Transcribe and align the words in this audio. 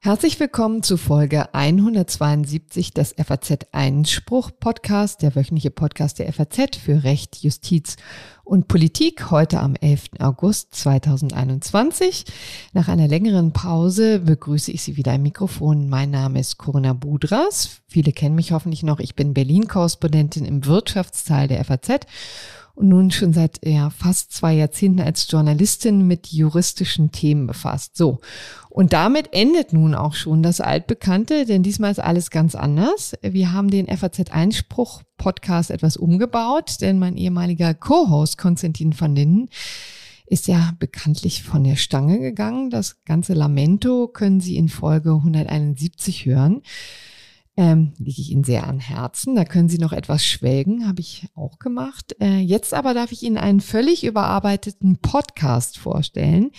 Herzlich 0.00 0.40
willkommen 0.40 0.82
zu 0.82 0.96
Folge 0.96 1.52
172 1.52 2.94
des 2.94 3.14
FAZ 3.22 3.66
Einspruch 3.72 4.52
Podcast, 4.58 5.20
der 5.20 5.34
wöchentliche 5.34 5.70
Podcast 5.70 6.18
der 6.18 6.32
FAZ 6.32 6.76
für 6.76 7.04
Recht, 7.04 7.42
Justiz 7.42 7.96
und 8.42 8.68
Politik, 8.68 9.30
heute 9.30 9.60
am 9.60 9.74
11. 9.74 10.10
August 10.20 10.74
2021. 10.76 12.24
Nach 12.72 12.88
einer 12.88 13.06
längeren 13.06 13.52
Pause 13.52 14.20
begrüße 14.20 14.72
ich 14.72 14.82
Sie 14.82 14.96
wieder 14.96 15.14
im 15.14 15.24
Mikrofon. 15.24 15.90
Mein 15.90 16.10
Name 16.10 16.40
ist 16.40 16.56
Corinna 16.56 16.94
Budras. 16.94 17.82
Viele 17.86 18.12
kennen 18.12 18.36
mich 18.36 18.52
hoffentlich 18.52 18.82
noch. 18.82 19.00
Ich 19.00 19.14
bin 19.14 19.34
Berlin-Korrespondentin 19.34 20.46
im 20.46 20.64
Wirtschaftsteil 20.64 21.48
der 21.48 21.62
FAZ 21.64 22.06
und 22.78 22.88
nun 22.88 23.10
schon 23.10 23.32
seit 23.32 23.58
ja, 23.66 23.90
fast 23.90 24.32
zwei 24.32 24.54
Jahrzehnten 24.54 25.00
als 25.00 25.28
Journalistin 25.30 26.06
mit 26.06 26.28
juristischen 26.28 27.10
Themen 27.10 27.46
befasst. 27.46 27.96
So. 27.96 28.20
Und 28.70 28.92
damit 28.92 29.30
endet 29.32 29.72
nun 29.72 29.94
auch 29.94 30.14
schon 30.14 30.42
das 30.42 30.60
Altbekannte, 30.60 31.44
denn 31.44 31.64
diesmal 31.64 31.90
ist 31.90 31.98
alles 31.98 32.30
ganz 32.30 32.54
anders. 32.54 33.14
Wir 33.22 33.52
haben 33.52 33.70
den 33.70 33.88
FAZ 33.88 34.30
Einspruch 34.30 35.02
Podcast 35.16 35.70
etwas 35.70 35.96
umgebaut, 35.96 36.76
denn 36.80 37.00
mein 37.00 37.16
ehemaliger 37.16 37.74
Co-Host 37.74 38.38
Konstantin 38.38 38.98
van 38.98 39.16
Linden 39.16 39.48
ist 40.26 40.46
ja 40.46 40.72
bekanntlich 40.78 41.42
von 41.42 41.64
der 41.64 41.76
Stange 41.76 42.20
gegangen. 42.20 42.70
Das 42.70 43.02
ganze 43.04 43.34
Lamento 43.34 44.06
können 44.06 44.40
Sie 44.40 44.56
in 44.56 44.68
Folge 44.68 45.10
171 45.10 46.26
hören 46.26 46.62
ähm, 47.58 47.92
liege 47.98 48.20
ich 48.20 48.30
Ihnen 48.30 48.44
sehr 48.44 48.68
an 48.68 48.78
Herzen. 48.78 49.34
Da 49.34 49.44
können 49.44 49.68
Sie 49.68 49.78
noch 49.78 49.92
etwas 49.92 50.24
schwelgen, 50.24 50.86
habe 50.86 51.00
ich 51.00 51.26
auch 51.34 51.58
gemacht. 51.58 52.14
Äh, 52.20 52.38
jetzt 52.38 52.72
aber 52.72 52.94
darf 52.94 53.10
ich 53.10 53.24
Ihnen 53.24 53.36
einen 53.36 53.60
völlig 53.60 54.04
überarbeiteten 54.04 54.98
Podcast 54.98 55.76
vorstellen. 55.76 56.52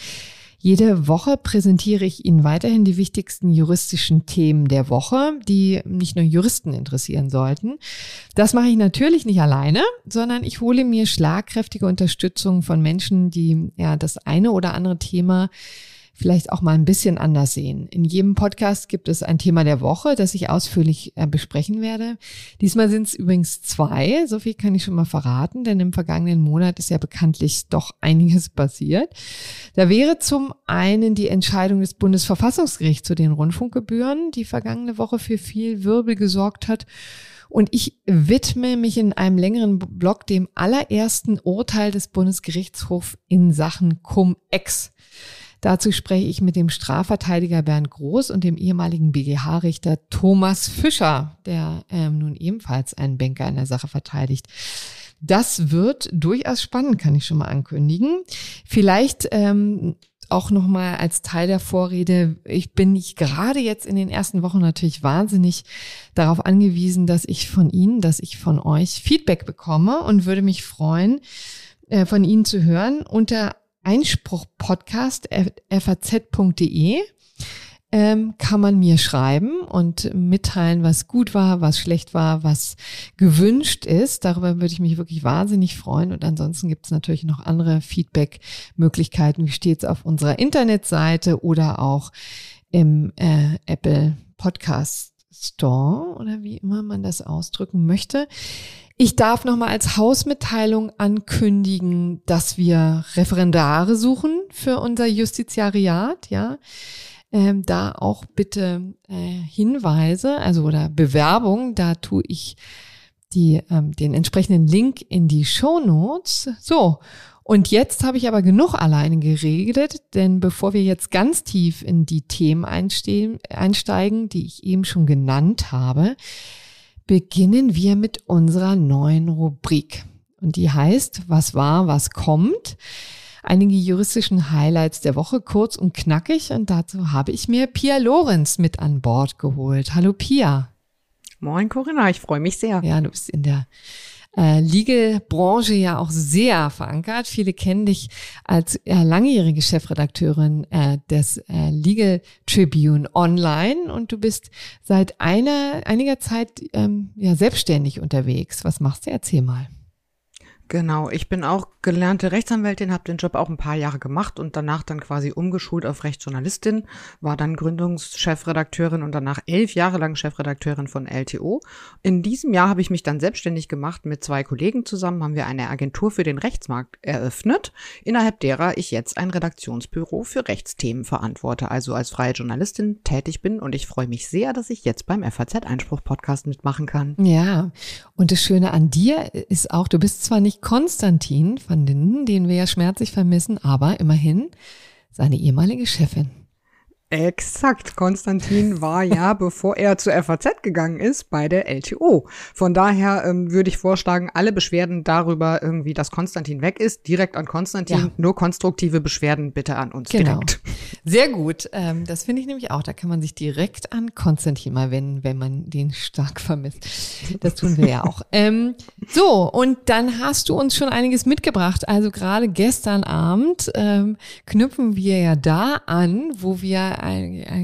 Jede 0.62 1.08
Woche 1.08 1.38
präsentiere 1.38 2.03
ich 2.03 2.25
Ihnen 2.25 2.44
weiterhin 2.44 2.83
die 2.83 2.97
wichtigsten 2.97 3.50
juristischen 3.50 4.25
Themen 4.25 4.67
der 4.67 4.89
Woche, 4.89 5.39
die 5.47 5.80
nicht 5.86 6.17
nur 6.17 6.25
Juristen 6.25 6.73
interessieren 6.73 7.30
sollten. 7.30 7.78
Das 8.36 8.53
mache 8.53 8.67
ich 8.67 8.75
natürlich 8.75 9.25
nicht 9.25 9.39
alleine, 9.39 9.81
sondern 10.06 10.44
ich 10.44 10.59
hole 10.59 10.84
mir 10.84 11.06
schlagkräftige 11.06 11.86
Unterstützung 11.86 12.61
von 12.61 12.81
Menschen, 12.81 13.31
die 13.31 13.72
ja 13.78 13.95
das 13.95 14.17
eine 14.17 14.52
oder 14.52 14.73
andere 14.73 15.00
Thema 15.00 15.50
vielleicht 16.20 16.52
auch 16.52 16.62
mal 16.62 16.73
ein 16.73 16.84
bisschen 16.84 17.17
anders 17.17 17.53
sehen. 17.53 17.88
In 17.88 18.03
jedem 18.03 18.36
Podcast 18.36 18.89
gibt 18.89 19.08
es 19.08 19.23
ein 19.23 19.38
Thema 19.38 19.64
der 19.64 19.80
Woche, 19.80 20.16
das 20.16 20.36
ich 20.36 20.50
ausführlich 20.50 21.14
äh, 21.16 21.25
besprechen 21.25 21.81
werde. 21.81 22.17
Diesmal 22.59 22.89
sind 22.89 23.08
es 23.08 23.14
übrigens 23.14 23.62
zwei, 23.62 24.25
so 24.28 24.40
viel 24.40 24.53
kann 24.53 24.75
ich 24.75 24.84
schon 24.84 24.95
mal 24.95 25.06
verraten, 25.06 25.64
denn 25.64 25.80
im 25.80 25.94
vergangenen 25.94 26.42
Monat 26.42 26.78
ist 26.78 26.90
ja 26.90 26.97
bekanntlich 26.97 27.70
doch 27.70 27.92
einiges 28.02 28.50
passiert. 28.59 29.14
Da 29.75 29.88
wäre 29.88 30.20
zum 30.20 30.53
einen 30.66 31.16
die 31.16 31.30
Entscheidung 31.30 31.80
des 31.80 31.94
Bundesverfassungsgerichts 31.94 33.08
zu 33.08 33.16
den 33.16 33.31
Rundfunkgebühren, 33.31 34.31
die 34.31 34.44
vergangene 34.44 34.97
Woche 34.97 35.20
für 35.20 35.38
viel 35.38 35.86
Wirbel 35.86 36.16
gesorgt 36.16 36.67
hat. 36.67 36.86
Und 37.47 37.70
ich 37.72 37.97
widme 38.06 38.78
mich 38.78 38.97
in 38.97 39.14
einem 39.14 39.38
längeren 39.38 39.80
Blog 39.80 40.28
dem 40.28 40.50
allerersten 40.53 41.40
Urteil 41.40 41.92
des 41.92 42.09
Bundesgerichtshofs 42.09 43.17
in 43.28 43.53
Sachen 43.53 44.03
Cum-Ex. 44.03 44.92
Dazu 45.61 45.91
spreche 45.91 46.27
ich 46.27 46.41
mit 46.41 46.55
dem 46.55 46.69
Strafverteidiger 46.69 47.61
Bernd 47.61 47.89
Groß 47.89 48.31
und 48.31 48.43
dem 48.43 48.57
ehemaligen 48.57 49.11
BGH-Richter 49.11 49.97
Thomas 50.09 50.67
Fischer, 50.67 51.38
der 51.45 51.83
ähm, 51.89 52.17
nun 52.17 52.35
ebenfalls 52.35 52.93
einen 52.93 53.17
Banker 53.17 53.47
in 53.47 53.55
der 53.55 53.66
Sache 53.66 53.88
verteidigt. 53.88 54.47
Das 55.21 55.71
wird 55.71 56.09
durchaus 56.13 56.61
spannend, 56.61 56.97
kann 56.97 57.16
ich 57.16 57.25
schon 57.25 57.39
mal 57.39 57.45
ankündigen. 57.45 58.23
Vielleicht 58.66 59.27
ähm, 59.31 59.95
auch 60.29 60.51
nochmal 60.51 60.95
als 60.97 61.21
Teil 61.21 61.47
der 61.47 61.59
Vorrede, 61.59 62.38
ich 62.45 62.73
bin 62.73 62.94
nicht 62.94 63.17
gerade 63.17 63.59
jetzt 63.59 63.85
in 63.85 63.95
den 63.95 64.09
ersten 64.09 64.44
Wochen 64.44 64.59
natürlich 64.59 65.03
wahnsinnig 65.03 65.63
darauf 66.13 66.45
angewiesen, 66.45 67.07
dass 67.07 67.25
ich 67.25 67.50
von 67.50 67.69
Ihnen, 67.69 68.00
dass 68.00 68.19
ich 68.19 68.38
von 68.38 68.59
euch 68.59 69.01
Feedback 69.03 69.45
bekomme 69.45 70.01
und 70.01 70.25
würde 70.25 70.44
mich 70.44 70.63
freuen, 70.63 71.19
äh, 71.89 72.05
von 72.05 72.23
Ihnen 72.23 72.45
zu 72.45 72.63
hören 72.63 73.01
unter 73.01 73.55
Einspruch-Podcast 73.89 75.29
faz.de 75.72 77.01
ähm, 77.91 78.35
kann 78.38 78.61
man 78.61 78.77
mir 78.77 79.00
schreiben 79.00 79.61
und 79.61 80.13
mitteilen, 80.13 80.83
was 80.83 81.07
gut 81.07 81.33
war, 81.33 81.59
was 81.59 81.79
schlecht 81.79 82.13
war, 82.13 82.44
was 82.44 82.75
gewünscht 83.17 83.88
ist. 83.88 84.25
Darüber 84.25 84.57
würde 84.57 84.72
ich 84.73 84.79
mich 84.79 84.97
wirklich 84.97 85.23
wahnsinnig 85.23 85.75
freuen. 85.75 86.11
Und 86.11 86.23
ansonsten 86.23 86.69
gibt 86.69 86.85
es 86.85 86.91
natürlich 86.91 87.23
noch 87.23 87.39
andere 87.39 87.81
Feedback-Möglichkeiten, 87.81 89.47
wie 89.47 89.51
stets 89.51 89.85
auf 89.85 90.05
unserer 90.05 90.38
Internetseite 90.38 91.44
oder 91.44 91.79
auch 91.79 92.11
im 92.69 93.11
äh, 93.16 93.57
Apple 93.66 94.17
Podcast 94.38 95.13
Store 95.31 96.16
oder 96.19 96.44
wie 96.44 96.57
immer 96.57 96.83
man 96.83 97.01
das 97.01 97.23
ausdrücken 97.23 97.88
möchte. 97.88 98.28
Ich 99.01 99.15
darf 99.15 99.45
nochmal 99.45 99.69
als 99.69 99.95
Hausmitteilung 99.95 100.91
ankündigen, 100.97 102.21
dass 102.25 102.57
wir 102.57 103.05
Referendare 103.15 103.95
suchen 103.95 104.41
für 104.51 104.81
unser 104.81 105.05
Justiziariat, 105.05 106.29
ja. 106.29 106.57
Ähm, 107.31 107.65
da 107.65 107.93
auch 107.93 108.25
bitte 108.25 108.93
äh, 109.07 109.13
Hinweise, 109.13 110.39
also 110.39 110.63
oder 110.63 110.89
Bewerbung, 110.89 111.75
da 111.75 111.95
tue 111.95 112.23
ich 112.27 112.57
die, 113.31 113.61
ähm, 113.69 113.93
den 113.93 114.13
entsprechenden 114.13 114.67
Link 114.67 115.05
in 115.07 115.29
die 115.29 115.45
Show 115.45 115.79
Notes. 115.79 116.49
So. 116.59 116.99
Und 117.43 117.71
jetzt 117.71 118.03
habe 118.03 118.17
ich 118.17 118.27
aber 118.27 118.41
genug 118.41 118.73
alleine 118.73 119.17
geredet, 119.17 120.13
denn 120.13 120.41
bevor 120.41 120.73
wir 120.73 120.83
jetzt 120.83 121.09
ganz 121.09 121.45
tief 121.45 121.83
in 121.83 122.05
die 122.05 122.23
Themen 122.23 122.66
einsteigen, 122.66 124.27
die 124.27 124.45
ich 124.45 124.66
eben 124.66 124.83
schon 124.83 125.05
genannt 125.05 125.71
habe, 125.71 126.17
beginnen 127.09 127.74
wir 127.74 127.96
mit 127.96 128.20
unserer 128.28 128.75
neuen 128.75 129.30
Rubrik. 129.30 130.06
Und 130.42 130.58
die 130.58 130.70
heißt, 130.70 131.24
was 131.25 131.56
war, 131.56 131.88
was 131.88 132.12
kommt? 132.12 132.78
Einige 133.42 133.74
juristischen 133.74 134.52
Highlights 134.52 135.02
der 135.02 135.16
Woche, 135.16 135.42
kurz 135.42 135.75
und 135.75 135.96
knackig. 135.96 136.52
Und 136.52 136.70
dazu 136.70 137.12
habe 137.12 137.31
ich 137.31 137.47
mir 137.47 137.66
Pia 137.66 137.97
Lorenz 137.97 138.59
mit 138.59 138.78
an 138.78 139.02
Bord 139.02 139.40
geholt. 139.40 139.96
Hallo 139.96 140.14
Pia. 140.14 140.72
Moin 141.40 141.68
Corinna, 141.68 142.12
ich 142.12 142.20
freue 142.20 142.40
mich 142.40 142.59
sehr. 142.59 142.80
Ja, 142.84 143.02
du 143.02 143.09
bist 143.09 143.31
in 143.31 143.41
der 143.41 143.66
äh, 144.39 144.61
Legal-Branche 144.61 145.73
ja 145.73 145.97
auch 145.97 146.11
sehr 146.11 146.69
verankert. 146.69 147.27
Viele 147.27 147.51
kennen 147.51 147.85
dich 147.85 148.09
als 148.45 148.77
äh, 148.85 149.03
langjährige 149.03 149.61
Chefredakteurin 149.61 150.66
äh, 150.72 150.97
des 151.09 151.38
äh, 151.50 151.69
Legal 151.72 152.22
Tribune 152.45 153.09
Online 153.13 153.91
und 153.94 154.11
du 154.11 154.17
bist 154.17 154.49
seit 154.81 155.19
einer, 155.19 155.81
einiger 155.85 156.19
Zeit 156.19 156.61
ähm, 156.72 157.09
ja 157.16 157.35
selbstständig 157.35 157.99
unterwegs. 157.99 158.63
Was 158.63 158.79
machst 158.79 159.05
du? 159.05 159.11
Erzähl 159.11 159.41
mal. 159.41 159.67
Genau, 160.69 161.09
ich 161.09 161.30
bin 161.30 161.44
auch 161.44 161.68
gelernte 161.81 162.31
Rechtsanwältin, 162.31 162.91
habe 162.91 163.03
den 163.03 163.18
Job 163.18 163.34
auch 163.34 163.50
ein 163.50 163.57
paar 163.57 163.74
Jahre 163.74 163.97
gemacht 163.97 164.40
und 164.40 164.56
danach 164.56 164.84
dann 164.84 165.00
quasi 165.00 165.31
umgeschult 165.31 165.84
auf 165.84 166.03
Rechtsjournalistin, 166.03 166.84
war 167.22 167.35
dann 167.35 167.56
Gründungschefredakteurin 167.56 169.02
und 169.02 169.12
danach 169.13 169.40
elf 169.47 169.74
Jahre 169.74 169.97
lang 169.97 170.16
Chefredakteurin 170.16 170.88
von 170.88 171.08
LTO. 171.08 171.62
In 172.03 172.22
diesem 172.22 172.53
Jahr 172.53 172.69
habe 172.69 172.81
ich 172.81 172.91
mich 172.91 173.02
dann 173.02 173.19
selbstständig 173.19 173.68
gemacht 173.68 174.06
mit 174.06 174.24
zwei 174.24 174.44
Kollegen 174.44 174.85
zusammen, 174.85 175.24
haben 175.24 175.34
wir 175.34 175.47
eine 175.47 175.72
Agentur 175.72 176.12
für 176.12 176.24
den 176.24 176.38
Rechtsmarkt 176.38 177.00
eröffnet, 177.02 177.74
innerhalb 178.03 178.40
derer 178.40 178.78
ich 178.78 178.91
jetzt 178.91 179.18
ein 179.18 179.31
Redaktionsbüro 179.31 180.24
für 180.24 180.47
Rechtsthemen 180.47 181.03
verantworte, 181.03 181.72
also 181.72 181.96
als 181.96 182.12
freie 182.12 182.34
Journalistin 182.34 183.03
tätig 183.03 183.41
bin 183.41 183.59
und 183.59 183.74
ich 183.74 183.88
freue 183.88 184.08
mich 184.08 184.28
sehr, 184.28 184.53
dass 184.53 184.69
ich 184.69 184.85
jetzt 184.85 185.08
beim 185.08 185.24
FAZ 185.24 185.56
Einspruch 185.66 186.03
Podcast 186.03 186.46
mitmachen 186.46 186.85
kann. 186.85 187.16
Ja, 187.18 187.72
und 188.16 188.31
das 188.31 188.44
Schöne 188.44 188.72
an 188.72 188.91
dir 188.91 189.31
ist 189.50 189.72
auch, 189.72 189.88
du 189.88 189.97
bist 189.97 190.24
zwar 190.24 190.41
nicht 190.41 190.59
Konstantin 190.62 191.59
van 191.68 191.86
Linden, 191.86 192.25
den 192.25 192.47
wir 192.47 192.56
ja 192.56 192.68
schmerzlich 192.68 193.12
vermissen, 193.12 193.58
aber 193.58 194.00
immerhin 194.00 194.50
seine 195.11 195.38
ehemalige 195.38 195.88
Chefin. 195.88 196.39
Exakt. 197.11 197.96
Konstantin 197.96 198.82
war 198.82 199.03
ja, 199.03 199.34
bevor 199.40 199.78
er 199.78 199.97
zur 199.97 200.14
FAZ 200.14 200.61
gegangen 200.61 201.00
ist, 201.00 201.32
bei 201.32 201.50
der 201.50 201.67
LTO. 201.67 202.28
Von 202.53 202.76
daher 202.76 203.23
ähm, 203.26 203.52
würde 203.52 203.70
ich 203.70 203.78
vorschlagen, 203.78 204.29
alle 204.34 204.52
Beschwerden 204.52 205.03
darüber 205.03 205.64
irgendwie, 205.64 205.96
dass 205.96 206.11
Konstantin 206.11 206.61
weg 206.61 206.79
ist, 206.79 207.08
direkt 207.08 207.35
an 207.35 207.46
Konstantin. 207.47 207.97
Ja. 207.97 208.11
Nur 208.17 208.35
konstruktive 208.35 209.02
Beschwerden 209.02 209.53
bitte 209.53 209.76
an 209.78 209.91
uns 209.91 210.09
genau. 210.09 210.40
direkt. 210.40 210.61
Sehr 211.03 211.29
gut. 211.29 211.67
Ähm, 211.73 212.06
das 212.06 212.23
finde 212.23 212.41
ich 212.41 212.47
nämlich 212.47 212.70
auch. 212.70 212.84
Da 212.84 212.94
kann 212.94 213.09
man 213.09 213.22
sich 213.22 213.34
direkt 213.34 213.91
an 213.91 214.14
Konstantin 214.14 214.73
mal 214.73 214.91
wenden, 214.91 215.23
wenn 215.23 215.38
man 215.38 215.67
den 215.67 215.91
stark 215.91 216.40
vermisst. 216.41 216.85
Das 217.40 217.55
tun 217.55 217.78
wir 217.78 217.88
ja 217.88 218.03
auch. 218.03 218.22
Ähm, 218.32 218.76
so, 219.08 219.50
und 219.52 219.78
dann 219.85 220.20
hast 220.20 220.50
du 220.50 220.55
uns 220.55 220.76
schon 220.76 220.90
einiges 220.90 221.26
mitgebracht. 221.26 221.90
Also 221.90 222.12
gerade 222.12 222.47
gestern 222.47 223.03
Abend 223.03 223.72
ähm, 223.73 224.17
knüpfen 224.46 224.96
wir 224.96 225.17
ja 225.17 225.35
da 225.35 225.82
an, 225.88 226.32
wo 226.38 226.62
wir 226.62 226.98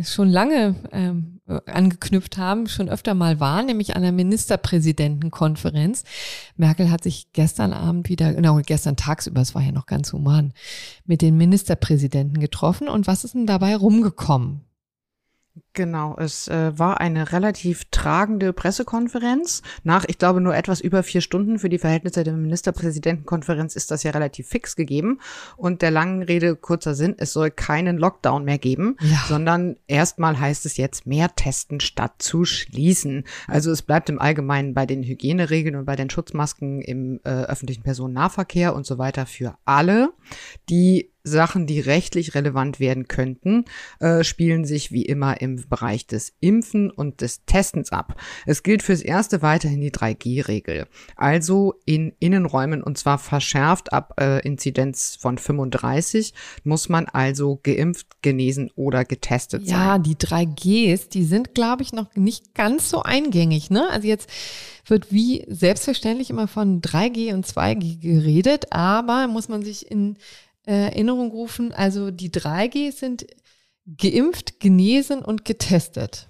schon 0.03 0.29
lange 0.29 0.75
ähm, 0.91 1.41
äh, 1.47 1.59
angeknüpft 1.67 2.37
haben, 2.37 2.67
schon 2.67 2.89
öfter 2.89 3.13
mal 3.13 3.39
war, 3.39 3.61
nämlich 3.61 3.95
an 3.95 4.01
der 4.01 4.11
Ministerpräsidentenkonferenz. 4.11 6.03
Merkel 6.57 6.89
hat 6.89 7.03
sich 7.03 7.31
gestern 7.33 7.71
Abend 7.71 8.09
wieder, 8.09 8.33
genau, 8.33 8.59
gestern 8.65 8.95
tagsüber, 8.95 9.41
es 9.41 9.53
war 9.53 9.61
ja 9.61 9.71
noch 9.71 9.85
ganz 9.85 10.11
human, 10.11 10.53
mit 11.05 11.21
den 11.21 11.37
Ministerpräsidenten 11.37 12.39
getroffen. 12.39 12.87
Und 12.87 13.05
was 13.07 13.23
ist 13.23 13.35
denn 13.35 13.45
dabei 13.45 13.75
rumgekommen? 13.75 14.61
Genau, 15.71 16.15
es 16.17 16.49
äh, 16.49 16.77
war 16.77 16.99
eine 16.99 17.31
relativ 17.31 17.85
tragende 17.91 18.51
Pressekonferenz. 18.51 19.61
Nach, 19.83 20.03
ich 20.07 20.17
glaube, 20.17 20.41
nur 20.41 20.55
etwas 20.55 20.81
über 20.81 21.01
vier 21.01 21.21
Stunden 21.21 21.59
für 21.59 21.69
die 21.69 21.77
Verhältnisse 21.77 22.25
der 22.25 22.33
Ministerpräsidentenkonferenz 22.33 23.75
ist 23.75 23.89
das 23.89 24.03
ja 24.03 24.11
relativ 24.11 24.47
fix 24.47 24.75
gegeben. 24.75 25.19
Und 25.55 25.81
der 25.81 25.91
langen 25.91 26.23
Rede 26.23 26.57
kurzer 26.57 26.93
Sinn, 26.93 27.15
es 27.17 27.31
soll 27.31 27.51
keinen 27.51 27.97
Lockdown 27.97 28.43
mehr 28.43 28.57
geben, 28.57 28.97
ja. 28.99 29.23
sondern 29.27 29.77
erstmal 29.87 30.37
heißt 30.39 30.65
es 30.65 30.75
jetzt 30.75 31.07
mehr 31.07 31.33
testen 31.35 31.79
statt 31.79 32.15
zu 32.19 32.43
schließen. 32.43 33.23
Also 33.47 33.71
es 33.71 33.81
bleibt 33.81 34.09
im 34.09 34.19
Allgemeinen 34.19 34.73
bei 34.73 34.85
den 34.85 35.03
Hygieneregeln 35.03 35.77
und 35.77 35.85
bei 35.85 35.95
den 35.95 36.09
Schutzmasken 36.09 36.81
im 36.81 37.21
äh, 37.23 37.29
öffentlichen 37.29 37.83
Personennahverkehr 37.83 38.75
und 38.75 38.85
so 38.85 38.97
weiter 38.97 39.25
für 39.25 39.57
alle. 39.63 40.09
Die 40.69 41.14
Sachen, 41.25 41.68
die 41.68 41.80
rechtlich 41.80 42.36
relevant 42.36 42.80
werden 42.80 43.07
könnten, 43.07 43.66
äh, 44.00 44.24
spielen 44.24 44.63
sich 44.63 44.92
wie 44.92 45.04
immer 45.04 45.42
im 45.42 45.68
Bereich 45.68 46.07
des 46.07 46.33
Impfen 46.39 46.92
und 46.92 47.22
des 47.22 47.45
Testens 47.45 47.92
ab. 47.92 48.16
Es 48.45 48.63
gilt 48.63 48.83
fürs 48.83 49.01
Erste 49.01 49.42
weiterhin 49.42 49.81
die 49.81 49.92
3G-Regel. 49.92 50.88
Also 51.16 51.74
in 51.86 52.13
Innenräumen 52.19 52.83
und 52.83 52.98
zwar 52.98 53.18
verschärft 53.18 53.92
ab 53.92 54.13
äh, 54.19 54.45
Inzidenz 54.45 55.18
von 55.19 55.38
35 55.38 56.33
muss 56.63 56.89
man 56.89 57.06
also 57.06 57.60
geimpft, 57.63 58.22
genesen 58.22 58.72
oder 58.75 59.04
getestet 59.04 59.63
ja, 59.63 59.68
sein. 59.68 59.80
Ja, 59.80 59.98
die 60.00 60.16
3Gs, 60.16 61.10
die 61.10 61.24
sind, 61.24 61.56
glaube 61.56 61.83
ich, 61.83 61.94
noch 61.94 62.16
nicht 62.16 62.54
ganz 62.54 62.89
so 62.89 63.01
eingängig. 63.01 63.69
Ne? 63.69 63.89
Also 63.92 64.07
jetzt 64.07 64.30
wird 64.86 65.12
wie 65.12 65.45
selbstverständlich 65.48 66.30
immer 66.30 66.48
von 66.48 66.81
3G 66.81 67.33
und 67.33 67.45
2G 67.45 68.00
geredet, 68.00 68.72
aber 68.72 69.27
muss 69.27 69.50
man 69.50 69.63
sich 69.63 69.89
in 69.89 70.18
Erinnerung 70.65 71.31
rufen. 71.31 71.71
Also 71.71 72.12
die 72.12 72.29
3G 72.29 72.91
sind 72.91 73.27
geimpft, 73.97 74.59
genesen 74.59 75.19
und 75.23 75.45
getestet. 75.45 76.27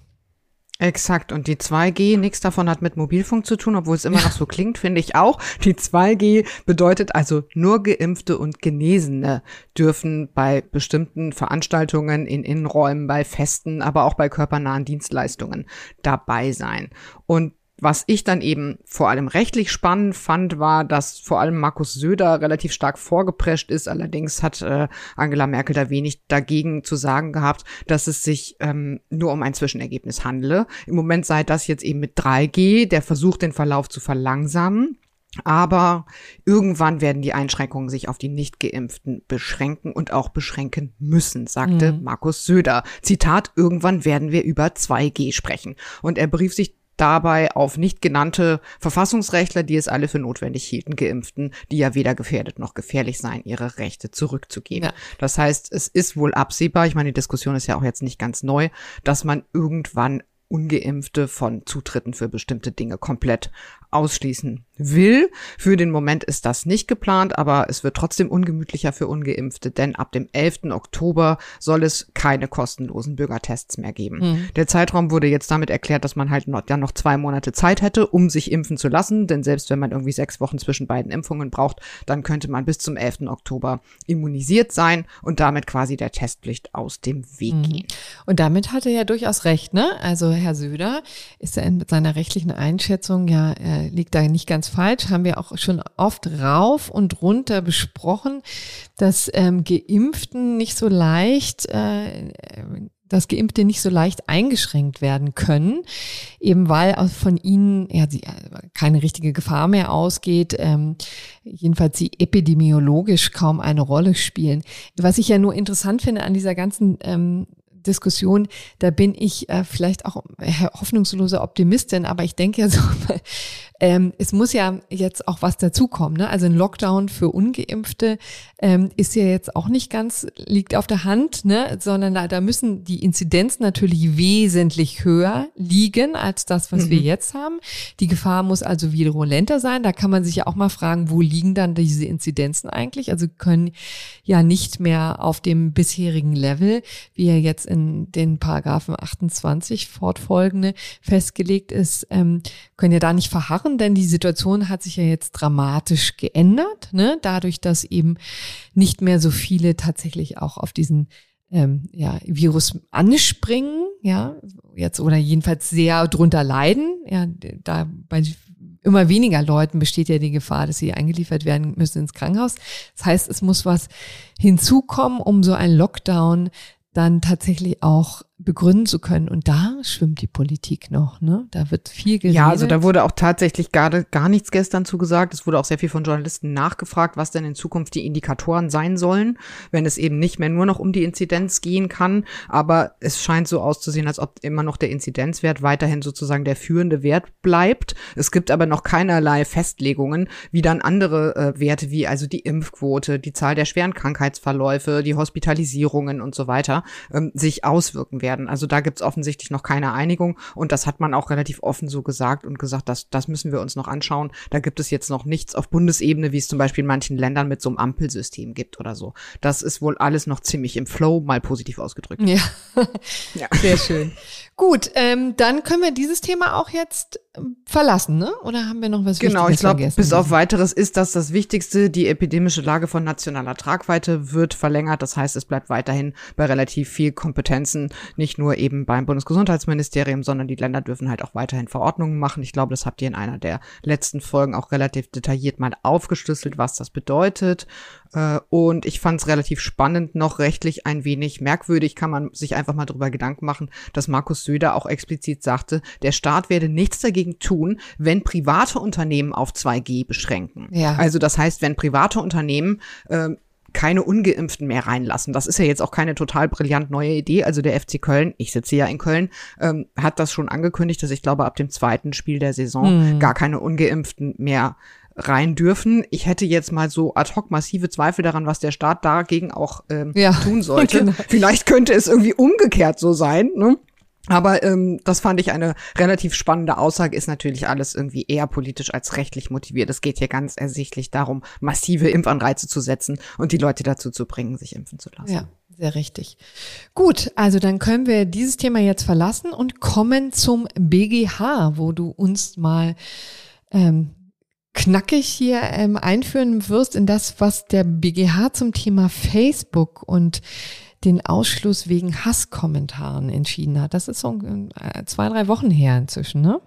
Exakt. 0.78 1.32
Und 1.32 1.46
die 1.46 1.56
2G, 1.56 2.18
nichts 2.18 2.40
davon 2.40 2.68
hat 2.68 2.82
mit 2.82 2.98
Mobilfunk 2.98 3.46
zu 3.46 3.56
tun, 3.56 3.76
obwohl 3.76 3.96
es 3.96 4.04
immer 4.04 4.20
noch 4.20 4.32
so 4.32 4.44
klingt, 4.44 4.76
finde 4.76 5.00
ich 5.00 5.14
auch. 5.14 5.40
Die 5.64 5.72
2G 5.72 6.46
bedeutet 6.66 7.14
also 7.14 7.44
nur 7.54 7.82
Geimpfte 7.82 8.36
und 8.36 8.60
Genesene 8.60 9.42
dürfen 9.76 10.28
bei 10.34 10.60
bestimmten 10.60 11.32
Veranstaltungen 11.32 12.26
in 12.26 12.44
Innenräumen, 12.44 13.06
bei 13.06 13.24
Festen, 13.24 13.80
aber 13.80 14.04
auch 14.04 14.14
bei 14.14 14.28
körpernahen 14.28 14.84
Dienstleistungen 14.84 15.66
dabei 16.02 16.52
sein. 16.52 16.90
Und 17.24 17.54
was 17.78 18.04
ich 18.06 18.24
dann 18.24 18.40
eben 18.40 18.78
vor 18.84 19.10
allem 19.10 19.28
rechtlich 19.28 19.70
spannend 19.70 20.16
fand, 20.16 20.58
war, 20.58 20.84
dass 20.84 21.18
vor 21.18 21.40
allem 21.40 21.58
Markus 21.58 21.92
Söder 21.92 22.40
relativ 22.40 22.72
stark 22.72 22.98
vorgeprescht 22.98 23.70
ist. 23.70 23.86
Allerdings 23.86 24.42
hat 24.42 24.62
äh, 24.62 24.88
Angela 25.14 25.46
Merkel 25.46 25.74
da 25.74 25.90
wenig 25.90 26.26
dagegen 26.26 26.84
zu 26.84 26.96
sagen 26.96 27.32
gehabt, 27.32 27.64
dass 27.86 28.06
es 28.06 28.22
sich 28.22 28.56
ähm, 28.60 29.00
nur 29.10 29.32
um 29.32 29.42
ein 29.42 29.54
Zwischenergebnis 29.54 30.24
handele. 30.24 30.66
Im 30.86 30.94
Moment 30.94 31.26
sei 31.26 31.44
das 31.44 31.66
jetzt 31.66 31.84
eben 31.84 32.00
mit 32.00 32.18
3G 32.18 32.88
der 32.88 33.02
Versuch, 33.02 33.36
den 33.36 33.52
Verlauf 33.52 33.88
zu 33.88 34.00
verlangsamen. 34.00 34.98
Aber 35.44 36.06
irgendwann 36.44 37.00
werden 37.00 37.22
die 37.22 37.34
Einschränkungen 37.34 37.88
sich 37.88 38.08
auf 38.08 38.18
die 38.18 38.28
Nicht-Geimpften 38.28 39.22
beschränken 39.28 39.92
und 39.92 40.12
auch 40.12 40.30
beschränken 40.30 40.94
müssen, 40.98 41.46
sagte 41.46 41.92
mhm. 41.92 42.04
Markus 42.04 42.44
Söder. 42.46 42.84
Zitat, 43.02 43.52
irgendwann 43.56 44.04
werden 44.04 44.32
wir 44.32 44.44
über 44.44 44.66
2G 44.66 45.32
sprechen. 45.32 45.76
Und 46.02 46.18
er 46.18 46.26
berief 46.26 46.54
sich 46.54 46.75
dabei 46.96 47.50
auf 47.52 47.76
nicht 47.76 48.00
genannte 48.00 48.60
Verfassungsrechtler, 48.80 49.62
die 49.62 49.76
es 49.76 49.88
alle 49.88 50.08
für 50.08 50.18
notwendig 50.18 50.64
hielten, 50.64 50.96
Geimpften, 50.96 51.52
die 51.70 51.78
ja 51.78 51.94
weder 51.94 52.14
gefährdet 52.14 52.58
noch 52.58 52.74
gefährlich 52.74 53.18
seien, 53.18 53.42
ihre 53.44 53.78
Rechte 53.78 54.10
zurückzugeben. 54.10 54.90
Ja. 54.90 54.94
Das 55.18 55.38
heißt, 55.38 55.72
es 55.72 55.88
ist 55.88 56.16
wohl 56.16 56.34
absehbar, 56.34 56.86
ich 56.86 56.94
meine, 56.94 57.10
die 57.10 57.14
Diskussion 57.14 57.56
ist 57.56 57.66
ja 57.66 57.76
auch 57.76 57.84
jetzt 57.84 58.02
nicht 58.02 58.18
ganz 58.18 58.42
neu, 58.42 58.68
dass 59.04 59.24
man 59.24 59.44
irgendwann 59.52 60.22
ungeimpfte 60.48 61.28
von 61.28 61.66
Zutritten 61.66 62.14
für 62.14 62.28
bestimmte 62.28 62.70
Dinge 62.70 62.98
komplett 62.98 63.50
ausschließen 63.90 64.64
will. 64.78 65.30
Für 65.58 65.76
den 65.76 65.90
Moment 65.90 66.24
ist 66.24 66.44
das 66.44 66.66
nicht 66.66 66.88
geplant, 66.88 67.38
aber 67.38 67.66
es 67.68 67.82
wird 67.82 67.96
trotzdem 67.96 68.30
ungemütlicher 68.30 68.92
für 68.92 69.06
ungeimpfte, 69.06 69.70
denn 69.70 69.96
ab 69.96 70.12
dem 70.12 70.28
11. 70.32 70.64
Oktober 70.70 71.38
soll 71.58 71.82
es 71.82 72.08
keine 72.14 72.48
kostenlosen 72.48 73.16
Bürgertests 73.16 73.78
mehr 73.78 73.92
geben. 73.92 74.18
Mhm. 74.18 74.48
Der 74.54 74.66
Zeitraum 74.66 75.10
wurde 75.10 75.28
jetzt 75.28 75.50
damit 75.50 75.70
erklärt, 75.70 76.04
dass 76.04 76.16
man 76.16 76.30
halt 76.30 76.48
noch, 76.48 76.62
ja 76.68 76.76
noch 76.76 76.92
zwei 76.92 77.16
Monate 77.16 77.52
Zeit 77.52 77.82
hätte, 77.82 78.06
um 78.06 78.28
sich 78.28 78.52
impfen 78.52 78.76
zu 78.76 78.88
lassen, 78.88 79.26
denn 79.26 79.42
selbst 79.42 79.70
wenn 79.70 79.78
man 79.78 79.92
irgendwie 79.92 80.12
sechs 80.12 80.40
Wochen 80.40 80.58
zwischen 80.58 80.86
beiden 80.86 81.10
Impfungen 81.10 81.50
braucht, 81.50 81.80
dann 82.04 82.22
könnte 82.22 82.50
man 82.50 82.64
bis 82.64 82.78
zum 82.78 82.96
11. 82.96 83.22
Oktober 83.28 83.80
immunisiert 84.06 84.72
sein 84.72 85.06
und 85.22 85.40
damit 85.40 85.66
quasi 85.66 85.96
der 85.96 86.12
Testpflicht 86.12 86.74
aus 86.74 87.00
dem 87.00 87.24
Weg 87.38 87.54
mhm. 87.54 87.62
gehen. 87.62 87.86
Und 88.26 88.40
damit 88.40 88.72
hat 88.72 88.86
er 88.86 88.92
ja 88.92 89.04
durchaus 89.04 89.44
recht, 89.44 89.72
ne? 89.72 89.86
Also 90.00 90.32
Herr 90.32 90.54
Söder 90.54 91.02
ist 91.38 91.56
ja 91.56 91.62
in 91.62 91.82
seiner 91.88 92.16
rechtlichen 92.16 92.50
Einschätzung 92.50 93.28
ja 93.28 93.52
äh, 93.52 93.75
liegt 93.82 94.14
da 94.14 94.22
nicht 94.22 94.46
ganz 94.46 94.68
falsch, 94.68 95.08
haben 95.08 95.24
wir 95.24 95.38
auch 95.38 95.56
schon 95.56 95.82
oft 95.96 96.26
rauf 96.40 96.90
und 96.90 97.22
runter 97.22 97.62
besprochen, 97.62 98.42
dass 98.96 99.30
ähm, 99.34 99.64
Geimpften 99.64 100.56
nicht 100.56 100.76
so 100.76 100.88
leicht 100.88 101.66
äh, 101.66 102.30
dass 103.08 103.28
Geimpfte 103.28 103.64
nicht 103.64 103.80
so 103.80 103.88
leicht 103.88 104.28
eingeschränkt 104.28 105.00
werden 105.00 105.34
können, 105.34 105.82
eben 106.40 106.68
weil 106.68 106.96
von 107.08 107.36
ihnen 107.36 107.88
ja 107.90 108.06
sie, 108.08 108.22
keine 108.74 109.02
richtige 109.02 109.32
Gefahr 109.32 109.68
mehr 109.68 109.92
ausgeht, 109.92 110.56
ähm, 110.58 110.96
jedenfalls 111.44 111.98
sie 111.98 112.10
epidemiologisch 112.18 113.32
kaum 113.32 113.60
eine 113.60 113.82
Rolle 113.82 114.14
spielen. 114.14 114.62
Was 114.96 115.18
ich 115.18 115.28
ja 115.28 115.38
nur 115.38 115.54
interessant 115.54 116.02
finde 116.02 116.24
an 116.24 116.34
dieser 116.34 116.54
ganzen 116.54 116.98
ähm, 117.02 117.46
Diskussion, 117.86 118.48
da 118.78 118.90
bin 118.90 119.14
ich 119.16 119.48
äh, 119.48 119.64
vielleicht 119.64 120.06
auch 120.06 120.22
hoffnungslose 120.74 121.40
Optimistin, 121.40 122.06
aber 122.06 122.24
ich 122.24 122.34
denke 122.34 122.62
ja 122.62 122.68
so, 122.68 122.80
ähm, 123.80 124.12
es 124.18 124.32
muss 124.32 124.52
ja 124.52 124.78
jetzt 124.88 125.28
auch 125.28 125.42
was 125.42 125.58
dazukommen. 125.58 126.16
Ne? 126.16 126.28
Also 126.28 126.46
ein 126.46 126.54
Lockdown 126.54 127.08
für 127.08 127.28
Ungeimpfte 127.28 128.18
ähm, 128.58 128.90
ist 128.96 129.14
ja 129.14 129.24
jetzt 129.24 129.54
auch 129.54 129.68
nicht 129.68 129.90
ganz, 129.90 130.26
liegt 130.36 130.74
auf 130.74 130.86
der 130.86 131.04
Hand, 131.04 131.44
ne? 131.44 131.76
sondern 131.80 132.14
da, 132.14 132.26
da 132.26 132.40
müssen 132.40 132.84
die 132.84 133.02
Inzidenzen 133.02 133.62
natürlich 133.62 134.16
wesentlich 134.16 135.04
höher 135.04 135.48
liegen 135.56 136.16
als 136.16 136.46
das, 136.46 136.72
was 136.72 136.86
mhm. 136.86 136.90
wir 136.90 136.98
jetzt 136.98 137.34
haben. 137.34 137.60
Die 138.00 138.06
Gefahr 138.06 138.42
muss 138.42 138.62
also 138.62 138.92
virulenter 138.92 139.60
sein. 139.60 139.82
Da 139.82 139.92
kann 139.92 140.10
man 140.10 140.24
sich 140.24 140.36
ja 140.36 140.46
auch 140.46 140.54
mal 140.54 140.70
fragen, 140.70 141.10
wo 141.10 141.20
liegen 141.20 141.54
dann 141.54 141.74
diese 141.74 142.06
Inzidenzen 142.06 142.70
eigentlich? 142.70 143.10
Also 143.10 143.26
können 143.28 143.72
ja 144.24 144.42
nicht 144.42 144.80
mehr 144.80 145.22
auf 145.22 145.40
dem 145.40 145.72
bisherigen 145.72 146.34
Level, 146.34 146.82
wie 147.14 147.28
er 147.28 147.40
jetzt 147.40 147.66
in 147.66 147.75
den 147.76 148.38
Paragraphen 148.38 148.94
28 148.98 149.88
fortfolgende 149.88 150.74
festgelegt 151.00 151.72
ist, 151.72 152.06
ähm, 152.10 152.42
können 152.76 152.92
ja 152.92 152.98
da 152.98 153.12
nicht 153.12 153.30
verharren 153.30 153.78
denn 153.78 153.94
die 153.94 154.06
Situation 154.06 154.68
hat 154.68 154.82
sich 154.82 154.96
ja 154.96 155.04
jetzt 155.04 155.32
dramatisch 155.32 156.16
geändert, 156.16 156.88
ne? 156.92 157.18
dadurch, 157.22 157.60
dass 157.60 157.84
eben 157.84 158.16
nicht 158.74 159.00
mehr 159.00 159.20
so 159.20 159.30
viele 159.30 159.76
tatsächlich 159.76 160.38
auch 160.38 160.56
auf 160.56 160.72
diesen 160.72 161.08
ähm, 161.50 161.88
ja, 161.92 162.18
Virus 162.24 162.78
anspringen, 162.90 163.86
ja, 164.02 164.36
jetzt 164.74 165.00
oder 165.00 165.16
jedenfalls 165.16 165.70
sehr 165.70 166.08
drunter 166.08 166.42
leiden. 166.42 166.96
Ja, 167.06 167.26
da 167.62 167.88
bei 168.08 168.22
immer 168.82 169.08
weniger 169.08 169.42
Leuten 169.42 169.78
besteht 169.78 170.08
ja 170.08 170.18
die 170.18 170.30
Gefahr, 170.30 170.66
dass 170.66 170.78
sie 170.78 170.92
eingeliefert 170.92 171.44
werden 171.44 171.74
müssen 171.76 172.00
ins 172.00 172.14
Krankenhaus. 172.14 172.54
Das 172.96 173.04
heißt, 173.04 173.28
es 173.28 173.42
muss 173.42 173.64
was 173.64 173.88
hinzukommen, 174.38 175.20
um 175.20 175.42
so 175.42 175.54
ein 175.54 175.72
Lockdown 175.72 176.50
dann 176.96 177.20
tatsächlich 177.20 177.82
auch 177.82 178.22
begründen 178.38 178.84
zu 178.84 178.98
können. 178.98 179.28
Und 179.28 179.48
da 179.48 179.78
schwimmt 179.82 180.20
die 180.20 180.26
Politik 180.26 180.90
noch, 180.90 181.22
ne? 181.22 181.46
Da 181.52 181.70
wird 181.70 181.88
viel 181.88 182.18
geredet. 182.18 182.36
Ja, 182.36 182.48
also 182.48 182.66
da 182.66 182.82
wurde 182.82 183.02
auch 183.02 183.12
tatsächlich 183.12 183.72
gar, 183.72 183.90
gar 183.90 184.28
nichts 184.28 184.50
gestern 184.50 184.84
zugesagt. 184.84 185.32
Es 185.32 185.46
wurde 185.46 185.58
auch 185.58 185.64
sehr 185.64 185.78
viel 185.78 185.88
von 185.88 186.04
Journalisten 186.04 186.52
nachgefragt, 186.52 187.16
was 187.16 187.30
denn 187.30 187.46
in 187.46 187.54
Zukunft 187.54 187.94
die 187.94 188.04
Indikatoren 188.04 188.68
sein 188.68 188.98
sollen, 188.98 189.38
wenn 189.70 189.86
es 189.86 189.96
eben 189.96 190.18
nicht 190.18 190.38
mehr 190.38 190.50
nur 190.50 190.66
noch 190.66 190.78
um 190.78 190.92
die 190.92 191.04
Inzidenz 191.04 191.62
gehen 191.62 191.88
kann. 191.88 192.26
Aber 192.48 192.96
es 193.00 193.22
scheint 193.22 193.48
so 193.48 193.60
auszusehen, 193.60 194.06
als 194.06 194.18
ob 194.18 194.38
immer 194.42 194.62
noch 194.62 194.76
der 194.76 194.90
Inzidenzwert 194.90 195.62
weiterhin 195.62 196.02
sozusagen 196.02 196.44
der 196.44 196.56
führende 196.56 197.02
Wert 197.02 197.40
bleibt. 197.40 197.94
Es 198.16 198.30
gibt 198.30 198.50
aber 198.50 198.66
noch 198.66 198.82
keinerlei 198.82 199.46
Festlegungen, 199.46 200.28
wie 200.50 200.62
dann 200.62 200.82
andere 200.82 201.36
äh, 201.36 201.58
Werte 201.58 201.90
wie 201.90 202.06
also 202.06 202.26
die 202.26 202.40
Impfquote, 202.40 203.18
die 203.18 203.32
Zahl 203.32 203.54
der 203.54 203.64
schweren 203.64 203.94
Krankheitsverläufe, 203.94 205.02
die 205.02 205.14
Hospitalisierungen 205.14 206.20
und 206.20 206.34
so 206.34 206.46
weiter 206.46 206.84
ähm, 207.10 207.32
sich 207.34 207.64
auswirken 207.64 208.20
werden 208.20 208.25
werden. 208.26 208.48
Also 208.48 208.66
da 208.66 208.80
gibt's 208.80 209.02
offensichtlich 209.02 209.50
noch 209.50 209.62
keine 209.62 209.92
Einigung 209.92 210.36
und 210.56 210.72
das 210.72 210.86
hat 210.86 210.98
man 210.98 211.14
auch 211.14 211.30
relativ 211.30 211.62
offen 211.62 211.88
so 211.88 212.02
gesagt 212.02 212.44
und 212.44 212.58
gesagt, 212.58 212.88
dass 212.88 213.08
das 213.08 213.28
müssen 213.28 213.52
wir 213.52 213.60
uns 213.60 213.76
noch 213.76 213.86
anschauen. 213.86 214.32
Da 214.50 214.58
gibt 214.58 214.80
es 214.80 214.90
jetzt 214.90 215.10
noch 215.10 215.24
nichts 215.24 215.54
auf 215.54 215.70
Bundesebene, 215.70 216.32
wie 216.32 216.38
es 216.38 216.48
zum 216.48 216.58
Beispiel 216.58 216.82
in 216.82 216.88
manchen 216.88 217.16
Ländern 217.16 217.46
mit 217.46 217.62
so 217.62 217.68
einem 217.68 217.78
Ampelsystem 217.78 218.52
gibt 218.52 218.80
oder 218.80 218.96
so. 218.96 219.14
Das 219.40 219.62
ist 219.62 219.80
wohl 219.80 219.96
alles 219.98 220.26
noch 220.26 220.40
ziemlich 220.40 220.76
im 220.76 220.86
Flow, 220.86 221.20
mal 221.20 221.40
positiv 221.40 221.78
ausgedrückt. 221.78 222.22
Ja, 222.22 222.40
ja. 223.34 223.46
sehr 223.54 223.76
schön. 223.76 224.12
Gut, 224.56 224.90
ähm, 224.94 225.34
dann 225.36 225.62
können 225.64 225.82
wir 225.82 225.92
dieses 225.92 226.22
Thema 226.22 226.58
auch 226.58 226.70
jetzt 226.70 227.20
ähm, 227.36 227.56
verlassen, 227.66 228.16
ne? 228.16 228.32
Oder 228.42 228.66
haben 228.66 228.80
wir 228.80 228.88
noch 228.88 229.04
was 229.04 229.18
Genau, 229.18 229.50
ich 229.50 229.60
glaube, 229.60 229.86
bis 229.94 230.12
auf 230.14 230.30
weiteres 230.30 230.72
ist 230.72 230.96
das 230.96 231.12
das 231.12 231.34
Wichtigste. 231.34 231.90
Die 231.90 232.06
epidemische 232.06 232.62
Lage 232.62 232.86
von 232.86 233.04
nationaler 233.04 233.54
Tragweite 233.54 234.32
wird 234.32 234.54
verlängert. 234.54 235.02
Das 235.02 235.14
heißt, 235.14 235.36
es 235.36 235.44
bleibt 235.44 235.68
weiterhin 235.68 236.14
bei 236.36 236.46
relativ 236.46 236.88
viel 236.88 237.12
Kompetenzen, 237.12 237.92
nicht 238.18 238.38
nur 238.38 238.56
eben 238.56 238.86
beim 238.86 239.06
Bundesgesundheitsministerium, 239.06 240.22
sondern 240.22 240.48
die 240.48 240.56
Länder 240.56 240.80
dürfen 240.80 241.08
halt 241.08 241.22
auch 241.22 241.34
weiterhin 241.34 241.68
Verordnungen 241.68 242.18
machen. 242.18 242.42
Ich 242.42 242.52
glaube, 242.52 242.70
das 242.70 242.86
habt 242.86 243.02
ihr 243.02 243.08
in 243.08 243.14
einer 243.14 243.38
der 243.38 243.60
letzten 243.82 244.20
Folgen 244.20 244.54
auch 244.54 244.72
relativ 244.72 245.10
detailliert 245.10 245.60
mal 245.60 245.72
aufgeschlüsselt, 245.82 246.58
was 246.58 246.76
das 246.76 246.90
bedeutet. 246.90 247.66
Äh, 248.12 248.40
und 248.48 248.86
ich 248.86 249.00
fand 249.00 249.20
es 249.20 249.26
relativ 249.26 249.60
spannend, 249.60 250.14
noch 250.14 250.38
rechtlich 250.38 250.86
ein 250.86 251.04
wenig 251.04 251.40
merkwürdig, 251.40 251.94
kann 251.94 252.10
man 252.10 252.30
sich 252.32 252.56
einfach 252.56 252.74
mal 252.74 252.86
drüber 252.86 253.10
Gedanken 253.10 253.46
machen, 253.46 253.70
dass 253.92 254.08
Markus 254.08 254.44
Söder 254.44 254.74
auch 254.74 254.86
explizit 254.86 255.42
sagte, 255.42 255.82
der 256.02 256.12
Staat 256.12 256.50
werde 256.50 256.68
nichts 256.68 257.00
dagegen 257.00 257.38
tun, 257.38 257.80
wenn 257.98 258.22
private 258.22 258.78
Unternehmen 258.78 259.32
auf 259.32 259.52
2G 259.52 260.06
beschränken. 260.06 260.68
Ja. 260.70 260.96
Also 260.96 261.18
das 261.18 261.38
heißt, 261.38 261.62
wenn 261.62 261.76
private 261.76 262.20
Unternehmen 262.20 262.80
äh, 263.08 263.30
keine 263.72 264.02
Ungeimpften 264.02 264.66
mehr 264.66 264.86
reinlassen. 264.86 265.32
Das 265.32 265.46
ist 265.46 265.58
ja 265.58 265.64
jetzt 265.64 265.82
auch 265.82 265.90
keine 265.90 266.14
total 266.14 266.48
brillant 266.48 266.90
neue 266.90 267.12
Idee. 267.12 267.44
Also 267.44 267.62
der 267.62 267.78
FC 267.78 268.00
Köln, 268.00 268.34
ich 268.38 268.52
sitze 268.52 268.76
ja 268.76 268.86
in 268.86 268.98
Köln, 268.98 269.30
ähm, 269.60 269.86
hat 269.96 270.18
das 270.18 270.32
schon 270.32 270.48
angekündigt, 270.48 271.02
dass 271.02 271.10
ich 271.10 271.22
glaube, 271.22 271.44
ab 271.44 271.56
dem 271.56 271.70
zweiten 271.70 272.12
Spiel 272.12 272.38
der 272.38 272.52
Saison 272.52 273.14
mhm. 273.14 273.18
gar 273.18 273.34
keine 273.34 273.60
Ungeimpften 273.60 274.34
mehr 274.38 274.76
rein 275.16 275.54
dürfen. 275.54 276.04
Ich 276.10 276.26
hätte 276.26 276.44
jetzt 276.44 276.72
mal 276.72 276.90
so 276.90 277.14
ad 277.14 277.32
hoc 277.34 277.50
massive 277.50 277.88
Zweifel 277.88 278.22
daran, 278.22 278.46
was 278.46 278.60
der 278.60 278.70
Staat 278.70 279.04
dagegen 279.04 279.50
auch 279.50 279.82
ähm, 279.88 280.12
ja, 280.14 280.32
tun 280.32 280.62
sollte. 280.62 280.98
Genau. 281.00 281.12
Vielleicht 281.28 281.66
könnte 281.66 281.94
es 281.94 282.06
irgendwie 282.06 282.34
umgekehrt 282.34 282.98
so 282.98 283.12
sein. 283.12 283.50
Ne? 283.54 283.78
Aber 284.28 284.62
ähm, 284.62 285.00
das 285.04 285.20
fand 285.20 285.40
ich 285.40 285.52
eine 285.52 285.74
relativ 285.96 286.34
spannende 286.34 286.78
Aussage, 286.78 287.16
ist 287.16 287.28
natürlich 287.28 287.68
alles 287.68 287.94
irgendwie 287.94 288.24
eher 288.26 288.46
politisch 288.46 288.92
als 288.92 289.16
rechtlich 289.16 289.50
motiviert. 289.50 289.88
Es 289.90 290.00
geht 290.00 290.18
hier 290.18 290.28
ganz 290.28 290.56
ersichtlich 290.56 291.10
darum, 291.10 291.42
massive 291.60 292.08
Impfanreize 292.08 292.66
zu 292.66 292.80
setzen 292.80 293.18
und 293.38 293.52
die 293.52 293.58
Leute 293.58 293.82
dazu 293.82 294.10
zu 294.10 294.26
bringen, 294.26 294.58
sich 294.58 294.74
impfen 294.74 294.98
zu 294.98 295.10
lassen. 295.16 295.32
Ja, 295.32 295.48
sehr 295.76 295.94
richtig. 295.94 296.38
Gut, 296.94 297.30
also 297.36 297.58
dann 297.58 297.78
können 297.78 298.06
wir 298.06 298.24
dieses 298.24 298.56
Thema 298.56 298.80
jetzt 298.80 299.04
verlassen 299.04 299.52
und 299.52 299.80
kommen 299.80 300.32
zum 300.32 300.66
BGH, 300.78 301.72
wo 301.76 301.92
du 301.92 302.08
uns 302.08 302.56
mal 302.56 302.96
ähm, 303.70 304.10
knackig 304.72 305.26
hier 305.26 305.60
ähm, 305.62 305.96
einführen 305.96 306.68
wirst 306.68 306.96
in 306.96 307.06
das, 307.06 307.40
was 307.40 307.64
der 307.64 307.84
BGH 307.84 308.52
zum 308.52 308.72
Thema 308.72 309.08
Facebook 309.08 310.02
und 310.02 310.42
den 311.04 311.24
Ausschluss 311.24 311.88
wegen 311.88 312.24
Hasskommentaren 312.24 313.28
entschieden 313.28 313.80
hat. 313.80 313.94
Das 313.94 314.08
ist 314.08 314.20
so 314.20 314.38
äh, 314.80 315.04
zwei, 315.04 315.28
drei 315.28 315.48
Wochen 315.48 315.70
her 315.70 315.98
inzwischen, 315.98 316.40
ne? 316.40 316.60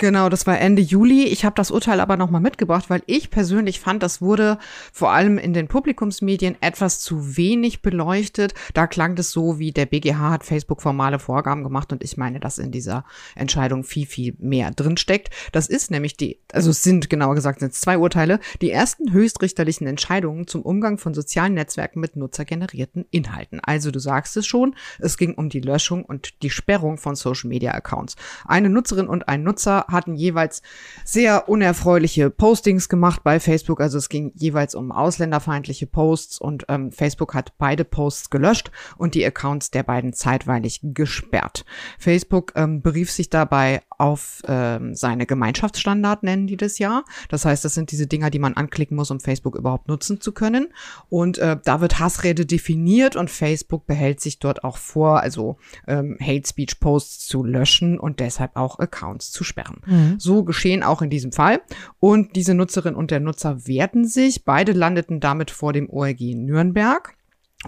Genau, 0.00 0.30
das 0.30 0.46
war 0.46 0.58
Ende 0.58 0.80
Juli. 0.80 1.24
Ich 1.24 1.44
habe 1.44 1.54
das 1.56 1.70
Urteil 1.70 2.00
aber 2.00 2.16
nochmal 2.16 2.40
mitgebracht, 2.40 2.88
weil 2.88 3.02
ich 3.04 3.28
persönlich 3.28 3.80
fand, 3.80 4.02
das 4.02 4.22
wurde 4.22 4.56
vor 4.94 5.10
allem 5.10 5.36
in 5.36 5.52
den 5.52 5.68
Publikumsmedien 5.68 6.56
etwas 6.62 7.00
zu 7.00 7.36
wenig 7.36 7.82
beleuchtet. 7.82 8.54
Da 8.72 8.86
klang 8.86 9.14
das 9.14 9.30
so, 9.30 9.58
wie 9.58 9.72
der 9.72 9.84
BGH 9.84 10.30
hat 10.30 10.42
Facebook 10.42 10.80
formale 10.80 11.18
Vorgaben 11.18 11.64
gemacht 11.64 11.92
und 11.92 12.02
ich 12.02 12.16
meine, 12.16 12.40
dass 12.40 12.56
in 12.56 12.70
dieser 12.70 13.04
Entscheidung 13.34 13.84
viel, 13.84 14.06
viel 14.06 14.34
mehr 14.38 14.70
drinsteckt. 14.70 15.28
Das 15.52 15.66
ist 15.66 15.90
nämlich 15.90 16.16
die, 16.16 16.40
also 16.50 16.70
es 16.70 16.82
sind 16.82 17.10
genauer 17.10 17.34
gesagt 17.34 17.60
sind 17.60 17.74
es 17.74 17.80
zwei 17.82 17.98
Urteile, 17.98 18.40
die 18.62 18.70
ersten 18.70 19.12
höchstrichterlichen 19.12 19.86
Entscheidungen 19.86 20.46
zum 20.46 20.62
Umgang 20.62 20.96
von 20.96 21.12
sozialen 21.12 21.52
Netzwerken 21.52 22.00
mit 22.00 22.16
nutzergenerierten 22.16 23.04
Inhalten. 23.10 23.60
Also 23.60 23.90
du 23.90 23.98
sagst 23.98 24.34
es 24.38 24.46
schon, 24.46 24.74
es 24.98 25.18
ging 25.18 25.34
um 25.34 25.50
die 25.50 25.60
Löschung 25.60 26.06
und 26.06 26.42
die 26.42 26.48
Sperrung 26.48 26.96
von 26.96 27.16
Social 27.16 27.48
Media 27.48 27.72
Accounts. 27.72 28.16
Eine 28.46 28.70
Nutzerin 28.70 29.06
und 29.06 29.28
ein 29.28 29.42
Nutzer 29.42 29.89
hatten 29.92 30.14
jeweils 30.14 30.62
sehr 31.04 31.48
unerfreuliche 31.48 32.30
Postings 32.30 32.88
gemacht 32.88 33.22
bei 33.22 33.40
Facebook. 33.40 33.80
Also 33.80 33.98
es 33.98 34.08
ging 34.08 34.32
jeweils 34.34 34.74
um 34.74 34.92
ausländerfeindliche 34.92 35.86
Posts 35.86 36.40
und 36.40 36.64
ähm, 36.68 36.92
Facebook 36.92 37.34
hat 37.34 37.56
beide 37.58 37.84
Posts 37.84 38.30
gelöscht 38.30 38.70
und 38.96 39.14
die 39.14 39.24
Accounts 39.24 39.70
der 39.70 39.82
beiden 39.82 40.12
zeitweilig 40.12 40.80
gesperrt. 40.82 41.64
Facebook 41.98 42.52
ähm, 42.56 42.82
berief 42.82 43.10
sich 43.10 43.30
dabei 43.30 43.82
auf 44.00 44.42
ähm, 44.48 44.94
seine 44.94 45.26
Gemeinschaftsstandard, 45.26 46.22
nennen 46.22 46.46
die 46.46 46.56
das 46.56 46.78
ja. 46.78 47.04
Das 47.28 47.44
heißt, 47.44 47.64
das 47.64 47.74
sind 47.74 47.92
diese 47.92 48.06
Dinger, 48.06 48.30
die 48.30 48.38
man 48.38 48.54
anklicken 48.54 48.96
muss, 48.96 49.10
um 49.10 49.20
Facebook 49.20 49.56
überhaupt 49.56 49.88
nutzen 49.88 50.20
zu 50.20 50.32
können. 50.32 50.68
Und 51.08 51.38
äh, 51.38 51.58
da 51.62 51.80
wird 51.80 52.00
Hassrede 52.00 52.46
definiert 52.46 53.14
und 53.16 53.30
Facebook 53.30 53.86
behält 53.86 54.20
sich 54.20 54.38
dort 54.38 54.64
auch 54.64 54.78
vor, 54.78 55.20
also 55.20 55.58
ähm, 55.86 56.16
Hate 56.20 56.48
Speech 56.48 56.80
Posts 56.80 57.26
zu 57.26 57.44
löschen 57.44 57.98
und 57.98 58.20
deshalb 58.20 58.56
auch 58.56 58.78
Accounts 58.78 59.30
zu 59.30 59.44
sperren. 59.44 59.82
Mhm. 59.86 60.14
So 60.18 60.44
geschehen 60.44 60.82
auch 60.82 61.02
in 61.02 61.10
diesem 61.10 61.32
Fall. 61.32 61.60
Und 61.98 62.36
diese 62.36 62.54
Nutzerin 62.54 62.94
und 62.94 63.10
der 63.10 63.20
Nutzer 63.20 63.66
wehrten 63.66 64.06
sich. 64.06 64.44
Beide 64.44 64.72
landeten 64.72 65.20
damit 65.20 65.50
vor 65.50 65.72
dem 65.72 65.90
ORG 65.90 66.34
Nürnberg. 66.34 67.14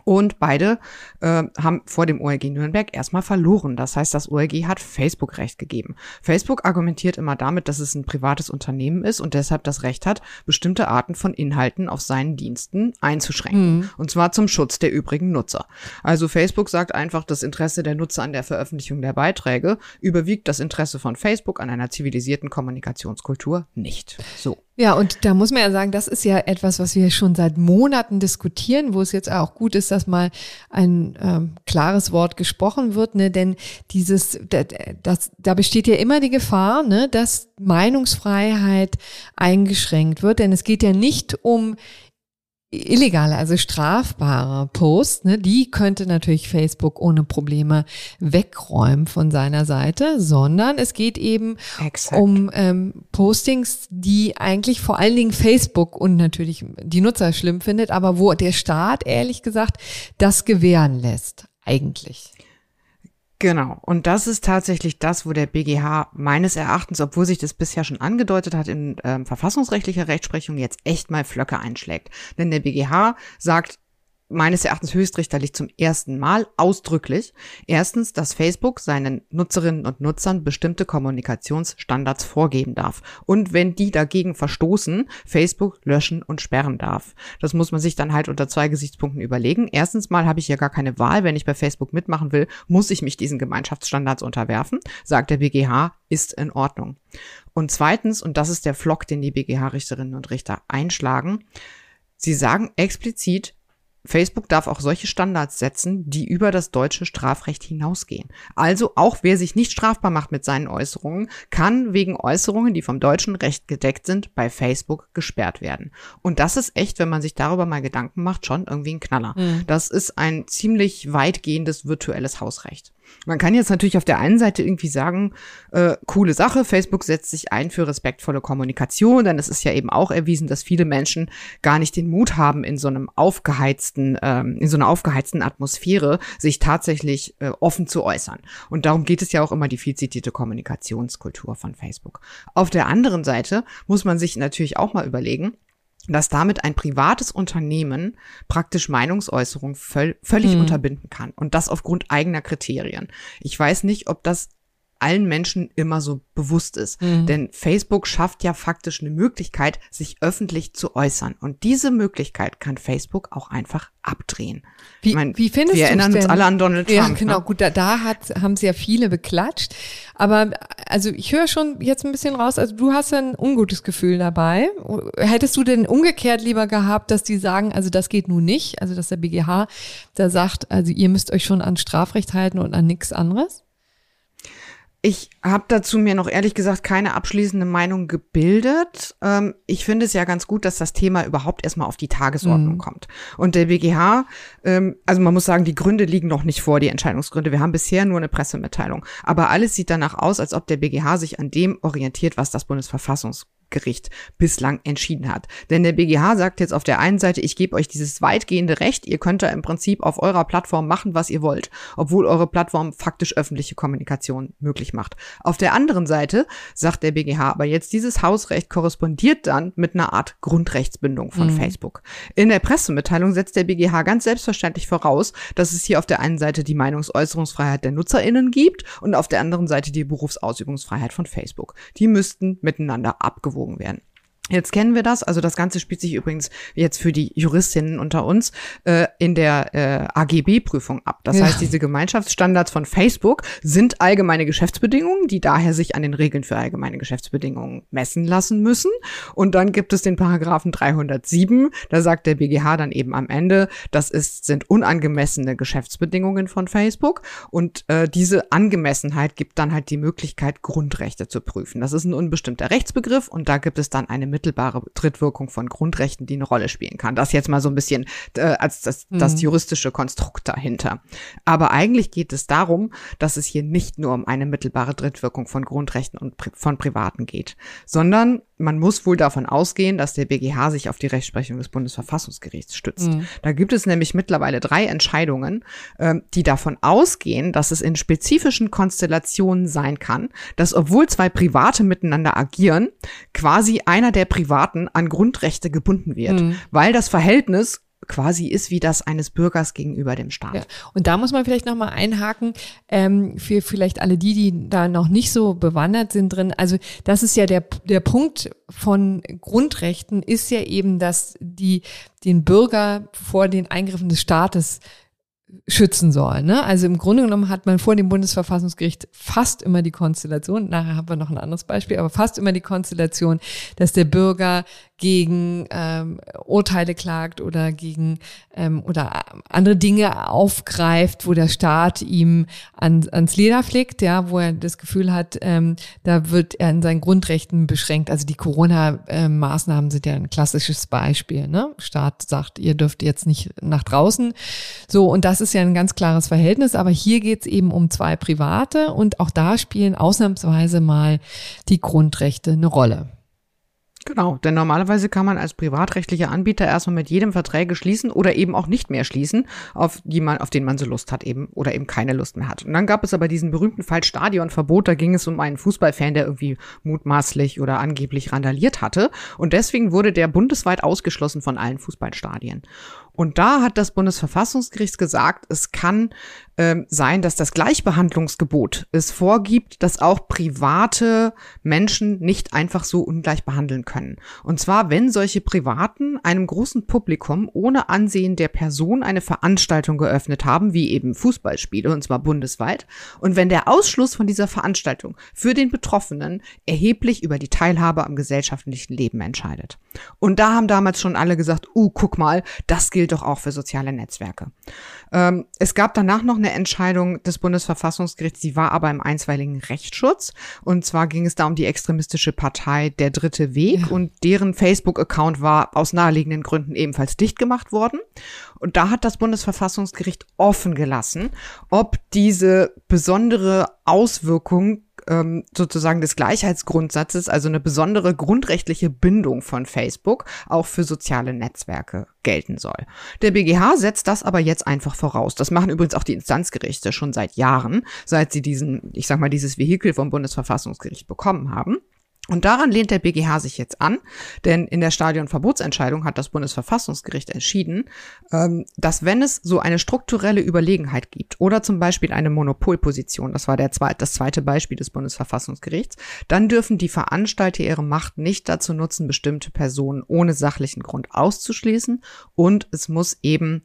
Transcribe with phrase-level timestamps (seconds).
[0.05, 0.79] Und beide
[1.21, 3.77] äh, haben vor dem ORG Nürnberg erstmal verloren.
[3.77, 5.97] Das heißt, das ORG hat Facebook Recht gegeben.
[6.23, 10.23] Facebook argumentiert immer damit, dass es ein privates Unternehmen ist und deshalb das Recht hat,
[10.47, 13.81] bestimmte Arten von Inhalten auf seinen Diensten einzuschränken.
[13.81, 13.91] Mhm.
[13.99, 15.67] Und zwar zum Schutz der übrigen Nutzer.
[16.03, 20.61] Also Facebook sagt einfach, das Interesse der Nutzer an der Veröffentlichung der Beiträge überwiegt das
[20.61, 24.17] Interesse von Facebook an einer zivilisierten Kommunikationskultur nicht.
[24.39, 24.57] So.
[24.75, 27.59] Ja, und da muss man ja sagen, das ist ja etwas, was wir schon seit
[27.59, 30.31] Monaten diskutieren, wo es jetzt auch gut ist, dass mal
[30.71, 33.31] ein ähm, klares Wort gesprochen wird, ne?
[33.31, 33.57] Denn
[33.91, 34.67] dieses, das,
[35.03, 38.97] das, da besteht ja immer die Gefahr, ne, dass Meinungsfreiheit
[39.37, 41.77] eingeschränkt wird, denn es geht ja nicht um
[42.73, 47.85] illegale, also strafbare Posts, ne, die könnte natürlich Facebook ohne Probleme
[48.19, 52.21] wegräumen von seiner Seite, sondern es geht eben Exakt.
[52.21, 57.91] um ähm, Postings, die eigentlich vor allen Dingen Facebook und natürlich die Nutzer schlimm findet,
[57.91, 59.77] aber wo der Staat ehrlich gesagt
[60.17, 62.32] das gewähren lässt, eigentlich.
[63.43, 63.77] Genau.
[63.83, 68.01] Und das ist tatsächlich das, wo der BGH meines Erachtens, obwohl sich das bisher schon
[68.01, 72.11] angedeutet hat in ähm, verfassungsrechtlicher Rechtsprechung, jetzt echt mal Flöcke einschlägt.
[72.39, 73.81] Denn der BGH sagt
[74.33, 77.33] meines Erachtens höchstrichterlich zum ersten Mal ausdrücklich.
[77.67, 83.03] Erstens, dass Facebook seinen Nutzerinnen und Nutzern bestimmte Kommunikationsstandards vorgeben darf.
[83.27, 87.15] Und wenn die dagegen verstoßen, Facebook löschen und sperren darf.
[87.41, 89.69] Das muss man sich dann halt unter zwei Gesichtspunkten überlegen.
[89.71, 91.25] Erstens mal habe ich ja gar keine Wahl.
[91.25, 94.81] Wenn ich bei Facebook mitmachen will, muss ich mich diesen Gemeinschaftsstandards unterwerfen.
[95.05, 96.97] Sagt der BGH, ist in Ordnung.
[97.55, 101.45] Und zweitens, und das ist der Flock, den die BGH-Richterinnen und Richter einschlagen,
[102.25, 103.57] Sie sagen explizit,
[104.05, 108.29] Facebook darf auch solche Standards setzen, die über das deutsche Strafrecht hinausgehen.
[108.57, 112.99] Also auch wer sich nicht strafbar macht mit seinen Äußerungen, kann wegen Äußerungen, die vom
[112.99, 115.93] deutschen Recht gedeckt sind, bei Facebook gesperrt werden.
[116.21, 119.35] Und das ist echt, wenn man sich darüber mal Gedanken macht, schon irgendwie ein Knaller.
[119.37, 119.65] Mhm.
[119.67, 122.93] Das ist ein ziemlich weitgehendes virtuelles Hausrecht.
[123.27, 125.33] Man kann jetzt natürlich auf der einen Seite irgendwie sagen,
[125.71, 129.91] äh, coole Sache, Facebook setzt sich ein für respektvolle Kommunikation, denn es ist ja eben
[129.91, 131.31] auch erwiesen, dass viele Menschen
[131.63, 136.19] gar nicht den Mut haben, in so einem aufgeheizten, ähm, in so einer aufgeheizten Atmosphäre
[136.39, 138.41] sich tatsächlich äh, offen zu äußern.
[138.71, 142.21] Und darum geht es ja auch immer die viel zitierte Kommunikationskultur von Facebook.
[142.55, 145.57] Auf der anderen Seite muss man sich natürlich auch mal überlegen,
[146.09, 148.17] dass damit ein privates Unternehmen
[148.49, 150.63] praktisch Meinungsäußerung völ völlig mhm.
[150.63, 153.09] unterbinden kann und das aufgrund eigener Kriterien.
[153.41, 154.49] Ich weiß nicht, ob das
[155.03, 157.03] allen Menschen immer so bewusst ist.
[157.03, 157.27] Mhm.
[157.27, 161.35] Denn Facebook schafft ja faktisch eine Möglichkeit, sich öffentlich zu äußern.
[161.41, 164.63] Und diese Möglichkeit kann Facebook auch einfach abdrehen.
[165.01, 166.99] Wie, ich mein, wie findest wir erinnern uns alle an Donald Trump.
[166.99, 167.45] Ja, genau, ne?
[167.45, 169.75] gut, da, da hat, haben sehr viele beklatscht.
[170.15, 170.51] Aber
[170.87, 174.71] also ich höre schon jetzt ein bisschen raus, also du hast ein ungutes Gefühl dabei.
[175.17, 178.95] Hättest du denn umgekehrt lieber gehabt, dass die sagen, also das geht nun nicht, also
[178.95, 179.67] dass der BGH
[180.15, 183.65] da sagt, also ihr müsst euch schon an Strafrecht halten und an nichts anderes?
[185.05, 189.17] Ich habe dazu mir noch ehrlich gesagt keine abschließende Meinung gebildet.
[189.21, 192.75] Ähm, ich finde es ja ganz gut, dass das Thema überhaupt erstmal auf die Tagesordnung
[192.75, 192.79] mhm.
[192.79, 193.09] kommt.
[193.37, 194.27] Und der BGH,
[194.63, 197.51] ähm, also man muss sagen, die Gründe liegen noch nicht vor, die Entscheidungsgründe.
[197.51, 199.05] Wir haben bisher nur eine Pressemitteilung.
[199.25, 202.65] Aber alles sieht danach aus, als ob der BGH sich an dem orientiert, was das
[202.65, 205.49] Bundesverfassungs Gericht bislang entschieden hat.
[205.71, 209.07] Denn der BGH sagt jetzt auf der einen Seite, ich gebe euch dieses weitgehende Recht,
[209.07, 212.93] ihr könnt da im Prinzip auf eurer Plattform machen, was ihr wollt, obwohl eure Plattform
[212.93, 215.17] faktisch öffentliche Kommunikation möglich macht.
[215.41, 220.13] Auf der anderen Seite sagt der BGH, aber jetzt dieses Hausrecht korrespondiert dann mit einer
[220.13, 221.57] Art Grundrechtsbindung von mhm.
[221.57, 222.03] Facebook.
[222.35, 226.39] In der Pressemitteilung setzt der BGH ganz selbstverständlich voraus, dass es hier auf der einen
[226.39, 231.75] Seite die Meinungsäußerungsfreiheit der NutzerInnen gibt und auf der anderen Seite die Berufsausübungsfreiheit von Facebook.
[231.97, 234.03] Die müssten miteinander abgewogen abgewogen werden.
[234.51, 238.27] Jetzt kennen wir das, also das Ganze spielt sich übrigens jetzt für die Juristinnen unter
[238.27, 238.51] uns
[238.83, 241.21] äh, in der äh, AGB-Prüfung ab.
[241.23, 241.47] Das ja.
[241.47, 246.57] heißt, diese Gemeinschaftsstandards von Facebook sind allgemeine Geschäftsbedingungen, die daher sich an den Regeln für
[246.57, 248.91] allgemeine Geschäftsbedingungen messen lassen müssen.
[249.37, 253.69] Und dann gibt es den Paragraphen 307, da sagt der BGH dann eben am Ende,
[253.93, 259.99] das ist, sind unangemessene Geschäftsbedingungen von Facebook und äh, diese Angemessenheit gibt dann halt die
[259.99, 261.81] Möglichkeit, Grundrechte zu prüfen.
[261.81, 266.27] Das ist ein unbestimmter Rechtsbegriff und da gibt es dann eine mittelbare Drittwirkung von Grundrechten,
[266.27, 267.15] die eine Rolle spielen kann.
[267.15, 268.07] Das jetzt mal so ein bisschen
[268.37, 269.19] äh, als das, mhm.
[269.19, 271.01] das juristische Konstrukt dahinter.
[271.45, 275.65] Aber eigentlich geht es darum, dass es hier nicht nur um eine mittelbare Drittwirkung von
[275.65, 280.71] Grundrechten und pri von Privaten geht, sondern man muss wohl davon ausgehen, dass der BGH
[280.71, 283.09] sich auf die Rechtsprechung des Bundesverfassungsgerichts stützt.
[283.09, 283.27] Mhm.
[283.43, 285.65] Da gibt es nämlich mittlerweile drei Entscheidungen,
[285.99, 291.83] äh, die davon ausgehen, dass es in spezifischen Konstellationen sein kann, dass obwohl zwei Private
[291.83, 292.91] miteinander agieren,
[293.35, 296.57] quasi einer der Privaten an Grundrechte gebunden wird, mhm.
[296.71, 300.55] weil das Verhältnis quasi ist wie das eines Bürgers gegenüber dem Staat.
[300.55, 300.63] Ja.
[300.95, 302.53] Und da muss man vielleicht nochmal einhaken,
[302.89, 306.53] ähm, für vielleicht alle die, die da noch nicht so bewandert sind drin.
[306.57, 311.83] Also das ist ja der, der Punkt von Grundrechten, ist ja eben, dass die
[312.25, 314.81] den Bürger vor den Eingriffen des Staates
[315.69, 316.43] schützen soll.
[316.43, 316.65] Ne?
[316.65, 321.09] Also im Grunde genommen hat man vor dem Bundesverfassungsgericht fast immer die Konstellation, nachher haben
[321.09, 323.39] wir noch ein anderes Beispiel, aber fast immer die Konstellation,
[323.77, 324.65] dass der Bürger
[325.03, 328.21] gegen ähm, Urteile klagt oder gegen
[328.55, 334.39] ähm, oder andere Dinge aufgreift, wo der Staat ihm an, ans Leder flickt, ja, wo
[334.39, 338.11] er das Gefühl hat, ähm, da wird er in seinen Grundrechten beschränkt.
[338.11, 341.49] Also die Corona-Maßnahmen sind ja ein klassisches Beispiel.
[341.49, 341.75] Ne?
[341.79, 344.33] Staat sagt, ihr dürft jetzt nicht nach draußen.
[344.89, 347.91] So, und das ist ja ein ganz klares Verhältnis, aber hier geht es eben um
[347.91, 351.21] zwei Private und auch da spielen ausnahmsweise mal
[351.69, 353.11] die Grundrechte eine Rolle.
[354.05, 358.55] Genau, denn normalerweise kann man als privatrechtlicher Anbieter erstmal mit jedem Verträge schließen oder eben
[358.55, 361.75] auch nicht mehr schließen, auf die man, auf den man so Lust hat eben oder
[361.75, 362.65] eben keine Lust mehr hat.
[362.65, 366.15] Und dann gab es aber diesen berühmten Fall Stadionverbot, da ging es um einen Fußballfan,
[366.15, 371.79] der irgendwie mutmaßlich oder angeblich randaliert hatte und deswegen wurde der bundesweit ausgeschlossen von allen
[371.79, 372.63] Fußballstadien.
[373.13, 376.11] Und da hat das Bundesverfassungsgericht gesagt, es kann
[376.57, 383.45] ähm, sein, dass das Gleichbehandlungsgebot es vorgibt, dass auch private Menschen nicht einfach so ungleich
[383.45, 384.17] behandeln können.
[384.43, 390.45] Und zwar, wenn solche Privaten einem großen Publikum ohne Ansehen der Person eine Veranstaltung geöffnet
[390.47, 392.87] haben, wie eben Fußballspiele, und zwar bundesweit,
[393.21, 398.17] und wenn der Ausschluss von dieser Veranstaltung für den Betroffenen erheblich über die Teilhabe am
[398.17, 399.79] gesellschaftlichen Leben entscheidet.
[400.19, 403.41] Und da haben damals schon alle gesagt, uh, guck mal, das gilt gilt doch auch
[403.41, 404.53] für soziale Netzwerke.
[405.13, 410.33] Ähm, es gab danach noch eine Entscheidung des Bundesverfassungsgerichts, die war aber im einstweiligen Rechtsschutz.
[410.63, 413.87] Und zwar ging es da um die extremistische Partei Der Dritte Weg ja.
[413.89, 418.01] und deren Facebook-Account war aus naheliegenden Gründen ebenfalls dicht gemacht worden.
[418.59, 421.31] Und da hat das Bundesverfassungsgericht offen gelassen,
[421.71, 430.25] ob diese besondere Auswirkung ähm, sozusagen des Gleichheitsgrundsatzes, also eine besondere grundrechtliche Bindung von Facebook,
[430.49, 432.87] auch für soziale Netzwerke gelten soll.
[433.21, 435.35] Der BGH setzt das aber jetzt einfach voraus.
[435.35, 439.31] Das machen übrigens auch die Instanzgerichte schon seit Jahren, seit sie diesen, ich sag mal,
[439.31, 441.79] dieses Vehikel vom Bundesverfassungsgericht bekommen haben.
[442.29, 443.99] Und daran lehnt der BGH sich jetzt an,
[444.45, 447.91] denn in der Stadionverbotsentscheidung hat das Bundesverfassungsgericht entschieden,
[448.31, 453.49] ähm, dass wenn es so eine strukturelle Überlegenheit gibt oder zum Beispiel eine Monopolposition, das
[453.49, 455.97] war der zweite, das zweite Beispiel des Bundesverfassungsgerichts,
[456.29, 462.05] dann dürfen die Veranstalter ihre Macht nicht dazu nutzen, bestimmte Personen ohne sachlichen Grund auszuschließen
[462.37, 463.65] und es muss eben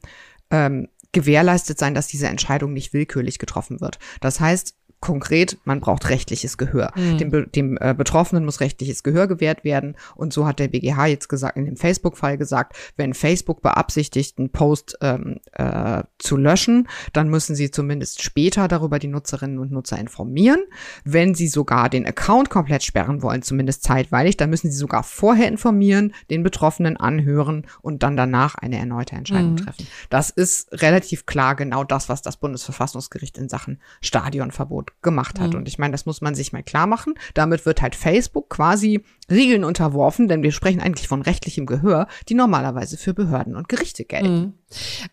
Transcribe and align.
ähm, 0.50 0.88
gewährleistet 1.12 1.78
sein, 1.78 1.94
dass 1.94 2.08
diese 2.08 2.26
Entscheidung 2.26 2.72
nicht 2.72 2.92
willkürlich 2.92 3.38
getroffen 3.38 3.80
wird. 3.80 4.00
Das 4.20 4.40
heißt, 4.40 4.74
konkret, 5.00 5.58
man 5.64 5.80
braucht 5.80 6.08
rechtliches 6.08 6.58
Gehör. 6.58 6.92
Mhm. 6.96 7.18
Dem, 7.18 7.52
dem 7.52 7.78
äh, 7.80 7.94
Betroffenen 7.94 8.44
muss 8.44 8.60
rechtliches 8.60 9.02
Gehör 9.02 9.28
gewährt 9.28 9.62
werden. 9.62 9.96
Und 10.16 10.32
so 10.32 10.46
hat 10.46 10.58
der 10.58 10.68
BGH 10.68 11.06
jetzt 11.06 11.28
gesagt, 11.28 11.56
in 11.56 11.66
dem 11.66 11.76
Facebook-Fall 11.76 12.36
gesagt, 12.36 12.76
wenn 12.96 13.14
Facebook 13.14 13.62
beabsichtigt, 13.62 14.38
einen 14.38 14.50
Post 14.50 14.98
ähm, 15.00 15.38
äh, 15.52 16.02
zu 16.18 16.36
löschen, 16.36 16.88
dann 17.12 17.28
müssen 17.28 17.54
sie 17.54 17.70
zumindest 17.70 18.22
später 18.22 18.66
darüber 18.66 18.98
die 18.98 19.06
Nutzerinnen 19.06 19.58
und 19.58 19.70
Nutzer 19.70 19.98
informieren. 19.98 20.60
Wenn 21.04 21.34
sie 21.34 21.48
sogar 21.48 21.88
den 21.88 22.06
Account 22.06 22.50
komplett 22.50 22.82
sperren 22.82 23.22
wollen, 23.22 23.42
zumindest 23.42 23.84
zeitweilig, 23.84 24.36
dann 24.36 24.50
müssen 24.50 24.70
sie 24.70 24.76
sogar 24.76 25.04
vorher 25.04 25.46
informieren, 25.46 26.12
den 26.28 26.42
Betroffenen 26.42 26.96
anhören 26.96 27.66
und 27.82 28.02
dann 28.02 28.16
danach 28.16 28.56
eine 28.56 28.78
erneute 28.78 29.14
Entscheidung 29.14 29.52
mhm. 29.52 29.58
treffen. 29.58 29.86
Das 30.10 30.30
ist 30.30 30.72
relativ 30.82 31.24
klar 31.24 31.54
genau 31.54 31.84
das, 31.84 32.08
was 32.08 32.20
das 32.20 32.36
Bundesverfassungsgericht 32.36 33.38
in 33.38 33.48
Sachen 33.48 33.80
Stadionverbot 34.00 34.87
gemacht 35.02 35.40
hat. 35.40 35.50
Mhm. 35.50 35.60
Und 35.60 35.68
ich 35.68 35.78
meine, 35.78 35.92
das 35.92 36.06
muss 36.06 36.20
man 36.20 36.34
sich 36.34 36.52
mal 36.52 36.62
klar 36.62 36.86
machen. 36.86 37.14
Damit 37.34 37.66
wird 37.66 37.82
halt 37.82 37.94
Facebook 37.94 38.50
quasi 38.50 39.02
Regeln 39.30 39.64
unterworfen, 39.64 40.28
denn 40.28 40.42
wir 40.42 40.52
sprechen 40.52 40.80
eigentlich 40.80 41.08
von 41.08 41.22
rechtlichem 41.22 41.66
Gehör, 41.66 42.08
die 42.28 42.34
normalerweise 42.34 42.96
für 42.96 43.14
Behörden 43.14 43.56
und 43.56 43.68
Gerichte 43.68 44.04
gelten. 44.04 44.38
Mhm. 44.38 44.52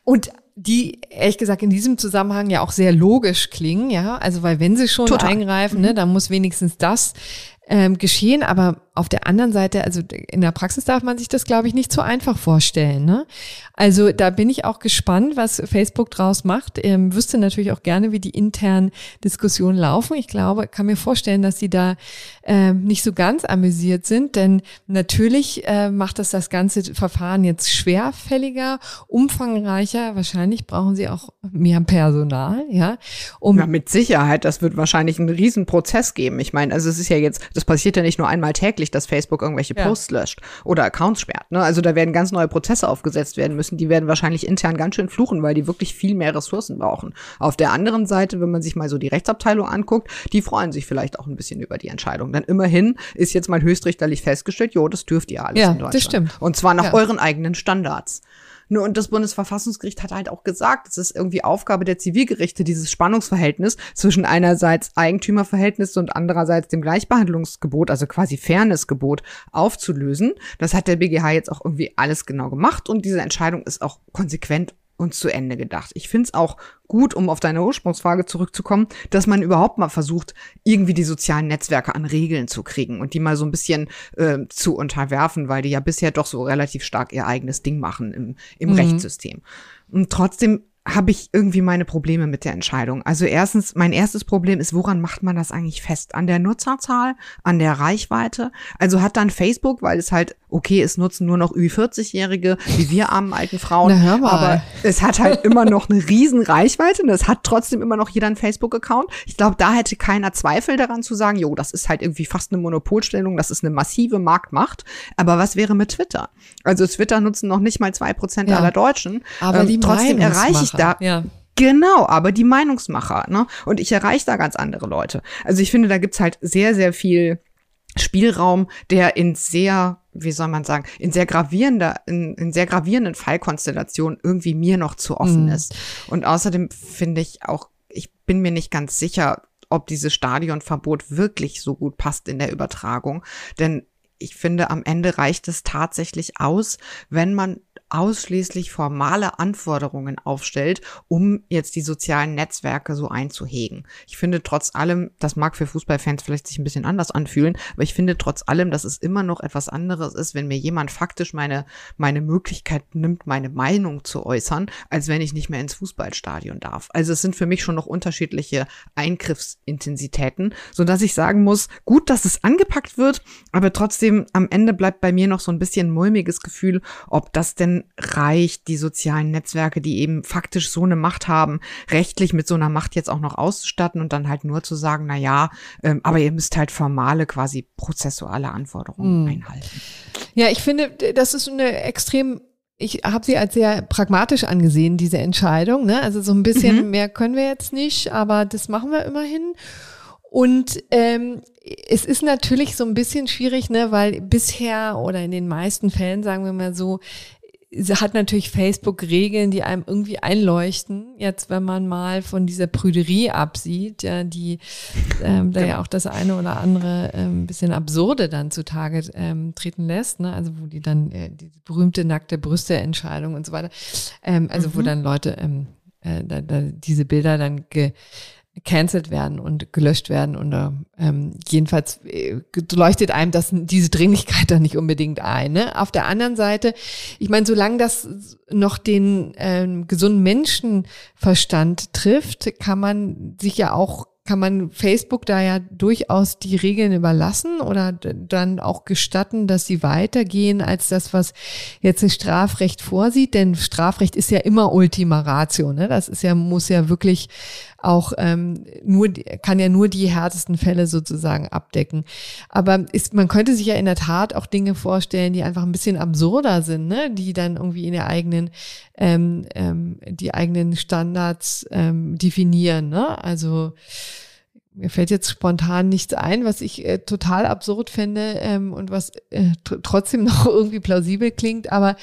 Und 0.03 0.31
die 0.57 1.01
ehrlich 1.09 1.37
gesagt 1.37 1.63
in 1.63 1.69
diesem 1.69 1.97
Zusammenhang 1.97 2.49
ja 2.49 2.61
auch 2.61 2.71
sehr 2.71 2.93
logisch 2.93 3.49
klingen, 3.49 3.89
ja, 3.89 4.17
also 4.17 4.41
weil 4.41 4.61
wenn 4.61 4.77
sie 4.77 4.87
schon 4.87 5.07
Total. 5.07 5.29
eingreifen, 5.29 5.81
ne, 5.81 5.91
mhm. 5.91 5.95
dann 5.95 6.13
muss 6.13 6.29
wenigstens 6.29 6.77
das 6.77 7.13
ähm, 7.67 7.97
geschehen, 7.97 8.43
aber 8.43 8.81
auf 8.95 9.09
der 9.09 9.27
anderen 9.27 9.51
Seite, 9.51 9.83
also 9.83 10.01
in 10.29 10.39
der 10.39 10.53
Praxis 10.53 10.85
darf 10.85 11.03
man 11.03 11.17
sich 11.17 11.27
das, 11.27 11.43
glaube 11.43 11.67
ich, 11.67 11.73
nicht 11.73 11.91
so 11.91 11.99
einfach 11.99 12.37
vorstellen. 12.37 13.03
Ne? 13.03 13.25
Also 13.73 14.13
da 14.13 14.29
bin 14.29 14.49
ich 14.49 14.63
auch 14.63 14.79
gespannt, 14.79 15.35
was 15.35 15.61
Facebook 15.65 16.09
draus 16.11 16.45
macht. 16.45 16.79
Ähm, 16.81 17.13
wüsste 17.13 17.37
natürlich 17.37 17.73
auch 17.73 17.83
gerne, 17.83 18.13
wie 18.13 18.21
die 18.21 18.29
internen 18.29 18.91
Diskussionen 19.21 19.77
laufen. 19.77 20.15
Ich 20.15 20.27
glaube, 20.27 20.67
kann 20.67 20.85
mir 20.85 20.95
vorstellen, 20.95 21.41
dass 21.41 21.59
sie 21.59 21.69
da 21.69 21.97
ähm, 22.43 22.85
nicht 22.85 23.03
so 23.03 23.11
ganz 23.11 23.43
amüsiert 23.43 24.05
sind, 24.05 24.37
denn 24.37 24.61
natürlich 24.87 25.67
äh, 25.67 25.91
macht 25.91 26.17
das 26.17 26.29
das 26.29 26.49
ganze 26.49 26.93
Verfahren 26.93 27.43
jetzt 27.43 27.69
schwerfälliger, 27.69 28.79
umfangreicher. 29.07 30.15
Wahrscheinlich 30.15 30.67
brauchen 30.67 30.95
sie 30.95 31.09
auch 31.09 31.29
mehr 31.51 31.81
Personal, 31.81 32.63
ja. 32.69 32.97
Um 33.41 33.57
ja, 33.57 33.67
mit 33.67 33.89
Sicherheit. 33.89 34.45
Das 34.45 34.61
wird 34.61 34.77
wahrscheinlich 34.77 35.19
einen 35.19 35.29
Riesenprozess 35.29 36.13
geben. 36.13 36.39
Ich 36.39 36.53
meine, 36.53 36.73
also 36.73 36.89
es 36.89 36.97
ist 36.97 37.09
ja 37.09 37.17
jetzt, 37.17 37.41
das 37.55 37.65
passiert 37.65 37.97
ja 37.97 38.03
nicht 38.03 38.19
nur 38.19 38.27
einmal 38.27 38.53
täglich 38.53 38.91
dass 38.91 39.05
Facebook 39.05 39.41
irgendwelche 39.41 39.75
ja. 39.75 39.85
Posts 39.85 40.11
löscht 40.11 40.41
oder 40.63 40.83
Accounts 40.83 41.21
sperrt. 41.21 41.51
Ne? 41.51 41.61
Also 41.61 41.81
da 41.81 41.95
werden 41.95 42.13
ganz 42.13 42.31
neue 42.31 42.47
Prozesse 42.47 42.87
aufgesetzt 42.87 43.37
werden 43.37 43.55
müssen. 43.55 43.77
Die 43.77 43.89
werden 43.89 44.07
wahrscheinlich 44.07 44.47
intern 44.47 44.77
ganz 44.77 44.95
schön 44.95 45.09
fluchen, 45.09 45.41
weil 45.43 45.53
die 45.53 45.67
wirklich 45.67 45.95
viel 45.95 46.15
mehr 46.15 46.35
Ressourcen 46.35 46.77
brauchen. 46.77 47.13
Auf 47.39 47.57
der 47.57 47.71
anderen 47.71 48.05
Seite, 48.05 48.39
wenn 48.41 48.51
man 48.51 48.61
sich 48.61 48.75
mal 48.75 48.89
so 48.89 48.97
die 48.97 49.07
Rechtsabteilung 49.07 49.67
anguckt, 49.67 50.09
die 50.31 50.41
freuen 50.41 50.71
sich 50.71 50.85
vielleicht 50.85 51.19
auch 51.19 51.27
ein 51.27 51.35
bisschen 51.35 51.59
über 51.59 51.77
die 51.77 51.87
Entscheidung. 51.87 52.31
Denn 52.31 52.43
immerhin 52.43 52.95
ist 53.13 53.33
jetzt 53.33 53.49
mal 53.49 53.61
höchstrichterlich 53.61 54.21
festgestellt, 54.21 54.73
jo, 54.73 54.87
das 54.87 55.05
dürft 55.05 55.31
ihr 55.31 55.45
alles 55.45 55.61
ja, 55.61 55.71
in 55.71 55.79
Deutschland. 55.79 55.95
Das 55.95 56.03
stimmt. 56.03 56.37
Und 56.39 56.55
zwar 56.55 56.73
nach 56.73 56.85
ja. 56.85 56.93
euren 56.93 57.19
eigenen 57.19 57.55
Standards. 57.55 58.21
Nur 58.69 58.83
und 58.83 58.97
das 58.97 59.09
Bundesverfassungsgericht 59.09 60.03
hat 60.03 60.11
halt 60.11 60.29
auch 60.29 60.43
gesagt, 60.43 60.87
es 60.87 60.97
ist 60.97 61.15
irgendwie 61.15 61.43
Aufgabe 61.43 61.85
der 61.85 61.97
Zivilgerichte, 61.97 62.63
dieses 62.63 62.89
Spannungsverhältnis 62.91 63.77
zwischen 63.93 64.25
einerseits 64.25 64.91
Eigentümerverhältnis 64.95 65.95
und 65.97 66.15
andererseits 66.15 66.67
dem 66.67 66.81
Gleichbehandlungsgebot, 66.81 67.89
also 67.91 68.07
quasi 68.07 68.37
Fairnessgebot, 68.37 69.23
aufzulösen. 69.51 70.33
Das 70.57 70.73
hat 70.73 70.87
der 70.87 70.95
BGH 70.95 71.31
jetzt 71.31 71.51
auch 71.51 71.63
irgendwie 71.63 71.93
alles 71.95 72.25
genau 72.25 72.49
gemacht 72.49 72.89
und 72.89 73.05
diese 73.05 73.21
Entscheidung 73.21 73.63
ist 73.63 73.81
auch 73.81 73.99
konsequent 74.11 74.73
und 74.97 75.13
zu 75.13 75.29
Ende 75.29 75.57
gedacht. 75.57 75.91
Ich 75.93 76.07
finde 76.07 76.27
es 76.27 76.33
auch 76.33 76.57
gut, 76.87 77.13
um 77.13 77.29
auf 77.29 77.39
deine 77.39 77.63
Ursprungsfrage 77.63 78.25
zurückzukommen, 78.25 78.87
dass 79.09 79.27
man 79.27 79.41
überhaupt 79.41 79.77
mal 79.77 79.89
versucht, 79.89 80.33
irgendwie 80.63 80.93
die 80.93 81.03
sozialen 81.03 81.47
Netzwerke 81.47 81.95
an 81.95 82.05
Regeln 82.05 82.47
zu 82.47 82.63
kriegen 82.63 83.01
und 83.01 83.13
die 83.13 83.19
mal 83.19 83.35
so 83.35 83.45
ein 83.45 83.51
bisschen 83.51 83.89
äh, 84.17 84.39
zu 84.49 84.75
unterwerfen, 84.75 85.47
weil 85.49 85.61
die 85.61 85.69
ja 85.69 85.79
bisher 85.79 86.11
doch 86.11 86.25
so 86.25 86.43
relativ 86.43 86.83
stark 86.83 87.11
ihr 87.13 87.27
eigenes 87.27 87.61
Ding 87.63 87.79
machen 87.79 88.13
im, 88.13 88.35
im 88.59 88.69
mhm. 88.69 88.75
Rechtssystem. 88.75 89.41
Und 89.91 90.09
trotzdem 90.09 90.63
habe 90.87 91.09
ich 91.09 91.29
irgendwie 91.33 91.61
meine 91.61 91.83
Probleme 91.83 92.27
mit 92.27 92.45
der 92.45 92.53
Entscheidung. 92.53 93.01
Also 93.03 93.25
erstens, 93.25 93.73
mein 93.73 93.91
erstes 93.91 94.23
Problem 94.23 94.59
ist, 94.59 94.73
woran 94.73 95.01
macht 95.01 95.23
man 95.23 95.35
das 95.35 95.51
eigentlich 95.51 95.81
fest? 95.81 96.13
An 96.13 96.27
der 96.27 96.37
Nutzerzahl, 96.37 97.15
an 97.43 97.57
der 97.57 97.73
Reichweite? 97.73 98.51
Also 98.77 99.01
hat 99.01 99.17
dann 99.17 99.31
Facebook, 99.31 99.81
weil 99.81 99.97
es 99.97 100.11
halt, 100.11 100.35
okay, 100.55 100.81
es 100.81 100.97
nutzen 100.97 101.27
nur 101.27 101.37
noch 101.37 101.51
Ü40-Jährige, 101.53 102.57
wie 102.77 102.89
wir 102.89 103.11
armen 103.11 103.33
alten 103.33 103.59
Frauen, 103.59 103.91
Na, 103.93 103.99
hör 103.99 104.17
mal. 104.17 104.31
aber 104.31 104.63
es 104.83 105.01
hat 105.01 105.19
halt 105.19 105.43
immer 105.43 105.65
noch 105.65 105.89
eine 105.89 106.07
riesen 106.07 106.41
Reichweite 106.41 107.03
und 107.03 107.09
es 107.09 107.27
hat 107.27 107.39
trotzdem 107.43 107.81
immer 107.81 107.97
noch 107.97 108.07
jeder 108.07 108.27
einen 108.27 108.37
Facebook-Account. 108.37 109.09
Ich 109.25 109.35
glaube, 109.35 109.57
da 109.57 109.73
hätte 109.73 109.97
keiner 109.97 110.31
Zweifel 110.31 110.77
daran 110.77 111.03
zu 111.03 111.13
sagen, 111.13 111.37
jo, 111.37 111.55
das 111.55 111.71
ist 111.71 111.89
halt 111.89 112.01
irgendwie 112.01 112.25
fast 112.25 112.53
eine 112.53 112.61
Monopolstellung, 112.61 113.35
das 113.35 113.51
ist 113.51 113.65
eine 113.65 113.73
massive 113.73 114.17
Marktmacht. 114.17 114.85
Aber 115.17 115.37
was 115.37 115.57
wäre 115.57 115.75
mit 115.75 115.89
Twitter? 115.89 116.29
Also 116.63 116.87
Twitter 116.87 117.19
nutzen 117.19 117.49
noch 117.49 117.59
nicht 117.59 117.81
mal 117.81 117.93
zwei 117.93 118.13
Prozent 118.13 118.49
ja. 118.49 118.57
aller 118.57 118.71
Deutschen. 118.71 119.25
Aber 119.41 119.61
ähm, 119.61 119.67
die 119.67 119.79
trotzdem 119.81 120.19
erreiche 120.19 120.63
ich 120.63 120.71
da. 120.71 120.95
Ja. 121.01 121.23
Genau, 121.57 122.05
aber 122.07 122.31
die 122.31 122.43
Meinungsmacher, 122.43 123.25
ne? 123.29 123.47
Und 123.65 123.79
ich 123.79 123.91
erreiche 123.91 124.25
da 124.25 124.35
ganz 124.35 124.55
andere 124.57 124.87
Leute. 124.87 125.21
Also 125.45 125.61
ich 125.61 125.71
finde, 125.71 125.87
da 125.87 125.97
gibt's 125.97 126.19
halt 126.19 126.37
sehr, 126.41 126.75
sehr 126.75 126.91
viel 126.91 127.39
Spielraum, 127.97 128.67
der 128.89 129.17
in 129.17 129.35
sehr, 129.35 130.01
wie 130.13 130.31
soll 130.31 130.47
man 130.47 130.63
sagen, 130.63 130.85
in 130.99 131.11
sehr 131.11 131.25
gravierender, 131.25 132.01
in, 132.07 132.35
in 132.35 132.51
sehr 132.51 132.65
gravierenden 132.65 133.15
Fallkonstellationen 133.15 134.19
irgendwie 134.21 134.53
mir 134.53 134.77
noch 134.77 134.95
zu 134.95 135.17
offen 135.17 135.45
mhm. 135.45 135.51
ist. 135.51 135.75
Und 136.07 136.25
außerdem 136.25 136.69
finde 136.71 137.21
ich 137.21 137.43
auch, 137.43 137.69
ich 137.89 138.13
bin 138.25 138.41
mir 138.41 138.51
nicht 138.51 138.71
ganz 138.71 138.99
sicher, 138.99 139.43
ob 139.69 139.87
dieses 139.87 140.13
Stadionverbot 140.13 141.11
wirklich 141.11 141.61
so 141.61 141.75
gut 141.75 141.97
passt 141.97 142.27
in 142.27 142.39
der 142.39 142.51
Übertragung. 142.51 143.23
Denn 143.59 143.85
ich 144.17 144.35
finde, 144.35 144.69
am 144.69 144.83
Ende 144.83 145.17
reicht 145.17 145.47
es 145.47 145.63
tatsächlich 145.63 146.39
aus, 146.39 146.77
wenn 147.09 147.33
man 147.33 147.59
ausschließlich 147.95 148.71
formale 148.71 149.39
Anforderungen 149.39 150.17
aufstellt, 150.19 150.81
um 151.07 151.43
jetzt 151.47 151.77
die 151.77 151.81
sozialen 151.81 152.35
Netzwerke 152.35 152.93
so 152.93 153.07
einzuhegen. 153.07 153.87
Ich 154.05 154.17
finde 154.17 154.43
trotz 154.43 154.75
allem, 154.75 155.11
das 155.19 155.37
mag 155.37 155.55
für 155.55 155.65
Fußballfans 155.65 156.21
vielleicht 156.21 156.47
sich 156.47 156.59
ein 156.59 156.65
bisschen 156.65 156.83
anders 156.83 157.11
anfühlen, 157.11 157.57
aber 157.73 157.83
ich 157.83 157.93
finde 157.93 158.17
trotz 158.17 158.43
allem, 158.45 158.69
dass 158.69 158.83
es 158.83 158.97
immer 158.97 159.23
noch 159.23 159.39
etwas 159.39 159.69
anderes 159.69 160.13
ist, 160.13 160.35
wenn 160.35 160.49
mir 160.49 160.57
jemand 160.57 160.91
faktisch 160.91 161.33
meine, 161.33 161.65
meine 161.95 162.19
Möglichkeit 162.19 162.83
nimmt, 162.93 163.27
meine 163.27 163.49
Meinung 163.49 164.03
zu 164.03 164.25
äußern, 164.25 164.69
als 164.89 165.07
wenn 165.07 165.21
ich 165.21 165.33
nicht 165.33 165.49
mehr 165.49 165.61
ins 165.61 165.75
Fußballstadion 165.75 166.59
darf. 166.59 166.89
Also 166.91 167.13
es 167.13 167.21
sind 167.21 167.35
für 167.35 167.45
mich 167.45 167.63
schon 167.63 167.75
noch 167.75 167.85
unterschiedliche 167.85 168.67
Eingriffsintensitäten, 168.95 170.53
so 170.73 170.83
dass 170.83 171.01
ich 171.01 171.13
sagen 171.13 171.43
muss, 171.43 171.69
gut, 171.85 172.09
dass 172.09 172.25
es 172.25 172.43
angepackt 172.43 172.97
wird, 172.97 173.21
aber 173.53 173.71
trotzdem 173.71 174.25
am 174.33 174.49
Ende 174.49 174.73
bleibt 174.73 174.99
bei 174.99 175.13
mir 175.13 175.27
noch 175.27 175.39
so 175.39 175.53
ein 175.53 175.59
bisschen 175.59 175.91
mulmiges 175.91 176.41
Gefühl, 176.41 176.81
ob 177.07 177.31
das 177.31 177.55
denn 177.55 177.84
reicht, 177.97 178.67
die 178.67 178.77
sozialen 178.77 179.31
Netzwerke, 179.31 179.81
die 179.81 179.99
eben 179.99 180.23
faktisch 180.23 180.69
so 180.69 180.83
eine 180.83 180.95
Macht 180.95 181.27
haben, 181.27 181.59
rechtlich 181.89 182.33
mit 182.33 182.47
so 182.47 182.55
einer 182.55 182.69
Macht 182.69 182.95
jetzt 182.95 183.09
auch 183.09 183.19
noch 183.19 183.37
auszustatten 183.37 184.01
und 184.01 184.13
dann 184.13 184.27
halt 184.29 184.43
nur 184.43 184.63
zu 184.63 184.75
sagen, 184.75 185.05
na 185.07 185.15
ja, 185.15 185.49
ähm, 185.83 186.01
aber 186.03 186.19
ihr 186.19 186.31
müsst 186.31 186.57
halt 186.57 186.71
formale, 186.71 187.25
quasi 187.25 187.67
prozessuale 187.77 188.51
Anforderungen 188.51 189.27
hm. 189.27 189.33
einhalten. 189.33 189.81
Ja, 190.33 190.49
ich 190.49 190.61
finde, 190.61 190.91
das 191.13 191.33
ist 191.33 191.49
eine 191.49 191.81
extrem 191.83 192.41
ich 192.77 193.03
habe 193.05 193.25
sie 193.25 193.37
als 193.37 193.53
sehr 193.53 193.81
pragmatisch 193.83 194.43
angesehen, 194.43 194.97
diese 194.97 195.17
Entscheidung. 195.17 195.85
Ne? 195.85 196.01
Also 196.01 196.21
so 196.21 196.33
ein 196.33 196.43
bisschen 196.43 196.83
mhm. 196.83 196.89
mehr 196.89 197.07
können 197.07 197.35
wir 197.37 197.47
jetzt 197.47 197.71
nicht, 197.71 198.11
aber 198.11 198.43
das 198.43 198.67
machen 198.67 198.91
wir 198.91 199.05
immerhin. 199.05 199.53
Und 200.29 200.83
ähm, 200.91 201.41
es 201.87 202.03
ist 202.03 202.21
natürlich 202.21 202.75
so 202.75 202.83
ein 202.83 202.93
bisschen 202.93 203.27
schwierig, 203.27 203.69
ne, 203.69 203.91
weil 203.91 204.19
bisher 204.19 204.97
oder 204.97 205.21
in 205.21 205.31
den 205.31 205.47
meisten 205.47 205.89
Fällen, 205.89 206.23
sagen 206.23 206.43
wir 206.43 206.51
mal 206.51 206.75
so, 206.75 206.99
hat 207.75 208.13
natürlich 208.13 208.49
Facebook 208.49 209.03
Regeln, 209.03 209.51
die 209.51 209.63
einem 209.63 209.83
irgendwie 209.85 210.19
einleuchten. 210.19 211.15
Jetzt, 211.17 211.49
wenn 211.49 211.63
man 211.63 211.87
mal 211.87 212.21
von 212.21 212.45
dieser 212.45 212.67
Prüderie 212.67 213.31
absieht, 213.31 214.03
ja, 214.03 214.23
die 214.23 214.59
ähm, 215.21 215.51
da 215.51 215.59
ja 215.59 215.65
genau. 215.65 215.79
auch 215.79 215.87
das 215.87 216.07
eine 216.07 216.37
oder 216.37 216.57
andere 216.57 217.11
ähm, 217.13 217.47
bisschen 217.47 217.73
absurde 217.73 218.29
dann 218.29 218.51
zutage 218.51 219.01
ähm, 219.13 219.53
treten 219.55 219.87
lässt, 219.87 220.19
ne? 220.19 220.33
Also 220.33 220.51
wo 220.59 220.67
die 220.67 220.79
dann 220.79 221.11
äh, 221.11 221.29
die 221.29 221.51
berühmte 221.65 222.05
nackte 222.05 222.37
Brüste-Entscheidung 222.37 223.33
und 223.33 223.45
so 223.45 223.51
weiter, 223.51 223.69
ähm, 224.23 224.47
also 224.51 224.69
mhm. 224.69 224.75
wo 224.75 224.81
dann 224.81 225.03
Leute 225.03 225.35
ähm, 225.39 225.67
äh, 226.01 226.23
da, 226.23 226.41
da 226.41 226.61
diese 226.61 227.03
Bilder 227.03 227.37
dann 227.37 227.65
ge, 227.69 227.91
cancelled 228.63 229.11
werden 229.11 229.39
und 229.39 229.73
gelöscht 229.73 230.09
werden 230.09 230.35
und 230.35 230.53
ähm, 230.97 231.33
jedenfalls 231.47 231.99
äh, 232.05 232.39
leuchtet 232.73 233.11
einem 233.11 233.31
das 233.31 233.49
diese 233.51 233.89
Dringlichkeit 233.89 234.45
dann 234.51 234.61
nicht 234.61 234.77
unbedingt 234.77 235.19
ein. 235.19 235.53
Ne? 235.53 235.79
Auf 235.79 235.91
der 235.91 236.05
anderen 236.05 236.35
Seite, 236.35 236.73
ich 237.19 237.29
meine, 237.29 237.45
solange 237.45 237.77
das 237.77 238.07
noch 238.49 238.77
den 238.77 239.33
ähm, 239.37 239.87
gesunden 239.87 240.23
Menschenverstand 240.23 241.93
trifft, 241.93 242.59
kann 242.59 242.79
man 242.79 243.35
sich 243.39 243.57
ja 243.57 243.73
auch 243.73 244.07
kann 244.27 244.39
man 244.39 244.71
Facebook 244.71 245.27
da 245.27 245.39
ja 245.39 245.59
durchaus 245.59 246.39
die 246.39 246.55
Regeln 246.55 246.91
überlassen 246.91 247.61
oder 247.61 247.91
dann 247.91 248.59
auch 248.59 248.83
gestatten, 248.83 249.45
dass 249.45 249.67
sie 249.67 249.83
weitergehen 249.83 250.63
als 250.63 250.89
das, 250.89 251.13
was 251.13 251.33
jetzt 251.79 252.01
das 252.01 252.15
Strafrecht 252.15 252.81
vorsieht. 252.81 253.35
Denn 253.35 253.53
Strafrecht 253.53 254.15
ist 254.15 254.31
ja 254.31 254.39
immer 254.39 254.73
Ultima 254.73 255.19
Ratio. 255.19 255.73
Ne? 255.73 255.87
Das 255.87 256.09
ist 256.09 256.23
ja, 256.23 256.33
muss 256.33 256.69
ja 256.69 256.89
wirklich 256.89 257.29
auch 257.85 258.13
ähm, 258.17 258.63
nur, 258.83 259.09
kann 259.41 259.59
ja 259.59 259.69
nur 259.69 259.87
die 259.87 260.07
härtesten 260.07 260.57
Fälle 260.57 260.87
sozusagen 260.87 261.47
abdecken. 261.49 262.03
Aber 262.49 262.85
ist, 262.91 263.13
man 263.13 263.27
könnte 263.27 263.55
sich 263.55 263.67
ja 263.67 263.75
in 263.75 263.85
der 263.85 263.95
Tat 263.95 264.33
auch 264.33 264.45
Dinge 264.45 264.75
vorstellen, 264.75 265.33
die 265.33 265.43
einfach 265.43 265.63
ein 265.63 265.71
bisschen 265.71 265.97
absurder 265.97 266.61
sind, 266.61 266.87
ne? 266.87 267.11
die 267.11 267.33
dann 267.33 267.57
irgendwie 267.57 267.85
in 267.85 267.93
der 267.93 268.07
eigenen, 268.07 268.49
ähm, 268.97 269.45
ähm, 269.53 269.99
die 270.07 270.33
eigenen 270.33 270.75
Standards 270.75 271.65
ähm, 271.71 272.17
definieren. 272.17 272.89
Ne? 272.89 273.23
Also 273.23 273.73
mir 274.75 274.89
fällt 274.89 275.09
jetzt 275.09 275.29
spontan 275.29 275.89
nichts 275.89 276.13
ein, 276.13 276.43
was 276.43 276.61
ich 276.61 276.85
äh, 276.85 276.99
total 276.99 277.45
absurd 277.45 277.89
finde 277.89 278.39
ähm, 278.39 278.73
und 278.73 278.91
was 278.91 279.11
äh, 279.29 279.51
trotzdem 279.83 280.23
noch 280.25 280.45
irgendwie 280.45 280.79
plausibel 280.79 281.31
klingt. 281.31 281.71
Aber 281.71 281.95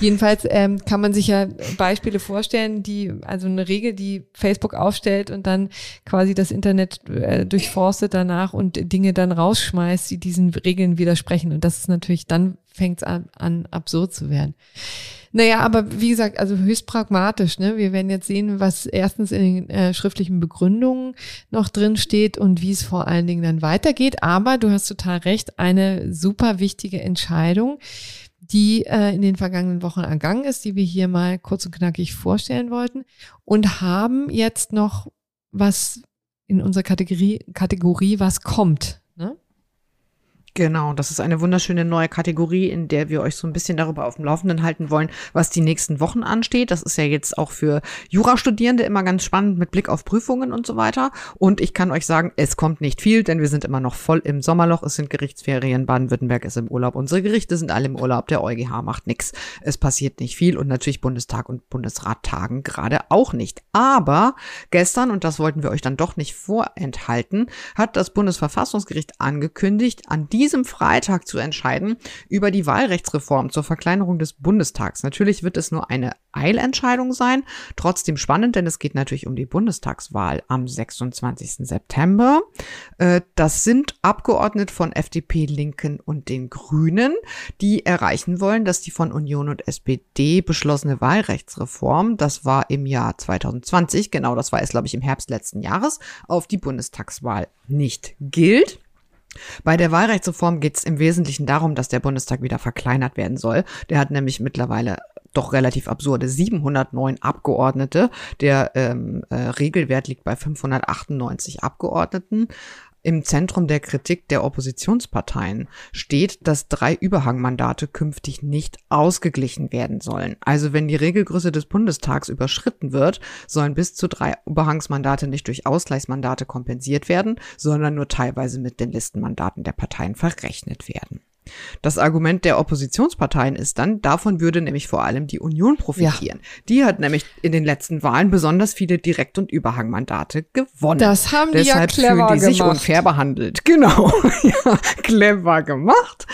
jedenfalls 0.00 0.46
ähm, 0.48 0.84
kann 0.84 1.00
man 1.00 1.12
sich 1.12 1.26
ja 1.26 1.48
Beispiele 1.76 2.20
vorstellen, 2.20 2.82
die, 2.82 3.12
also 3.22 3.46
eine 3.46 3.68
Regel, 3.68 3.92
die 3.92 4.24
Facebook 4.32 4.74
aufstellt 4.74 5.30
und 5.30 5.46
dann 5.46 5.70
quasi 6.04 6.34
das 6.34 6.50
Internet 6.50 7.08
äh, 7.08 7.44
durchforstet 7.44 8.14
danach 8.14 8.52
und 8.52 8.92
Dinge 8.92 9.12
dann 9.12 9.32
rausschmeißt, 9.32 10.10
die 10.10 10.18
diesen 10.18 10.50
Regeln 10.50 10.98
widersprechen. 10.98 11.52
Und 11.52 11.64
das 11.64 11.78
ist 11.78 11.88
natürlich, 11.88 12.26
dann 12.26 12.58
fängt 12.72 13.00
es 13.00 13.02
an, 13.02 13.28
an 13.36 13.66
absurd 13.70 14.14
zu 14.14 14.30
werden. 14.30 14.54
Naja, 15.32 15.60
aber 15.60 16.00
wie 16.00 16.10
gesagt, 16.10 16.38
also 16.38 16.56
höchst 16.56 16.86
pragmatisch. 16.86 17.58
Ne? 17.58 17.76
Wir 17.76 17.92
werden 17.92 18.10
jetzt 18.10 18.26
sehen, 18.26 18.58
was 18.58 18.86
erstens 18.86 19.30
in 19.30 19.42
den 19.42 19.70
äh, 19.70 19.94
schriftlichen 19.94 20.40
Begründungen 20.40 21.14
noch 21.50 21.68
drin 21.68 21.96
steht 21.96 22.36
und 22.36 22.62
wie 22.62 22.72
es 22.72 22.82
vor 22.82 23.06
allen 23.06 23.28
Dingen 23.28 23.42
dann 23.42 23.62
weitergeht. 23.62 24.22
Aber 24.24 24.58
du 24.58 24.70
hast 24.70 24.86
total 24.86 25.18
recht, 25.18 25.58
eine 25.58 26.12
super 26.12 26.58
wichtige 26.58 27.00
Entscheidung, 27.00 27.78
die 28.40 28.84
äh, 28.86 29.14
in 29.14 29.22
den 29.22 29.36
vergangenen 29.36 29.82
Wochen 29.82 30.00
ergangen 30.00 30.44
ist, 30.44 30.64
die 30.64 30.74
wir 30.74 30.84
hier 30.84 31.06
mal 31.06 31.38
kurz 31.38 31.64
und 31.64 31.72
knackig 31.72 32.14
vorstellen 32.14 32.70
wollten 32.70 33.04
und 33.44 33.80
haben 33.80 34.30
jetzt 34.30 34.72
noch 34.72 35.06
was 35.52 36.02
in 36.48 36.60
unserer 36.60 36.82
Kategorie, 36.82 37.38
Kategorie 37.54 38.18
was 38.18 38.40
kommt. 38.40 38.99
Genau, 40.54 40.94
das 40.94 41.12
ist 41.12 41.20
eine 41.20 41.40
wunderschöne 41.40 41.84
neue 41.84 42.08
Kategorie, 42.08 42.68
in 42.70 42.88
der 42.88 43.08
wir 43.08 43.20
euch 43.20 43.36
so 43.36 43.46
ein 43.46 43.52
bisschen 43.52 43.76
darüber 43.76 44.06
auf 44.06 44.16
dem 44.16 44.24
Laufenden 44.24 44.64
halten 44.64 44.90
wollen, 44.90 45.08
was 45.32 45.50
die 45.50 45.60
nächsten 45.60 46.00
Wochen 46.00 46.24
ansteht. 46.24 46.72
Das 46.72 46.82
ist 46.82 46.98
ja 46.98 47.04
jetzt 47.04 47.38
auch 47.38 47.52
für 47.52 47.82
Jurastudierende 48.08 48.82
immer 48.82 49.04
ganz 49.04 49.22
spannend 49.22 49.58
mit 49.58 49.70
Blick 49.70 49.88
auf 49.88 50.04
Prüfungen 50.04 50.52
und 50.52 50.66
so 50.66 50.74
weiter. 50.74 51.12
Und 51.36 51.60
ich 51.60 51.72
kann 51.72 51.92
euch 51.92 52.04
sagen, 52.04 52.32
es 52.34 52.56
kommt 52.56 52.80
nicht 52.80 53.00
viel, 53.00 53.22
denn 53.22 53.40
wir 53.40 53.46
sind 53.46 53.64
immer 53.64 53.78
noch 53.78 53.94
voll 53.94 54.20
im 54.24 54.42
Sommerloch. 54.42 54.82
Es 54.82 54.96
sind 54.96 55.08
Gerichtsferien, 55.08 55.86
Baden-Württemberg 55.86 56.44
ist 56.44 56.56
im 56.56 56.66
Urlaub, 56.66 56.96
unsere 56.96 57.22
Gerichte 57.22 57.56
sind 57.56 57.70
alle 57.70 57.86
im 57.86 57.96
Urlaub, 57.96 58.26
der 58.26 58.42
EuGH 58.42 58.82
macht 58.82 59.06
nichts. 59.06 59.32
Es 59.60 59.78
passiert 59.78 60.18
nicht 60.18 60.34
viel 60.34 60.58
und 60.58 60.66
natürlich 60.66 61.00
Bundestag 61.00 61.48
und 61.48 61.70
Bundesrat 61.70 62.24
tagen 62.24 62.64
gerade 62.64 62.98
auch 63.08 63.32
nicht. 63.32 63.62
Aber 63.72 64.34
gestern, 64.72 65.12
und 65.12 65.22
das 65.22 65.38
wollten 65.38 65.62
wir 65.62 65.70
euch 65.70 65.80
dann 65.80 65.96
doch 65.96 66.16
nicht 66.16 66.34
vorenthalten, 66.34 67.46
hat 67.76 67.96
das 67.96 68.12
Bundesverfassungsgericht 68.12 69.20
angekündigt, 69.20 70.02
an 70.08 70.28
die 70.28 70.39
diesem 70.40 70.64
Freitag 70.64 71.28
zu 71.28 71.36
entscheiden 71.36 71.98
über 72.30 72.50
die 72.50 72.64
Wahlrechtsreform 72.64 73.50
zur 73.50 73.62
Verkleinerung 73.62 74.18
des 74.18 74.32
Bundestags. 74.32 75.02
Natürlich 75.02 75.42
wird 75.42 75.58
es 75.58 75.70
nur 75.70 75.90
eine 75.90 76.12
Eilentscheidung 76.32 77.12
sein, 77.12 77.42
trotzdem 77.76 78.16
spannend, 78.16 78.56
denn 78.56 78.66
es 78.66 78.78
geht 78.78 78.94
natürlich 78.94 79.26
um 79.26 79.36
die 79.36 79.44
Bundestagswahl 79.44 80.42
am 80.48 80.66
26. 80.66 81.66
September. 81.68 82.40
Äh, 82.96 83.20
das 83.34 83.64
sind 83.64 83.96
Abgeordnete 84.00 84.72
von 84.72 84.92
FDP, 84.92 85.44
Linken 85.44 86.00
und 86.00 86.30
den 86.30 86.48
Grünen, 86.48 87.14
die 87.60 87.84
erreichen 87.84 88.40
wollen, 88.40 88.64
dass 88.64 88.80
die 88.80 88.92
von 88.92 89.12
Union 89.12 89.50
und 89.50 89.68
SPD 89.68 90.40
beschlossene 90.40 91.02
Wahlrechtsreform, 91.02 92.16
das 92.16 92.46
war 92.46 92.70
im 92.70 92.86
Jahr 92.86 93.18
2020, 93.18 94.10
genau 94.10 94.34
das 94.34 94.52
war 94.52 94.62
es, 94.62 94.70
glaube 94.70 94.86
ich, 94.86 94.94
im 94.94 95.02
Herbst 95.02 95.28
letzten 95.28 95.60
Jahres, 95.60 95.98
auf 96.28 96.46
die 96.46 96.58
Bundestagswahl 96.58 97.48
nicht 97.68 98.14
gilt. 98.20 98.80
Bei 99.64 99.76
der 99.76 99.92
Wahlrechtsreform 99.92 100.60
geht 100.60 100.76
es 100.76 100.84
im 100.84 100.98
Wesentlichen 100.98 101.46
darum, 101.46 101.74
dass 101.74 101.88
der 101.88 102.00
Bundestag 102.00 102.42
wieder 102.42 102.58
verkleinert 102.58 103.16
werden 103.16 103.36
soll. 103.36 103.64
Der 103.88 103.98
hat 103.98 104.10
nämlich 104.10 104.40
mittlerweile 104.40 104.98
doch 105.32 105.52
relativ 105.52 105.88
absurde 105.88 106.28
709 106.28 107.22
Abgeordnete. 107.22 108.10
Der 108.40 108.72
ähm, 108.74 109.22
äh, 109.30 109.36
Regelwert 109.36 110.08
liegt 110.08 110.24
bei 110.24 110.34
598 110.34 111.62
Abgeordneten. 111.62 112.48
Im 113.02 113.24
Zentrum 113.24 113.66
der 113.66 113.80
Kritik 113.80 114.28
der 114.28 114.44
Oppositionsparteien 114.44 115.68
steht, 115.92 116.46
dass 116.46 116.68
drei 116.68 116.94
Überhangmandate 116.94 117.88
künftig 117.88 118.42
nicht 118.42 118.76
ausgeglichen 118.90 119.72
werden 119.72 120.00
sollen. 120.00 120.36
Also 120.40 120.74
wenn 120.74 120.86
die 120.86 120.96
Regelgröße 120.96 121.50
des 121.50 121.64
Bundestags 121.64 122.28
überschritten 122.28 122.92
wird, 122.92 123.20
sollen 123.46 123.74
bis 123.74 123.94
zu 123.94 124.06
drei 124.06 124.34
Überhangsmandate 124.46 125.28
nicht 125.28 125.46
durch 125.46 125.66
Ausgleichsmandate 125.66 126.44
kompensiert 126.44 127.08
werden, 127.08 127.36
sondern 127.56 127.94
nur 127.94 128.08
teilweise 128.08 128.60
mit 128.60 128.80
den 128.80 128.92
Listenmandaten 128.92 129.64
der 129.64 129.72
Parteien 129.72 130.14
verrechnet 130.14 130.88
werden. 130.88 131.20
Das 131.82 131.98
Argument 131.98 132.44
der 132.44 132.58
Oppositionsparteien 132.58 133.56
ist 133.56 133.78
dann, 133.78 134.00
davon 134.02 134.40
würde 134.40 134.60
nämlich 134.60 134.86
vor 134.88 135.02
allem 135.02 135.26
die 135.26 135.40
Union 135.40 135.76
profitieren. 135.76 136.40
Ja. 136.42 136.62
Die 136.68 136.84
hat 136.84 137.00
nämlich 137.00 137.24
in 137.42 137.52
den 137.52 137.64
letzten 137.64 138.02
Wahlen 138.02 138.30
besonders 138.30 138.74
viele 138.74 138.98
Direkt- 138.98 139.38
und 139.38 139.50
Überhangmandate 139.50 140.44
gewonnen. 140.52 141.00
Das 141.00 141.32
haben 141.32 141.52
die 141.52 141.58
Deshalb 141.58 141.90
ja 141.92 141.96
clever 142.08 142.28
fühlen 142.28 142.38
die 142.38 142.44
sich 142.44 142.62
unfair 142.62 143.02
behandelt. 143.02 143.60
Genau. 143.70 144.10
ja, 144.42 144.78
clever 145.02 145.62
gemacht. 145.62 146.26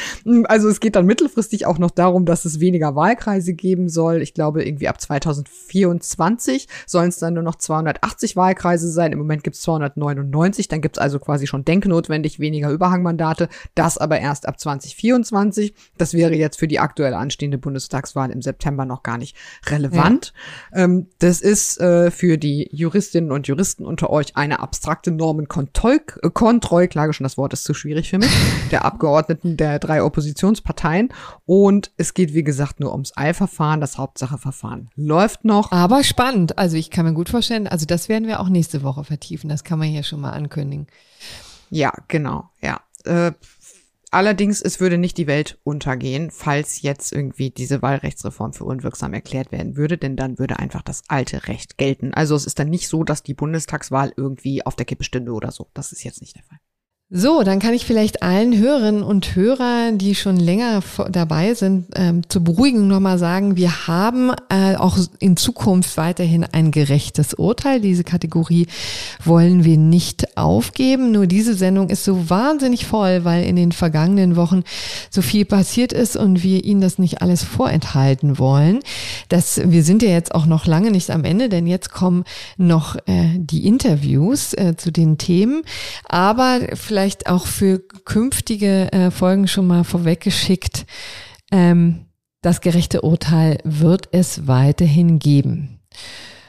Also 0.45 0.69
es 0.69 0.81
geht 0.81 0.97
dann 0.97 1.05
mittelfristig 1.05 1.67
auch 1.67 1.79
noch 1.79 1.91
darum, 1.91 2.25
dass 2.25 2.47
es 2.47 2.61
weniger 2.61 2.97
Wahlkreise 2.97 3.53
geben 3.53 3.91
soll. 3.91 4.23
Ich 4.23 4.33
glaube, 4.33 4.65
irgendwie 4.65 4.89
ab 4.89 4.99
2024 4.99 6.67
sollen 6.87 7.11
es 7.11 7.19
dann 7.19 7.35
nur 7.35 7.43
noch 7.43 7.57
280 7.57 8.37
Wahlkreise 8.37 8.91
sein. 8.91 9.13
Im 9.13 9.19
Moment 9.19 9.45
gibt 9.45 9.57
es 9.57 9.63
299. 9.63 10.69
Dann 10.69 10.81
gibt 10.81 10.97
es 10.97 11.03
also 11.03 11.19
quasi 11.19 11.47
schon 11.47 11.65
denknotwendig 11.65 12.41
weniger 12.41 12.71
Überhangmandate. 12.71 13.51
Das 13.75 13.99
aber 13.99 14.19
erst 14.19 14.49
ab 14.49 14.59
2024. 14.59 14.96
2024. 14.97 15.75
Das 15.99 16.15
wäre 16.15 16.35
jetzt 16.35 16.59
für 16.59 16.69
die 16.69 16.81
aktuell 16.81 17.15
anstehende 17.15 17.59
Bundestagswahl 17.59 18.31
im 18.31 18.43
September 18.43 18.85
noch 18.85 19.03
gar 19.03 19.19
nicht 19.19 19.37
relevant. 19.67 20.33
Ja. 20.73 20.85
Ähm, 20.85 21.09
das 21.19 21.41
ist 21.41 21.81
äh, 21.81 22.11
für 22.11 22.39
die 22.39 22.69
Juristinnen 22.73 23.33
und 23.33 23.47
Juristen 23.47 23.85
unter 23.85 24.11
euch 24.11 24.37
eine 24.37 24.61
abstrakte 24.61 25.11
Normenkontrollklage, 25.11 27.13
schon 27.13 27.25
das 27.25 27.37
Wort 27.37 27.53
ist 27.53 27.65
zu 27.65 27.75
schwierig 27.75 28.11
für 28.11 28.19
mich, 28.19 28.31
der 28.71 28.85
Abgeordneten 28.85 29.57
der 29.57 29.79
drei 29.79 30.03
Oppositionsparteien. 30.03 31.13
Und 31.45 31.91
es 31.97 32.15
geht, 32.15 32.35
wie 32.35 32.45
gesagt, 32.45 32.81
nur 32.81 32.93
ums 32.93 33.17
Eilverfahren. 33.17 33.81
Das 33.81 33.99
Hauptsacheverfahren 33.99 34.91
läuft 34.97 35.45
noch. 35.45 35.73
Aber 35.73 36.05
spannend. 36.05 36.59
Also 36.59 36.77
ich 36.77 36.91
kann 36.91 37.05
mir 37.05 37.15
gut 37.15 37.29
vorstellen, 37.29 37.67
also 37.67 37.87
das 37.87 38.09
werden 38.09 38.27
wir 38.27 38.41
auch 38.41 38.49
nächste 38.49 38.83
Woche 38.83 39.05
vertiefen. 39.05 39.49
Das 39.49 39.65
kann 39.65 39.79
man 39.79 39.89
hier 39.89 40.03
schon 40.03 40.21
mal 40.21 40.31
ankündigen. 40.31 40.87
Ja, 41.71 41.93
genau, 42.09 42.51
ja. 42.61 42.81
Äh, 43.05 43.33
Allerdings, 44.17 44.63
es 44.63 44.81
würde 44.81 44.97
nicht 44.97 45.19
die 45.19 45.27
Welt 45.27 45.59
untergehen, 45.63 46.31
falls 46.31 46.81
jetzt 46.81 47.13
irgendwie 47.13 47.51
diese 47.51 47.83
Wahlrechtsreform 47.83 48.55
für 48.55 48.65
unwirksam 48.65 49.13
erklärt 49.13 49.53
werden 49.53 49.77
würde, 49.77 49.99
denn 49.99 50.17
dann 50.17 50.39
würde 50.39 50.59
einfach 50.59 50.81
das 50.81 51.03
alte 51.09 51.49
Recht 51.49 51.77
gelten. 51.77 52.15
Also 52.15 52.35
es 52.35 52.47
ist 52.47 52.59
dann 52.59 52.71
nicht 52.71 52.89
so, 52.89 53.05
dass 53.05 53.23
die 53.23 53.35
Bundestagswahl 53.35 54.15
irgendwie 54.17 54.65
auf 54.65 54.75
der 54.75 54.87
Kippe 54.87 55.05
stünde 55.05 55.33
oder 55.33 55.53
so. 55.53 55.69
Das 55.75 55.93
ist 55.93 56.03
jetzt 56.03 56.23
nicht 56.23 56.35
der 56.35 56.45
Fall. 56.45 56.59
So, 57.09 57.45
dann 57.45 57.61
kann 57.61 57.73
ich 57.73 57.87
vielleicht 57.87 58.25
allen 58.25 58.59
Hörerinnen 58.59 59.05
und 59.05 59.37
Hörern, 59.37 59.97
die 59.97 60.17
schon 60.17 60.37
länger 60.37 60.83
dabei 61.09 61.55
sind, 61.55 61.87
ähm, 61.95 62.23
zur 62.29 62.43
Beruhigung 62.43 62.89
nochmal 62.89 63.17
sagen, 63.17 63.57
wir 63.57 63.87
haben 63.87 64.33
äh, 64.49 64.75
auch 64.75 64.99
in 65.21 65.37
Zukunft 65.37 65.97
weiterhin 65.99 66.43
ein 66.43 66.73
gerechtes 66.73 67.35
Urteil. 67.35 67.81
Diese 67.81 68.03
Kategorie 68.03 68.67
wollen 69.23 69.63
wir 69.63 69.77
nicht 69.77 70.37
aufgeben. 70.37 71.13
Nur 71.13 71.29
diese 71.29 71.55
Sendung 71.55 71.91
ist 71.91 72.03
so 72.03 72.29
wahnsinnig 72.29 72.87
voll, 72.87 73.23
weil 73.23 73.45
in 73.45 73.55
den 73.55 73.71
vergangenen 73.71 74.35
Wochen 74.35 74.65
so 75.09 75.23
viel 75.23 75.45
passiert 75.45 75.93
ist 75.93 76.17
und 76.17 76.43
wir 76.43 76.65
Ihnen 76.65 76.81
das 76.81 76.99
nicht 76.99 77.23
alles 77.23 77.45
vorenthalten 77.45 78.41
wollen. 78.41 78.81
Das, 79.29 79.61
wir 79.65 79.85
sind 79.85 80.03
ja 80.03 80.09
jetzt 80.09 80.35
auch 80.35 80.47
noch 80.47 80.67
lange 80.67 80.91
nicht 80.91 81.11
am 81.11 81.23
Ende, 81.23 81.49
denn 81.49 81.69
jetzt 81.69 81.93
kommen 81.93 82.25
noch 82.57 82.97
äh, 83.07 83.29
die 83.37 83.65
Interviews 83.65 84.55
äh, 84.55 84.75
zu 84.77 84.91
den 84.91 85.19
Themen. 85.19 85.63
Aber 86.09 86.59
vielleicht 86.75 86.96
auch 87.29 87.47
für 87.47 87.79
künftige 88.05 88.93
äh, 88.93 89.11
Folgen 89.11 89.49
schon 89.49 89.67
mal 89.67 89.85
vorweggeschickt. 89.85 90.87
Ähm, 91.53 92.07
das 92.43 92.61
gerechte 92.61 93.03
Urteil 93.03 93.59
wird 93.65 94.09
es 94.13 94.47
weiterhin 94.47 95.19
geben. 95.19 95.81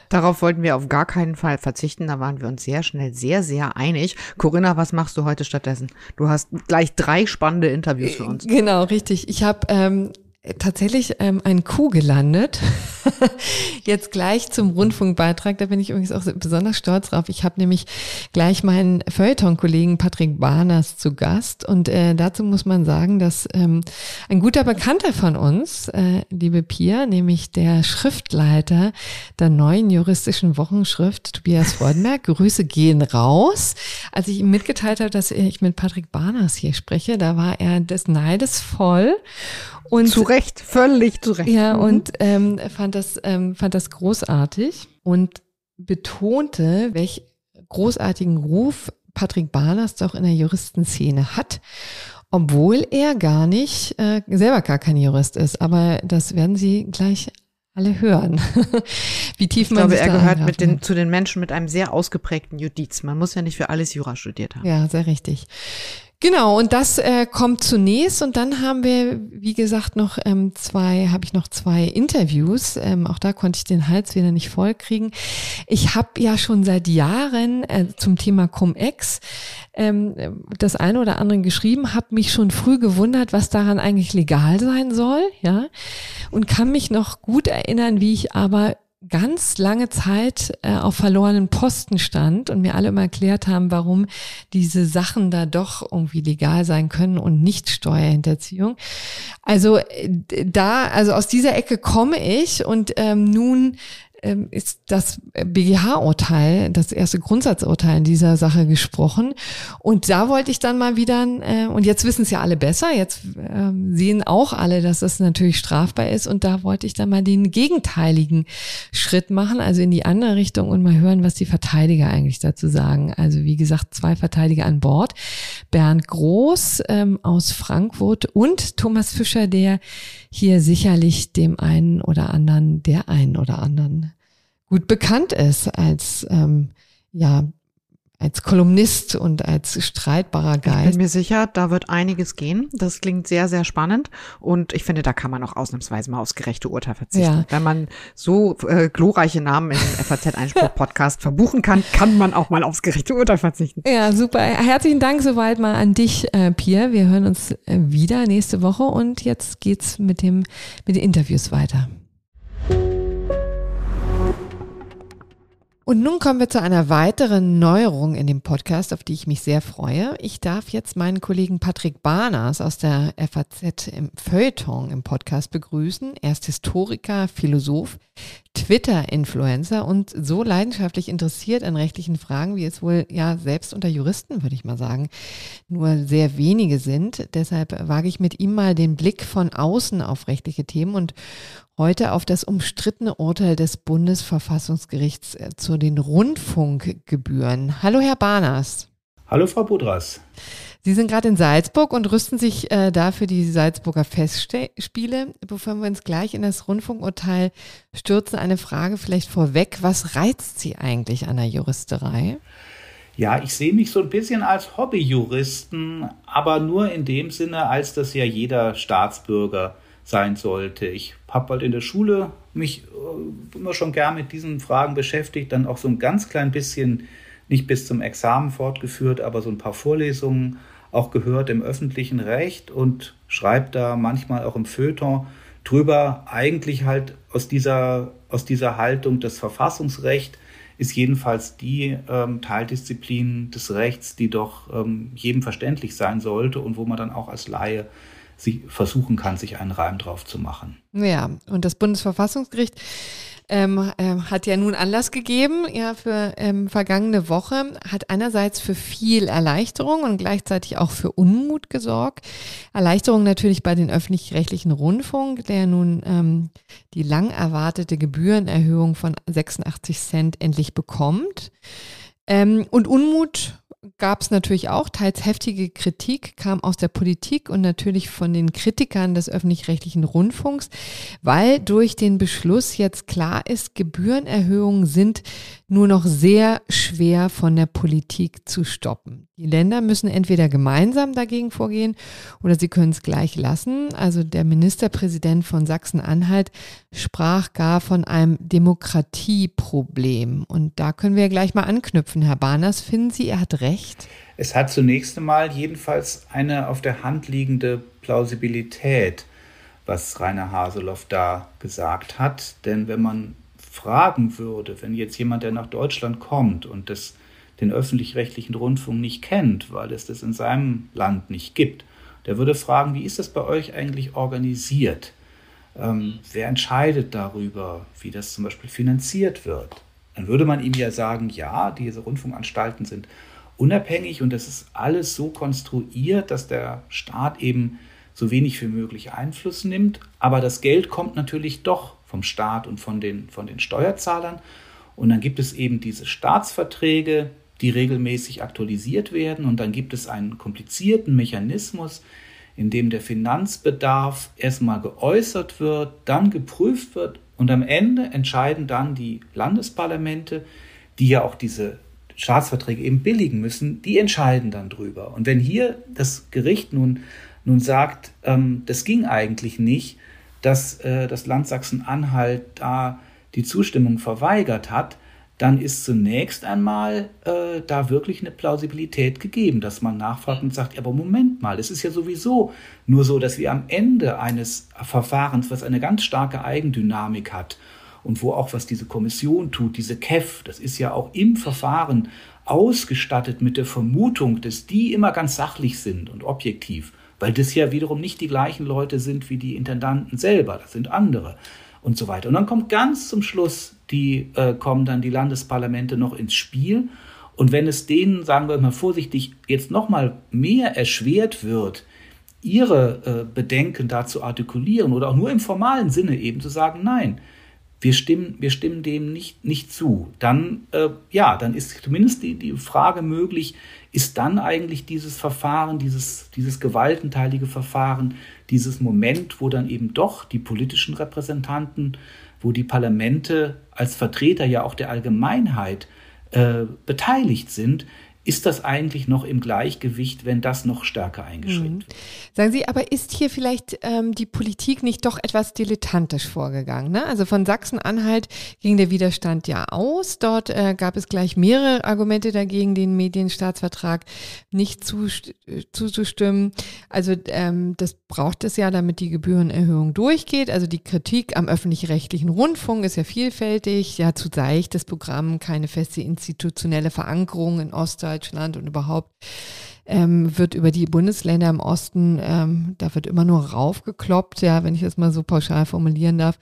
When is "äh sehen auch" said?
113.36-114.52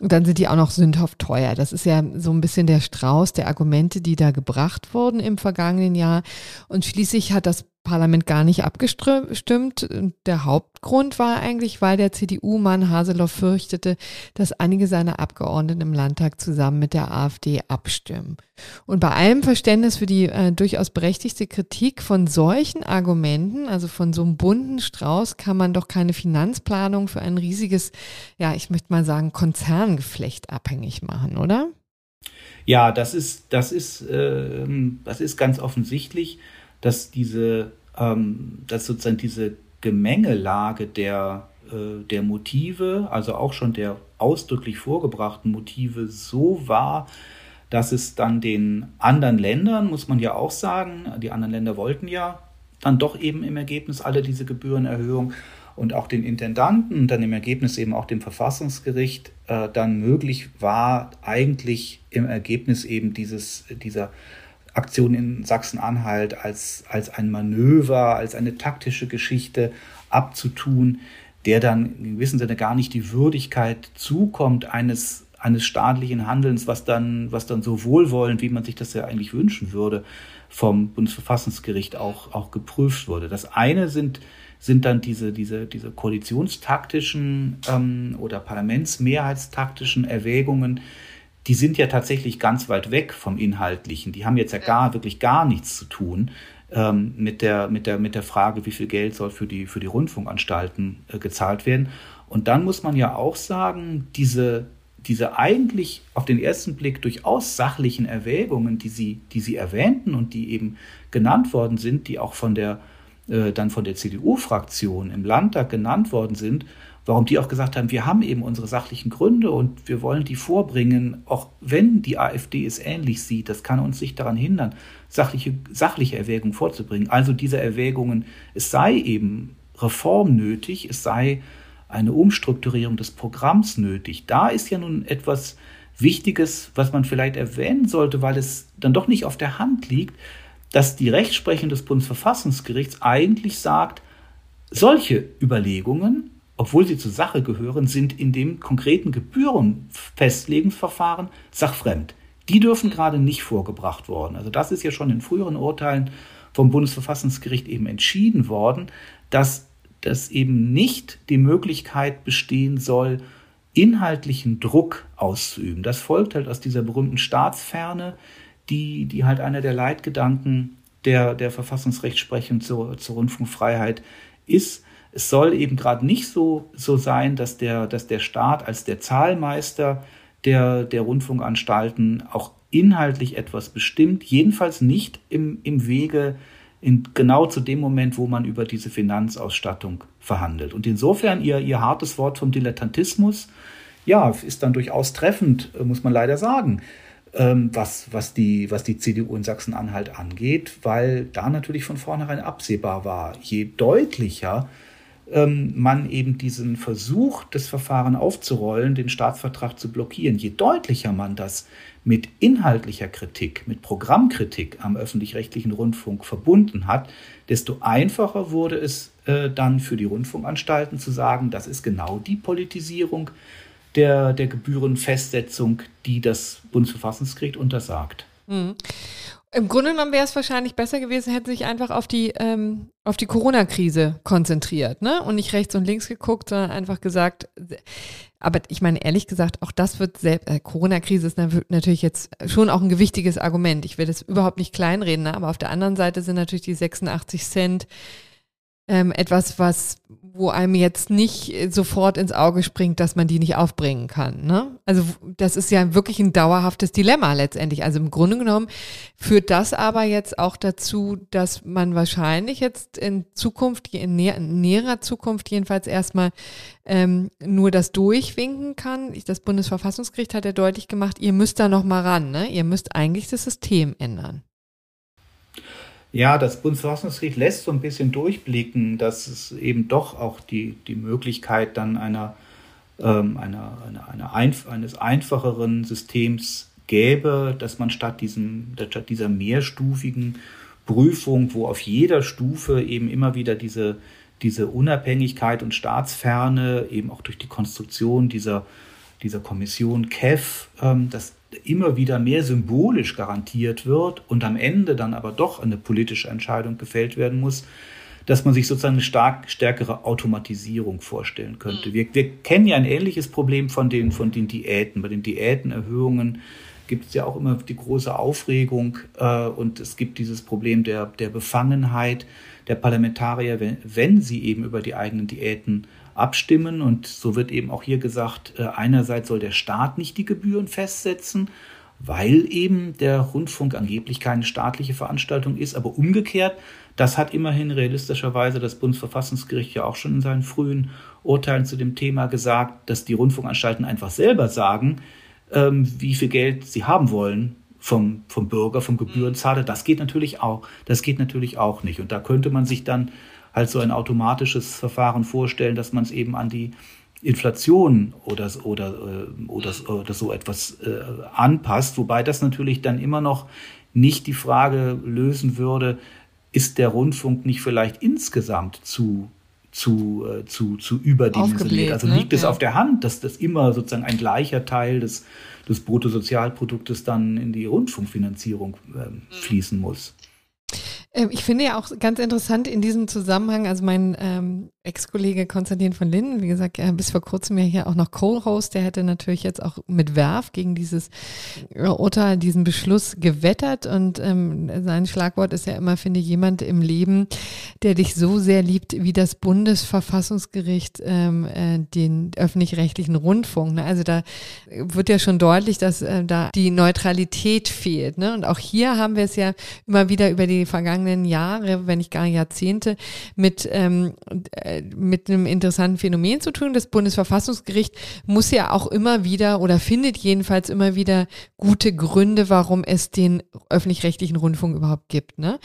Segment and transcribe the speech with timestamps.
[0.00, 1.54] Und dann sind die auch noch sündhaft teuer.
[1.54, 5.38] Das ist ja so ein bisschen der Strauß der Argumente, die da gebracht wurden im
[5.38, 6.22] vergangenen Jahr.
[6.68, 9.88] Und schließlich hat das Parlament gar nicht abgestimmt.
[10.26, 13.96] Der Hauptgrund war eigentlich, weil der CDU-Mann Haseloff fürchtete,
[14.34, 18.36] dass einige seiner Abgeordneten im Landtag zusammen mit der AfD abstimmen.
[18.86, 24.12] Und bei allem Verständnis für die äh, durchaus berechtigte Kritik von solchen Argumenten, also von
[24.12, 27.92] so einem bunten Strauß, kann man doch keine Finanzplanung für ein riesiges,
[28.38, 31.68] ja, ich möchte mal sagen, Konzerngeflecht abhängig machen, oder?
[32.66, 34.66] Ja, das ist, das ist, äh,
[35.04, 36.38] das ist ganz offensichtlich
[36.80, 43.96] dass diese, ähm, dass sozusagen diese Gemengelage der, äh, der Motive, also auch schon der
[44.18, 47.06] ausdrücklich vorgebrachten Motive so war,
[47.70, 52.08] dass es dann den anderen Ländern, muss man ja auch sagen, die anderen Länder wollten
[52.08, 52.40] ja
[52.80, 55.32] dann doch eben im Ergebnis alle diese Gebührenerhöhung
[55.76, 60.48] und auch den Intendanten und dann im Ergebnis eben auch dem Verfassungsgericht äh, dann möglich
[60.58, 64.10] war, eigentlich im Ergebnis eben dieses, dieser
[64.74, 69.72] Aktion in Sachsen-Anhalt als, als ein Manöver, als eine taktische Geschichte
[70.08, 71.00] abzutun,
[71.46, 76.84] der dann in gewissem Sinne gar nicht die Würdigkeit zukommt eines, eines staatlichen Handelns, was
[76.84, 80.04] dann, was dann so wohlwollend, wie man sich das ja eigentlich wünschen würde,
[80.48, 83.28] vom Bundesverfassungsgericht auch, auch geprüft wurde.
[83.28, 84.20] Das eine sind,
[84.58, 90.80] sind dann diese, diese, diese koalitionstaktischen ähm, oder parlamentsmehrheitstaktischen Erwägungen,
[91.46, 94.12] die sind ja tatsächlich ganz weit weg vom Inhaltlichen.
[94.12, 96.30] Die haben jetzt ja gar, wirklich gar nichts zu tun
[96.70, 99.80] ähm, mit, der, mit, der, mit der Frage, wie viel Geld soll für die, für
[99.80, 101.88] die Rundfunkanstalten äh, gezahlt werden.
[102.28, 104.66] Und dann muss man ja auch sagen, diese,
[104.98, 110.34] diese eigentlich auf den ersten Blick durchaus sachlichen Erwägungen, die Sie, die Sie erwähnten und
[110.34, 110.76] die eben
[111.10, 112.80] genannt worden sind, die auch von der,
[113.28, 116.66] äh, dann von der CDU-Fraktion im Landtag genannt worden sind,
[117.06, 120.36] warum die auch gesagt haben, wir haben eben unsere sachlichen Gründe und wir wollen die
[120.36, 123.48] vorbringen, auch wenn die AfD es ähnlich sieht.
[123.48, 124.74] Das kann uns nicht daran hindern,
[125.08, 127.08] sachliche, sachliche Erwägungen vorzubringen.
[127.08, 131.42] Also diese Erwägungen, es sei eben Reform nötig, es sei
[131.88, 134.26] eine Umstrukturierung des Programms nötig.
[134.26, 135.56] Da ist ja nun etwas
[135.98, 140.14] Wichtiges, was man vielleicht erwähnen sollte, weil es dann doch nicht auf der Hand liegt,
[140.72, 144.02] dass die Rechtsprechung des Bundesverfassungsgerichts eigentlich sagt,
[144.70, 146.30] solche Überlegungen,
[146.60, 152.14] obwohl sie zur Sache gehören, sind in dem konkreten Gebührenfestlegungsverfahren sachfremd.
[152.50, 154.36] Die dürfen gerade nicht vorgebracht worden.
[154.36, 156.10] Also das ist ja schon in früheren Urteilen
[156.52, 158.88] vom Bundesverfassungsgericht eben entschieden worden,
[159.30, 159.68] dass
[160.02, 163.22] dass eben nicht die Möglichkeit bestehen soll,
[163.72, 165.82] inhaltlichen Druck auszuüben.
[165.82, 168.18] Das folgt halt aus dieser berühmten Staatsferne,
[168.68, 174.02] die, die halt einer der Leitgedanken der, der Verfassungsrechtsprechung zur, zur Rundfunkfreiheit
[174.46, 174.84] ist.
[175.12, 179.00] Es soll eben gerade nicht so, so sein, dass der, dass der Staat als der
[179.00, 180.04] Zahlmeister
[180.44, 186.36] der, der Rundfunkanstalten auch inhaltlich etwas bestimmt, jedenfalls nicht im, im Wege
[186.80, 190.72] in, genau zu dem Moment, wo man über diese Finanzausstattung verhandelt.
[190.72, 193.48] Und insofern ihr, ihr hartes Wort vom Dilettantismus,
[194.06, 196.80] ja, ist dann durchaus treffend, muss man leider sagen,
[197.34, 202.40] ähm, was, was, die, was die CDU in Sachsen-Anhalt angeht, weil da natürlich von vornherein
[202.40, 204.68] absehbar war, je deutlicher
[205.32, 211.36] ähm, man eben diesen Versuch, das Verfahren aufzurollen, den Staatsvertrag zu blockieren, je deutlicher man
[211.36, 211.66] das
[212.04, 217.10] mit inhaltlicher Kritik, mit Programmkritik am öffentlich-rechtlichen Rundfunk verbunden hat,
[217.48, 222.36] desto einfacher wurde es äh, dann für die Rundfunkanstalten zu sagen, das ist genau die
[222.36, 223.30] Politisierung
[223.96, 228.24] der, der Gebührenfestsetzung, die das Bundesverfassungsgericht untersagt.
[229.52, 233.16] Im Grunde genommen wäre es wahrscheinlich besser gewesen, hätten sich einfach auf die, ähm, auf
[233.16, 235.24] die Corona-Krise konzentriert, ne?
[235.24, 237.48] Und nicht rechts und links geguckt, sondern einfach gesagt,
[238.38, 242.70] aber ich meine, ehrlich gesagt, auch das wird selbst, äh, Corona-Krise ist natürlich jetzt schon
[242.70, 243.84] auch ein gewichtiges Argument.
[243.84, 245.34] Ich will das überhaupt nicht kleinreden, ne?
[245.34, 247.86] aber auf der anderen Seite sind natürlich die 86 Cent
[248.90, 253.54] ähm, etwas, was, wo einem jetzt nicht sofort ins Auge springt, dass man die nicht
[253.54, 254.44] aufbringen kann.
[254.44, 254.78] Ne?
[254.84, 255.04] Also
[255.36, 257.84] das ist ja wirklich ein dauerhaftes Dilemma letztendlich.
[257.84, 258.66] Also im Grunde genommen
[259.16, 264.60] führt das aber jetzt auch dazu, dass man wahrscheinlich jetzt in Zukunft, in, näher, in
[264.60, 266.30] näherer Zukunft jedenfalls erstmal
[266.84, 269.14] ähm, nur das durchwinken kann.
[269.24, 272.32] Das Bundesverfassungsgericht hat ja deutlich gemacht, ihr müsst da noch mal ran.
[272.32, 272.48] Ne?
[272.48, 274.42] Ihr müsst eigentlich das System ändern.
[276.12, 280.96] Ja, das Bundesverfassungsgericht lässt so ein bisschen durchblicken, dass es eben doch auch die, die
[280.96, 282.34] Möglichkeit dann einer,
[282.98, 289.28] ähm, einer, einer, einer einf eines einfacheren Systems gäbe, dass man statt, diesem, statt dieser
[289.28, 290.40] mehrstufigen
[290.84, 293.98] Prüfung, wo auf jeder Stufe eben immer wieder diese,
[294.42, 298.66] diese Unabhängigkeit und Staatsferne, eben auch durch die Konstruktion dieser,
[299.22, 301.34] dieser Kommission KEF, ähm, dass
[301.64, 306.78] immer wieder mehr symbolisch garantiert wird und am Ende dann aber doch eine politische Entscheidung
[306.78, 307.64] gefällt werden muss,
[308.26, 311.88] dass man sich sozusagen eine stark stärkere Automatisierung vorstellen könnte.
[311.88, 311.94] Mhm.
[311.94, 315.02] Wir, wir kennen ja ein ähnliches Problem von den, von den Diäten.
[315.02, 316.40] Bei den Diätenerhöhungen
[316.86, 321.06] gibt es ja auch immer die große Aufregung äh, und es gibt dieses Problem der,
[321.06, 322.26] der Befangenheit
[322.68, 325.86] der Parlamentarier, wenn, wenn sie eben über die eigenen Diäten
[326.20, 326.82] abstimmen.
[326.82, 330.68] Und so wird eben auch hier gesagt, äh, einerseits soll der Staat nicht die Gebühren
[330.68, 331.48] festsetzen,
[331.98, 335.74] weil eben der Rundfunk angeblich keine staatliche Veranstaltung ist.
[335.74, 336.56] Aber umgekehrt,
[336.96, 340.90] das hat immerhin realistischerweise das Bundesverfassungsgericht ja auch schon in seinen frühen
[341.22, 344.96] Urteilen zu dem Thema gesagt, dass die Rundfunkanstalten einfach selber sagen,
[345.52, 349.62] ähm, wie viel Geld sie haben wollen vom, vom Bürger, vom Gebührenzahler.
[349.62, 352.00] Das geht natürlich auch, das geht natürlich auch nicht.
[352.00, 353.10] Und da könnte man sich dann
[353.54, 356.72] halt so ein automatisches Verfahren vorstellen, dass man es eben an die
[357.22, 361.02] Inflation oder, oder, äh, oder, oder so etwas äh,
[361.34, 363.46] anpasst, wobei das natürlich dann immer noch
[363.92, 365.98] nicht die Frage lösen würde,
[366.52, 369.30] ist der Rundfunk nicht vielleicht insgesamt zu,
[369.70, 371.92] zu, äh, zu, zu überdimensioniert.
[371.92, 372.16] Also ne?
[372.16, 372.50] liegt es ja.
[372.50, 375.26] auf der Hand, dass das immer sozusagen ein gleicher Teil des,
[375.68, 380.14] des Bruttosozialproduktes dann in die Rundfunkfinanzierung äh, fließen muss.
[381.12, 385.92] Ähm, ich finde ja auch ganz interessant in diesem Zusammenhang, also mein ähm, Ex-Kollege Konstantin
[385.92, 389.02] von Linden, wie gesagt, äh, bis vor kurzem ja hier auch noch Co-Host, der hätte
[389.02, 391.10] natürlich jetzt auch mit Werf gegen dieses
[391.74, 396.80] äh, Urteil, diesen Beschluss gewettert und ähm, sein Schlagwort ist ja immer, finde jemand im
[396.80, 397.26] Leben,
[397.82, 403.74] der dich so sehr liebt wie das Bundesverfassungsgericht ähm, äh, den öffentlich-rechtlichen Rundfunk.
[403.74, 403.84] Ne?
[403.84, 404.22] Also da
[404.70, 408.16] wird ja schon deutlich, dass äh, da die Neutralität fehlt.
[408.16, 408.32] Ne?
[408.32, 409.52] Und auch hier haben wir es ja
[409.86, 412.96] immer wieder über die vergangenen Jahre, wenn nicht gar Jahrzehnte,
[413.36, 414.14] mit ähm,
[414.52, 416.72] äh, mit einem interessanten Phänomen zu tun.
[416.72, 417.94] Das Bundesverfassungsgericht
[418.26, 421.26] muss ja auch immer wieder oder findet jedenfalls immer wieder
[421.56, 425.38] gute Gründe, warum es den öffentlich-rechtlichen Rundfunk überhaupt gibt.
[425.38, 425.58] Ne?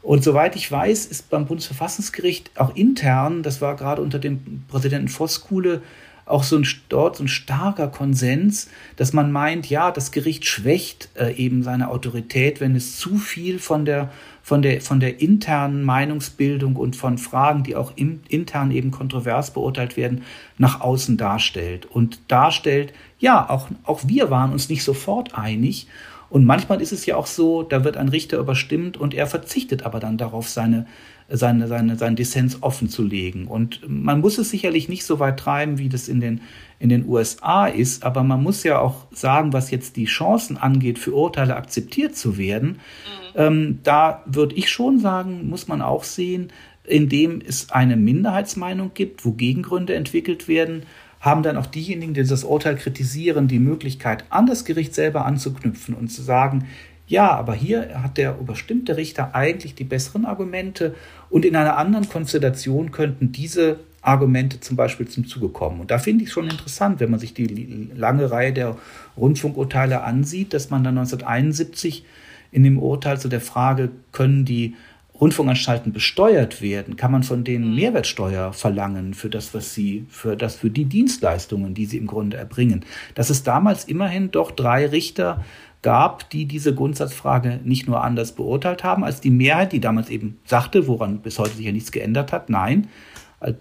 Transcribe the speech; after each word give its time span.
Und 0.02 0.24
soweit 0.24 0.56
ich 0.56 0.72
weiß, 0.72 1.06
ist 1.06 1.30
beim 1.30 1.46
Bundesverfassungsgericht 1.46 2.50
auch 2.56 2.76
intern, 2.76 3.44
das 3.44 3.62
war 3.62 3.76
gerade 3.76 4.02
unter 4.02 4.18
dem 4.18 4.64
Präsidenten 4.68 5.10
Voskuhle, 5.10 5.84
auch 6.30 6.44
so 6.44 6.58
ein, 6.58 6.68
dort 6.90 7.16
so 7.16 7.24
ein 7.24 7.28
starker 7.28 7.88
Konsens, 7.88 8.70
dass 8.96 9.14
man 9.14 9.32
meint, 9.32 9.70
ja, 9.70 9.92
das 9.92 10.12
Gericht 10.12 10.46
schwächt 10.46 11.10
äh, 11.16 11.34
eben 11.34 11.64
seine 11.64 11.90
Autorität, 11.90 12.62
wenn 12.62 12.76
es 12.76 12.98
zu 12.98 13.18
viel 13.18 13.60
von 13.60 13.84
der, 13.86 14.12
von 14.44 14.62
der, 14.62 14.82
von 14.82 15.00
der 15.00 15.22
internen 15.22 15.84
Meinungsbildung 15.84 16.76
und 16.76 16.96
von 16.96 17.18
Fragen, 17.18 17.64
die 17.64 17.76
auch 17.76 17.94
im, 17.96 18.22
intern 18.30 18.72
eben 18.72 18.92
kontrovers 18.92 19.52
beurteilt 19.52 19.98
werden, 19.98 20.24
nach 20.58 20.82
außen 20.82 21.18
darstellt. 21.18 21.88
Und 21.88 22.20
darstellt, 22.28 22.94
ja, 23.18 23.50
auch, 23.50 23.68
auch 23.84 24.02
wir 24.06 24.30
waren 24.30 24.52
uns 24.52 24.70
nicht 24.70 24.84
sofort 24.84 25.36
einig. 25.36 25.88
Und 26.30 26.46
manchmal 26.46 26.80
ist 26.80 26.92
es 26.92 27.08
ja 27.08 27.16
auch 27.16 27.26
so, 27.26 27.64
da 27.64 27.84
wird 27.84 27.98
ein 27.98 28.10
Richter 28.10 28.38
überstimmt 28.38 28.98
und 28.98 29.16
er 29.16 29.26
verzichtet 29.26 29.84
aber 29.84 30.00
dann 30.00 30.18
darauf, 30.18 30.48
seine, 30.48 30.86
seine, 31.30 31.68
seine, 31.68 31.96
seinen 31.96 32.16
Dissens 32.16 32.62
offen 32.62 32.90
zu 32.90 33.04
legen. 33.04 33.48
Und 33.48 33.82
man 33.88 34.22
muss 34.22 34.38
es 34.38 34.50
sicherlich 34.50 34.90
nicht 34.90 35.06
so 35.06 35.20
weit 35.20 35.40
treiben, 35.40 35.78
wie 35.78 35.90
das 35.90 36.08
in 36.08 36.20
den, 36.20 36.42
in 36.80 36.90
den 36.90 37.08
USA 37.08 37.68
ist, 37.68 38.04
aber 38.04 38.24
man 38.24 38.42
muss 38.42 38.64
ja 38.64 38.80
auch 38.80 39.06
sagen, 39.12 39.54
was 39.54 39.72
jetzt 39.72 39.96
die 39.96 40.06
Chancen 40.06 40.58
angeht, 40.58 41.00
für 41.00 41.14
Urteile 41.14 41.56
akzeptiert 41.56 42.16
zu 42.16 42.38
werden. 42.38 42.70
Mhm. 42.70 42.80
Ähm, 43.36 43.80
da 43.84 44.24
würde 44.26 44.56
ich 44.56 44.70
schon 44.70 45.00
sagen, 45.00 45.50
muss 45.50 45.68
man 45.68 45.82
auch 45.82 46.04
sehen, 46.04 46.52
indem 46.84 47.42
es 47.46 47.70
eine 47.70 47.96
Minderheitsmeinung 47.96 48.92
gibt, 48.94 49.26
wo 49.26 49.32
Gegengründe 49.32 49.94
entwickelt 49.94 50.48
werden, 50.48 50.84
haben 51.20 51.44
dann 51.44 51.58
auch 51.58 51.66
diejenigen, 51.66 52.14
die 52.14 52.24
das 52.24 52.44
Urteil 52.44 52.76
kritisieren, 52.76 53.48
die 53.48 53.60
Möglichkeit, 53.60 54.24
an 54.30 54.46
das 54.46 54.64
Gericht 54.64 54.96
selber 54.96 55.26
anzuknüpfen 55.26 55.94
und 55.94 56.08
zu 56.10 56.22
sagen, 56.22 56.66
Ja, 57.10 57.32
aber 57.32 57.56
hier 57.56 58.04
hat 58.04 58.20
der 58.20 58.38
überstimmte 58.40 58.96
Richter 58.96 59.34
eigentlich 59.34 59.74
die 59.74 59.84
besseren 59.84 60.26
Argumente 60.26 60.94
und 61.32 61.44
in 61.44 61.56
einer 61.56 61.76
anderen 61.76 62.08
Konstellation 62.08 62.92
könnten 62.92 63.32
diese 63.32 63.80
Argumente 64.04 64.60
zum 64.60 64.78
Beispiel 64.78 65.08
zum 65.08 65.26
Zuge 65.26 65.50
kommen. 65.50 65.82
Und 65.82 65.90
da 65.90 65.98
finde 65.98 66.24
ich 66.24 66.30
es 66.30 66.34
schon 66.34 66.48
interessant, 66.48 67.00
wenn 67.00 67.10
man 67.10 67.20
sich 67.20 67.34
die 67.34 67.90
lange 67.96 68.30
Reihe 68.30 68.54
der 68.54 68.78
Rundfunkurteile 69.18 70.04
ansieht, 70.04 70.54
dass 70.54 70.70
man 70.70 70.84
dann 70.84 71.00
1971 71.00 72.06
in 72.52 72.62
dem 72.64 72.78
Urteil 72.78 73.20
zu 73.20 73.28
der 73.28 73.42
Frage, 73.42 73.90
können 74.12 74.46
die 74.46 74.76
Rundfunkanstalten 75.20 75.92
besteuert 75.92 76.62
werden, 76.62 76.96
kann 76.96 77.12
man 77.12 77.24
von 77.24 77.44
denen 77.44 77.72
mhm. 77.72 77.76
Mehrwertsteuer 77.76 78.54
verlangen 78.54 79.14
für 79.14 79.30
das, 79.30 79.54
was 79.54 79.74
sie, 79.74 80.06
für 80.10 80.38
das, 80.38 80.56
für 80.56 80.70
die 80.70 80.86
Dienstleistungen, 80.86 81.74
die 81.74 81.86
sie 81.86 81.98
im 81.98 82.08
Grunde 82.08 82.38
erbringen. 82.38 82.86
Dass 83.16 83.30
es 83.30 83.44
damals 83.44 83.84
immerhin 83.84 84.32
doch 84.32 84.52
drei 84.52 84.86
Richter 84.86 85.44
gab, 85.82 86.30
die 86.30 86.46
diese 86.46 86.76
Grundsatzfrage 86.76 87.60
nicht 87.64 87.88
nur 87.88 88.04
anders 88.04 88.34
beurteilt 88.34 88.84
haben 88.84 89.04
als 89.04 89.22
die 89.22 89.30
Mehrheit, 89.30 89.72
die 89.72 89.80
damals 89.80 90.10
eben 90.10 90.40
sagte, 90.44 90.88
woran 90.88 91.22
bis 91.22 91.40
heute 91.40 91.56
sich 91.56 91.66
ja 91.66 91.72
nichts 91.72 91.92
geändert 91.92 92.34
hat. 92.34 92.50
Nein, 92.50 92.88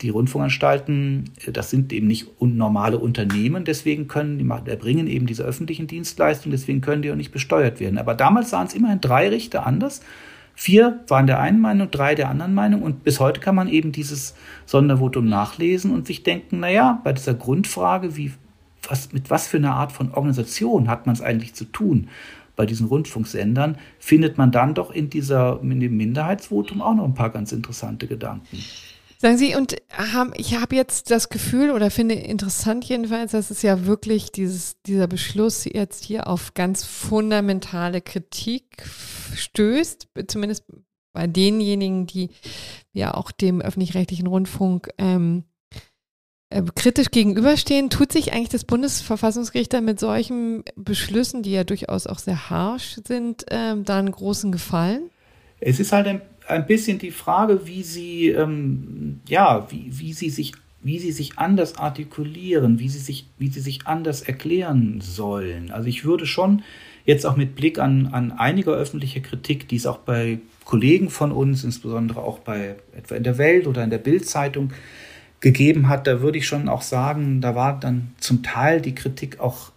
die 0.01 0.09
Rundfunkanstalten, 0.09 1.31
das 1.53 1.71
sind 1.71 1.93
eben 1.93 2.09
nicht 2.09 2.29
normale 2.41 2.99
Unternehmen, 2.99 3.65
deswegen 3.65 4.09
können 4.09 4.39
die 4.39 4.71
erbringen 4.71 5.07
eben 5.07 5.27
diese 5.27 5.45
öffentlichen 5.45 5.87
Dienstleistungen, 5.87 6.51
deswegen 6.51 6.81
können 6.81 7.03
die 7.03 7.13
auch 7.13 7.17
nicht 7.17 7.31
besteuert 7.31 7.79
werden. 7.79 7.99
Aber 7.99 8.15
damals 8.15 8.51
sahen 8.51 8.67
es 8.67 8.75
immerhin 8.75 9.01
drei 9.01 9.29
Richter 9.29 9.67
anders. 9.67 10.01
Vier 10.57 11.05
waren 11.07 11.29
der 11.29 11.39
einen 11.39 11.61
Meinung, 11.61 11.93
drei 11.93 12.17
der 12.17 12.29
anderen 12.29 12.53
Meinung 12.55 12.83
und 12.83 13.05
bis 13.05 13.21
heute 13.21 13.39
kann 13.39 13.55
man 13.55 13.69
eben 13.69 13.93
dieses 13.93 14.35
Sondervotum 14.67 15.29
nachlesen 15.29 15.93
und 15.93 16.09
sich 16.09 16.25
denken, 16.25 16.59
naja, 16.59 17.01
bei 17.05 17.13
dieser 17.13 17.35
Grundfrage, 17.35 18.17
wie, 18.17 18.33
was, 18.89 19.13
mit 19.13 19.31
was 19.31 19.47
für 19.47 19.59
einer 19.59 19.75
Art 19.75 19.93
von 19.93 20.13
Organisation 20.13 20.89
hat 20.89 21.07
man 21.07 21.15
es 21.15 21.23
eigentlich 21.23 21.55
zu 21.55 21.65
tun? 21.65 22.09
Bei 22.57 22.67
diesen 22.67 22.89
Rundfunksendern 22.89 23.79
findet 23.99 24.37
man 24.37 24.51
dann 24.51 24.75
doch 24.75 24.91
in 24.91 25.11
dieser, 25.11 25.61
in 25.63 25.79
dem 25.79 25.97
Minderheitsvotum 25.97 26.83
auch 26.83 26.95
noch 26.95 27.05
ein 27.05 27.15
paar 27.15 27.31
ganz 27.31 27.53
interessante 27.53 28.09
Gedanken. 28.09 28.59
Sagen 29.21 29.37
Sie, 29.37 29.57
und 29.57 29.77
haben, 29.93 30.33
ich 30.37 30.61
habe 30.61 30.77
jetzt 30.77 31.11
das 31.11 31.29
Gefühl 31.29 31.71
oder 31.73 31.91
finde 31.91 32.15
interessant 32.15 32.85
jedenfalls, 32.85 33.33
dass 33.33 33.51
es 33.51 33.63
ja 33.63 33.85
wirklich 33.85 34.31
dieses, 34.31 34.81
dieser 34.83 35.09
Beschluss 35.09 35.65
jetzt 35.65 36.05
hier 36.05 36.29
auf 36.29 36.55
ganz 36.55 36.85
fundamentale 36.85 38.01
Kritik 38.01 38.85
stößt, 39.35 40.09
zumindest 40.29 40.65
bei 41.13 41.27
denjenigen, 41.27 42.07
die 42.07 42.31
ja 42.93 43.15
auch 43.15 43.33
dem 43.33 43.61
öffentlich-rechtlichen 43.61 44.29
Rundfunk 44.29 44.89
ähm, 44.99 45.43
äh, 45.43 45.58
kritisch 46.75 47.11
gegenüberstehen. 47.11 47.91
Tut 47.91 48.13
sich 48.13 48.33
eigentlich 48.33 48.49
das 48.49 48.65
Bundesverfassungsgericht 48.65 49.73
dann 49.73 49.85
mit 49.85 50.01
solchen 50.01 50.65
Beschlüssen, 50.77 51.43
die 51.43 51.53
ja 51.53 51.65
durchaus 51.65 52.07
auch 52.07 52.19
sehr 52.19 52.51
harsch 52.51 52.97
sind, 53.07 53.47
ähm, 53.51 53.85
da 53.85 53.99
einen 53.99 54.13
großen 54.13 54.53
Gefallen? 54.53 55.11
Es 55.61 55.81
ist 55.81 55.93
halt 55.93 56.07
ein 56.07 56.21
ein 56.49 56.67
bisschen 56.67 56.99
die 56.99 57.11
Frage, 57.11 57.67
wie 57.67 57.83
sie, 57.83 58.29
ähm, 58.29 59.21
ja, 59.29 59.67
wie, 59.71 59.91
wie 59.91 60.13
sie 60.13 60.31
sich 60.31 60.53
wie 60.81 61.01
sie 61.01 61.11
sich 61.11 61.39
anders 61.39 61.77
artikulieren, 61.77 62.79
wie 62.79 62.89
sie 62.89 63.01
sich, 63.01 63.27
wie 63.37 63.49
sie 63.49 63.61
sich 63.61 63.81
anders 63.87 64.23
erklären 64.23 65.01
sollen. 65.01 65.73
Also 65.73 65.89
ich 65.89 66.05
würde 66.05 66.25
schon 66.25 66.63
jetzt 67.05 67.27
auch 67.27 67.37
mit 67.37 67.57
Blick 67.57 67.81
an, 67.81 68.07
an 68.07 68.31
einige 68.31 68.71
öffentliche 68.71 69.21
Kritik, 69.21 69.69
die 69.69 69.75
es 69.75 69.87
auch 69.87 69.99
bei 69.99 70.39
Kollegen 70.65 71.11
von 71.11 71.33
uns, 71.33 71.65
insbesondere 71.65 72.21
auch 72.21 72.39
bei 72.39 72.77
etwa 72.97 73.17
in 73.17 73.25
der 73.25 73.39
Welt 73.39 73.67
oder 73.67 73.83
in 73.83 73.91
der 73.91 73.99
Bildzeitung 73.99 74.73
gegeben 75.41 75.89
hat, 75.89 76.07
da 76.07 76.21
würde 76.21 76.39
ich 76.39 76.47
schon 76.47 76.69
auch 76.69 76.83
sagen, 76.83 77.41
da 77.41 77.55
war 77.55 77.79
dann 77.79 78.13
zum 78.19 78.43
Teil 78.43 78.81
die 78.81 78.95
Kritik 78.95 79.41
auch 79.41 79.73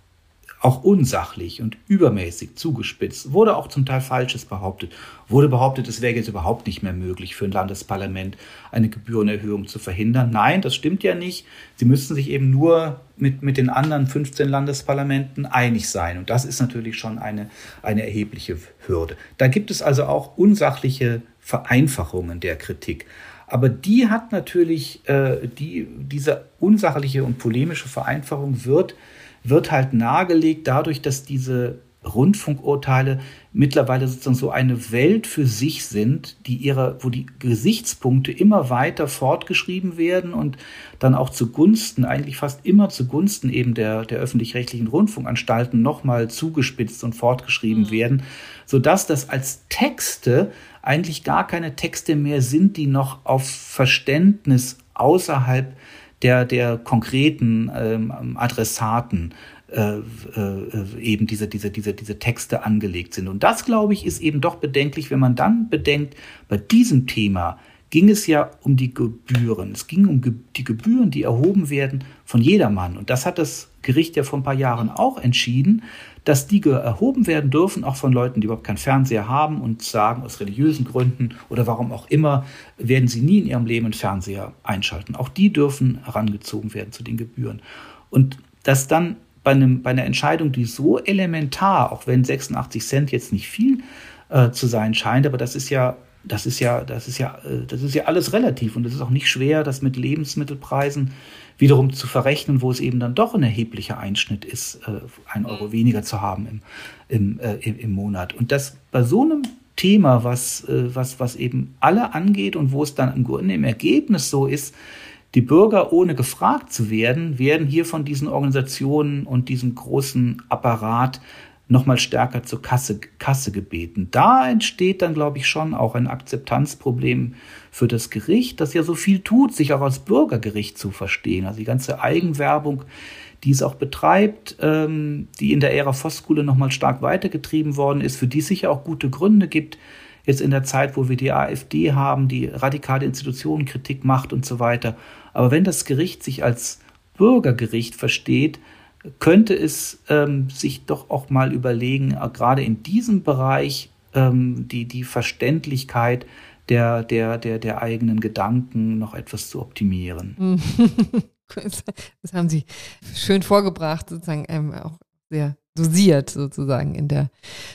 auch 0.61 0.83
unsachlich 0.83 1.59
und 1.61 1.75
übermäßig 1.87 2.55
zugespitzt, 2.55 3.33
wurde 3.33 3.57
auch 3.57 3.67
zum 3.67 3.83
Teil 3.83 3.99
Falsches 3.99 4.45
behauptet, 4.45 4.91
wurde 5.27 5.49
behauptet, 5.49 5.87
es 5.87 6.01
wäre 6.01 6.13
jetzt 6.13 6.27
überhaupt 6.27 6.67
nicht 6.67 6.83
mehr 6.83 6.93
möglich 6.93 7.35
für 7.35 7.45
ein 7.45 7.51
Landesparlament 7.51 8.37
eine 8.71 8.89
Gebührenerhöhung 8.89 9.65
zu 9.65 9.79
verhindern. 9.79 10.29
Nein, 10.29 10.61
das 10.61 10.75
stimmt 10.75 11.01
ja 11.01 11.15
nicht. 11.15 11.47
Sie 11.77 11.85
müssten 11.85 12.13
sich 12.13 12.29
eben 12.29 12.51
nur 12.51 13.01
mit, 13.17 13.41
mit 13.41 13.57
den 13.57 13.69
anderen 13.69 14.05
15 14.05 14.47
Landesparlamenten 14.47 15.47
einig 15.47 15.89
sein. 15.89 16.19
Und 16.19 16.29
das 16.29 16.45
ist 16.45 16.61
natürlich 16.61 16.95
schon 16.95 17.17
eine, 17.17 17.49
eine 17.81 18.03
erhebliche 18.03 18.57
Hürde. 18.85 19.17
Da 19.39 19.47
gibt 19.47 19.71
es 19.71 19.81
also 19.81 20.05
auch 20.05 20.37
unsachliche 20.37 21.23
Vereinfachungen 21.39 22.39
der 22.39 22.55
Kritik. 22.55 23.07
Aber 23.51 23.67
die 23.69 24.07
hat 24.07 24.31
natürlich, 24.31 25.07
äh, 25.09 25.47
die, 25.47 25.85
diese 25.85 26.45
unsachliche 26.59 27.23
und 27.23 27.37
polemische 27.37 27.89
Vereinfachung 27.89 28.65
wird 28.65 28.95
wird 29.43 29.71
halt 29.71 29.93
nahegelegt 29.93 30.67
dadurch, 30.67 31.01
dass 31.01 31.23
diese 31.23 31.79
Rundfunkurteile 32.03 33.19
mittlerweile 33.53 34.07
sozusagen 34.07 34.35
so 34.35 34.49
eine 34.49 34.91
Welt 34.91 35.27
für 35.27 35.45
sich 35.45 35.85
sind, 35.85 36.35
die 36.47 36.55
ihre, 36.55 36.97
wo 37.01 37.09
die 37.09 37.27
Gesichtspunkte 37.37 38.31
immer 38.31 38.71
weiter 38.71 39.07
fortgeschrieben 39.07 39.97
werden 39.97 40.33
und 40.33 40.57
dann 40.97 41.13
auch 41.13 41.29
zugunsten, 41.29 42.03
eigentlich 42.03 42.37
fast 42.37 42.65
immer 42.65 42.89
zugunsten 42.89 43.51
eben 43.51 43.75
der, 43.75 44.05
der 44.05 44.17
öffentlich-rechtlichen 44.17 44.87
Rundfunkanstalten 44.87 45.81
nochmal 45.83 46.27
zugespitzt 46.27 47.03
und 47.03 47.13
fortgeschrieben 47.13 47.83
mhm. 47.83 47.91
werden, 47.91 48.23
sodass 48.65 49.05
das 49.05 49.29
als 49.29 49.67
Texte 49.69 50.51
eigentlich 50.81 51.23
gar 51.23 51.47
keine 51.47 51.75
Texte 51.75 52.15
mehr 52.15 52.41
sind, 52.41 52.77
die 52.77 52.87
noch 52.87 53.25
auf 53.25 53.49
Verständnis 53.49 54.77
außerhalb 54.93 55.75
der, 56.21 56.45
der 56.45 56.77
konkreten 56.77 57.71
ähm, 57.75 58.37
Adressaten 58.37 59.33
äh, 59.71 59.99
äh, 59.99 60.99
eben 60.99 61.27
diese, 61.27 61.47
diese, 61.47 61.71
diese, 61.71 61.93
diese 61.93 62.19
Texte 62.19 62.63
angelegt 62.65 63.13
sind. 63.13 63.27
Und 63.27 63.41
das, 63.41 63.65
glaube 63.65 63.93
ich, 63.93 64.05
ist 64.05 64.21
eben 64.21 64.41
doch 64.41 64.55
bedenklich, 64.55 65.09
wenn 65.11 65.19
man 65.19 65.35
dann 65.35 65.69
bedenkt, 65.69 66.15
bei 66.49 66.57
diesem 66.57 67.07
Thema 67.07 67.57
ging 67.91 68.09
es 68.09 68.25
ja 68.25 68.49
um 68.63 68.77
die 68.77 68.93
Gebühren. 68.93 69.73
Es 69.73 69.85
ging 69.85 70.07
um 70.07 70.21
die 70.55 70.63
Gebühren, 70.63 71.11
die 71.11 71.23
erhoben 71.23 71.69
werden 71.69 72.03
von 72.25 72.41
jedermann. 72.41 72.97
Und 72.97 73.09
das 73.09 73.25
hat 73.25 73.37
das 73.37 73.69
Gericht 73.81 74.15
ja 74.15 74.23
vor 74.23 74.39
ein 74.39 74.43
paar 74.43 74.53
Jahren 74.53 74.89
auch 74.89 75.17
entschieden, 75.17 75.83
dass 76.23 76.47
die 76.47 76.61
erhoben 76.63 77.27
werden 77.27 77.49
dürfen, 77.49 77.83
auch 77.83 77.95
von 77.95 78.13
Leuten, 78.13 78.41
die 78.41 78.45
überhaupt 78.45 78.65
keinen 78.65 78.77
Fernseher 78.77 79.27
haben 79.27 79.59
und 79.61 79.81
sagen, 79.81 80.23
aus 80.23 80.39
religiösen 80.39 80.85
Gründen 80.85 81.35
oder 81.49 81.67
warum 81.67 81.91
auch 81.91 82.07
immer, 82.09 82.45
werden 82.77 83.07
sie 83.07 83.21
nie 83.21 83.39
in 83.39 83.47
ihrem 83.47 83.65
Leben 83.65 83.87
einen 83.87 83.93
Fernseher 83.93 84.53
einschalten. 84.63 85.15
Auch 85.15 85.29
die 85.29 85.51
dürfen 85.51 85.99
herangezogen 86.05 86.73
werden 86.73 86.91
zu 86.91 87.03
den 87.03 87.17
Gebühren. 87.17 87.61
Und 88.09 88.37
dass 88.63 88.87
dann 88.87 89.17
bei, 89.43 89.51
einem, 89.51 89.81
bei 89.81 89.89
einer 89.89 90.05
Entscheidung, 90.05 90.51
die 90.51 90.65
so 90.65 90.99
elementar, 90.99 91.91
auch 91.91 92.05
wenn 92.07 92.23
86 92.23 92.85
Cent 92.85 93.11
jetzt 93.11 93.33
nicht 93.33 93.49
viel 93.49 93.79
äh, 94.29 94.51
zu 94.51 94.67
sein 94.67 94.93
scheint, 94.93 95.25
aber 95.25 95.37
das 95.37 95.55
ist 95.55 95.69
ja 95.69 95.97
das 96.23 96.45
ist 96.45 96.59
ja, 96.59 96.83
das 96.83 97.07
ist 97.07 97.17
ja, 97.17 97.39
äh, 97.45 97.65
das 97.65 97.81
ist 97.81 97.95
ja 97.95 98.05
alles 98.05 98.33
relativ 98.33 98.75
und 98.75 98.85
es 98.85 98.93
ist 98.93 99.01
auch 99.01 99.09
nicht 99.09 99.27
schwer, 99.27 99.63
das 99.63 99.81
mit 99.81 99.97
Lebensmittelpreisen 99.97 101.11
wiederum 101.57 101.93
zu 101.93 102.07
verrechnen, 102.07 102.61
wo 102.61 102.71
es 102.71 102.79
eben 102.79 102.99
dann 102.99 103.15
doch 103.15 103.33
ein 103.33 103.43
erheblicher 103.43 103.97
Einschnitt 103.99 104.45
ist, 104.45 104.81
äh, 104.87 105.01
ein 105.31 105.45
Euro 105.45 105.67
mhm. 105.67 105.71
weniger 105.71 106.03
zu 106.03 106.21
haben 106.21 106.47
im, 106.47 106.61
im, 107.09 107.39
äh, 107.39 107.55
im 107.55 107.91
Monat. 107.91 108.33
Und 108.33 108.51
das 108.51 108.77
bei 108.91 109.03
so 109.03 109.23
einem 109.23 109.43
Thema, 109.77 110.23
was, 110.23 110.65
was, 110.67 111.19
was 111.19 111.37
eben 111.37 111.75
alle 111.79 112.13
angeht 112.13 112.55
und 112.55 112.71
wo 112.71 112.83
es 112.83 112.93
dann 112.93 113.15
im 113.15 113.23
Grunde 113.23 113.55
im 113.55 113.63
Ergebnis 113.63 114.29
so 114.29 114.45
ist, 114.45 114.75
die 115.33 115.41
Bürger, 115.41 115.93
ohne 115.93 116.13
gefragt 116.13 116.73
zu 116.73 116.89
werden, 116.89 117.39
werden 117.39 117.65
hier 117.65 117.85
von 117.85 118.03
diesen 118.03 118.27
Organisationen 118.27 119.25
und 119.25 119.49
diesem 119.49 119.73
großen 119.73 120.41
Apparat 120.49 121.21
nochmal 121.71 121.97
stärker 121.97 122.43
zur 122.43 122.61
Kasse, 122.61 122.99
Kasse 123.17 123.51
gebeten. 123.53 124.09
Da 124.11 124.49
entsteht 124.49 125.01
dann, 125.01 125.13
glaube 125.13 125.37
ich, 125.37 125.47
schon 125.47 125.73
auch 125.73 125.95
ein 125.95 126.07
Akzeptanzproblem 126.07 127.35
für 127.71 127.87
das 127.87 128.09
Gericht, 128.09 128.59
das 128.59 128.73
ja 128.73 128.83
so 128.83 128.93
viel 128.93 129.19
tut, 129.19 129.55
sich 129.55 129.71
auch 129.71 129.79
als 129.79 129.99
Bürgergericht 129.99 130.77
zu 130.77 130.91
verstehen. 130.91 131.45
Also 131.45 131.59
die 131.59 131.65
ganze 131.65 132.01
Eigenwerbung, 132.01 132.83
die 133.45 133.51
es 133.51 133.63
auch 133.63 133.75
betreibt, 133.75 134.57
ähm, 134.59 135.29
die 135.39 135.53
in 135.53 135.61
der 135.61 135.73
Ära 135.73 135.93
Voskuhle 135.93 136.43
nochmal 136.43 136.71
stark 136.71 137.01
weitergetrieben 137.01 137.77
worden 137.77 138.01
ist, 138.01 138.17
für 138.17 138.27
die 138.27 138.39
es 138.39 138.47
sicher 138.47 138.69
auch 138.69 138.83
gute 138.83 139.09
Gründe 139.09 139.47
gibt, 139.47 139.77
jetzt 140.25 140.41
in 140.41 140.51
der 140.51 140.63
Zeit, 140.63 140.97
wo 140.97 141.07
wir 141.07 141.15
die 141.15 141.31
AfD 141.31 141.93
haben, 141.93 142.27
die 142.27 142.47
radikale 142.47 143.05
Institutionenkritik 143.05 144.03
macht 144.03 144.33
und 144.33 144.45
so 144.45 144.59
weiter. 144.59 144.97
Aber 145.33 145.51
wenn 145.51 145.63
das 145.63 145.85
Gericht 145.85 146.21
sich 146.21 146.43
als 146.43 146.81
Bürgergericht 147.17 147.95
versteht, 147.95 148.59
könnte 149.19 149.53
es 149.53 150.01
ähm, 150.09 150.49
sich 150.49 150.85
doch 150.85 151.09
auch 151.09 151.29
mal 151.29 151.53
überlegen, 151.53 152.11
äh, 152.11 152.29
gerade 152.31 152.63
in 152.63 152.83
diesem 152.83 153.23
Bereich 153.23 153.89
ähm, 154.13 154.67
die, 154.67 154.85
die 154.87 155.03
Verständlichkeit 155.03 156.25
der, 156.69 157.03
der, 157.03 157.37
der, 157.37 157.59
der 157.59 157.81
eigenen 157.81 158.19
Gedanken 158.19 158.97
noch 158.97 159.13
etwas 159.13 159.49
zu 159.49 159.61
optimieren. 159.61 160.59
das 161.55 162.33
haben 162.33 162.49
Sie 162.49 162.65
schön 163.13 163.41
vorgebracht, 163.41 164.09
sozusagen 164.09 164.45
ähm, 164.47 164.73
auch 164.73 164.99
sehr 165.29 165.57
dosiert 165.75 166.29
sozusagen 166.29 166.95
in 166.95 167.07
der, 167.07 167.29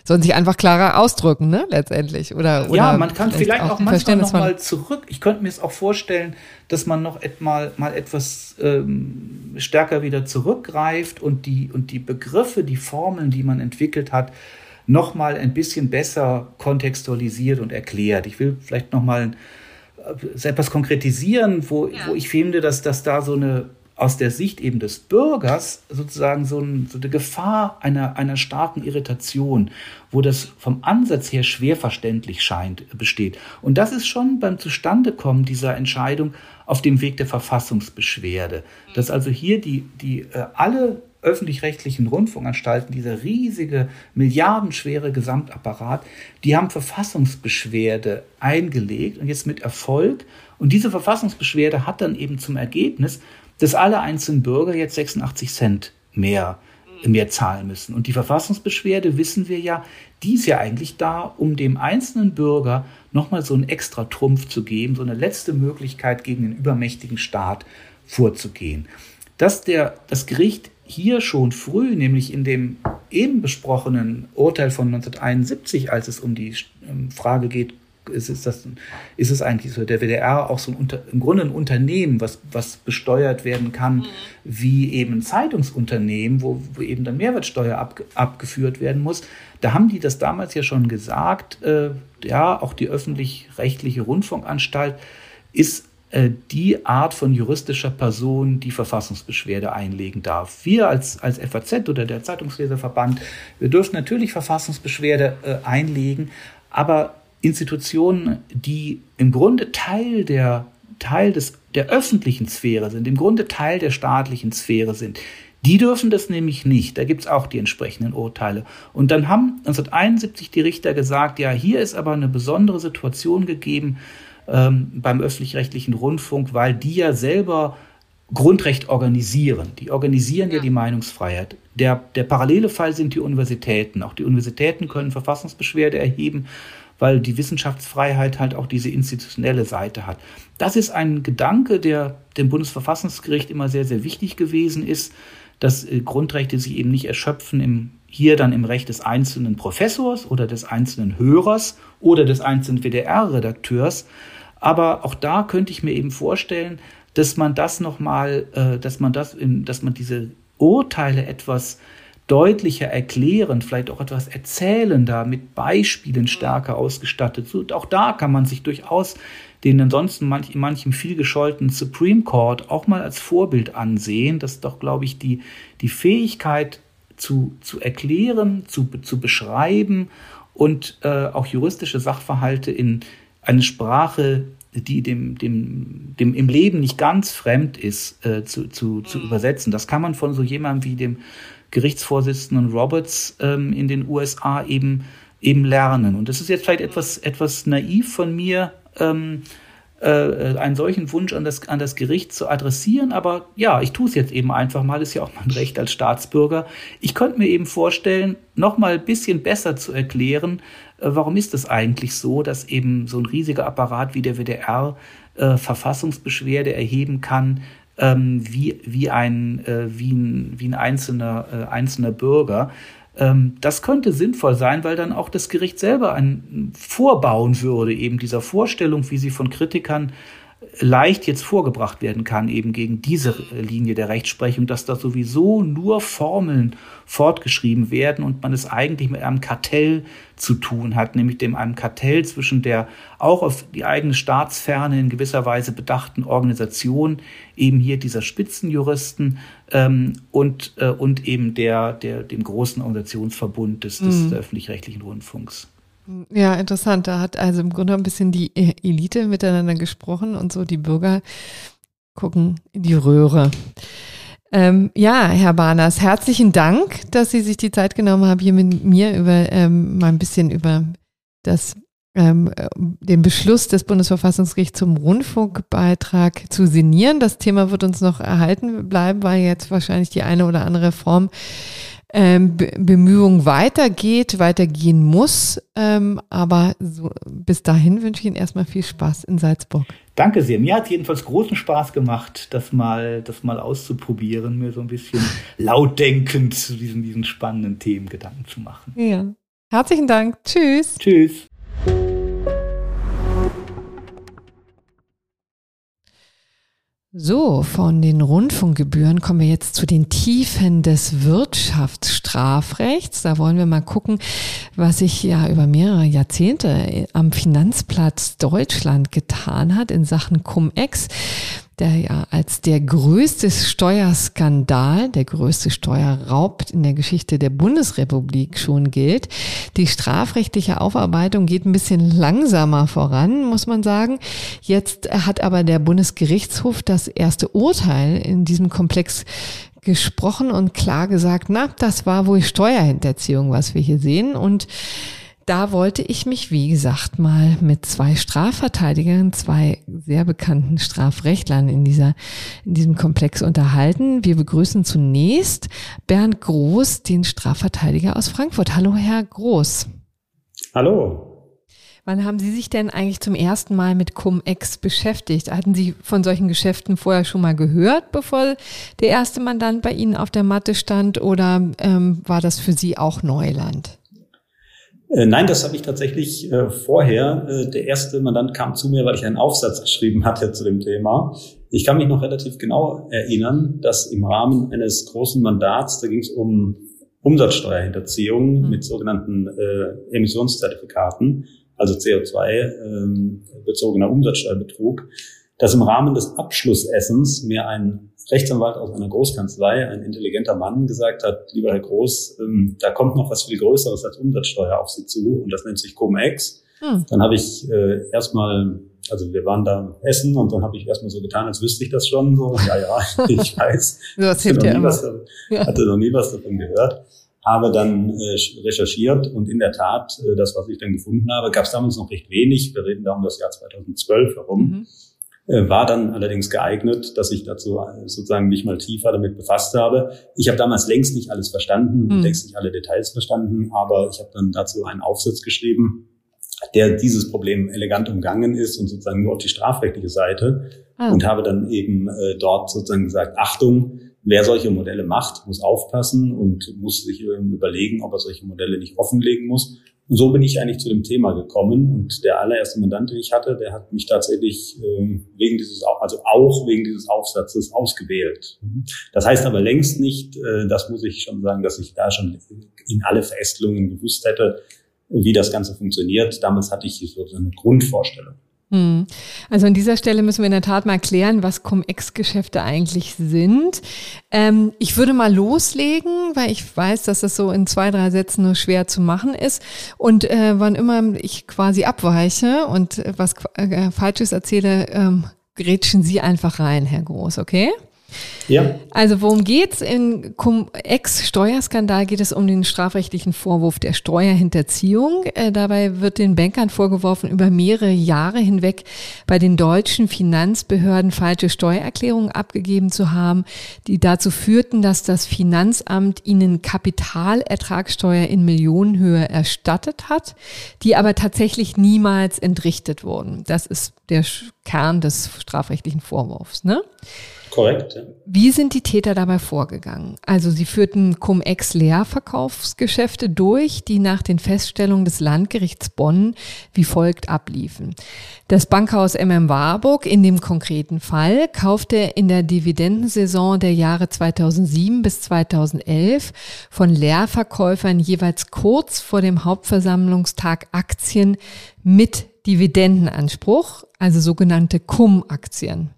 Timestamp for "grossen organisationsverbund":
252.44-253.84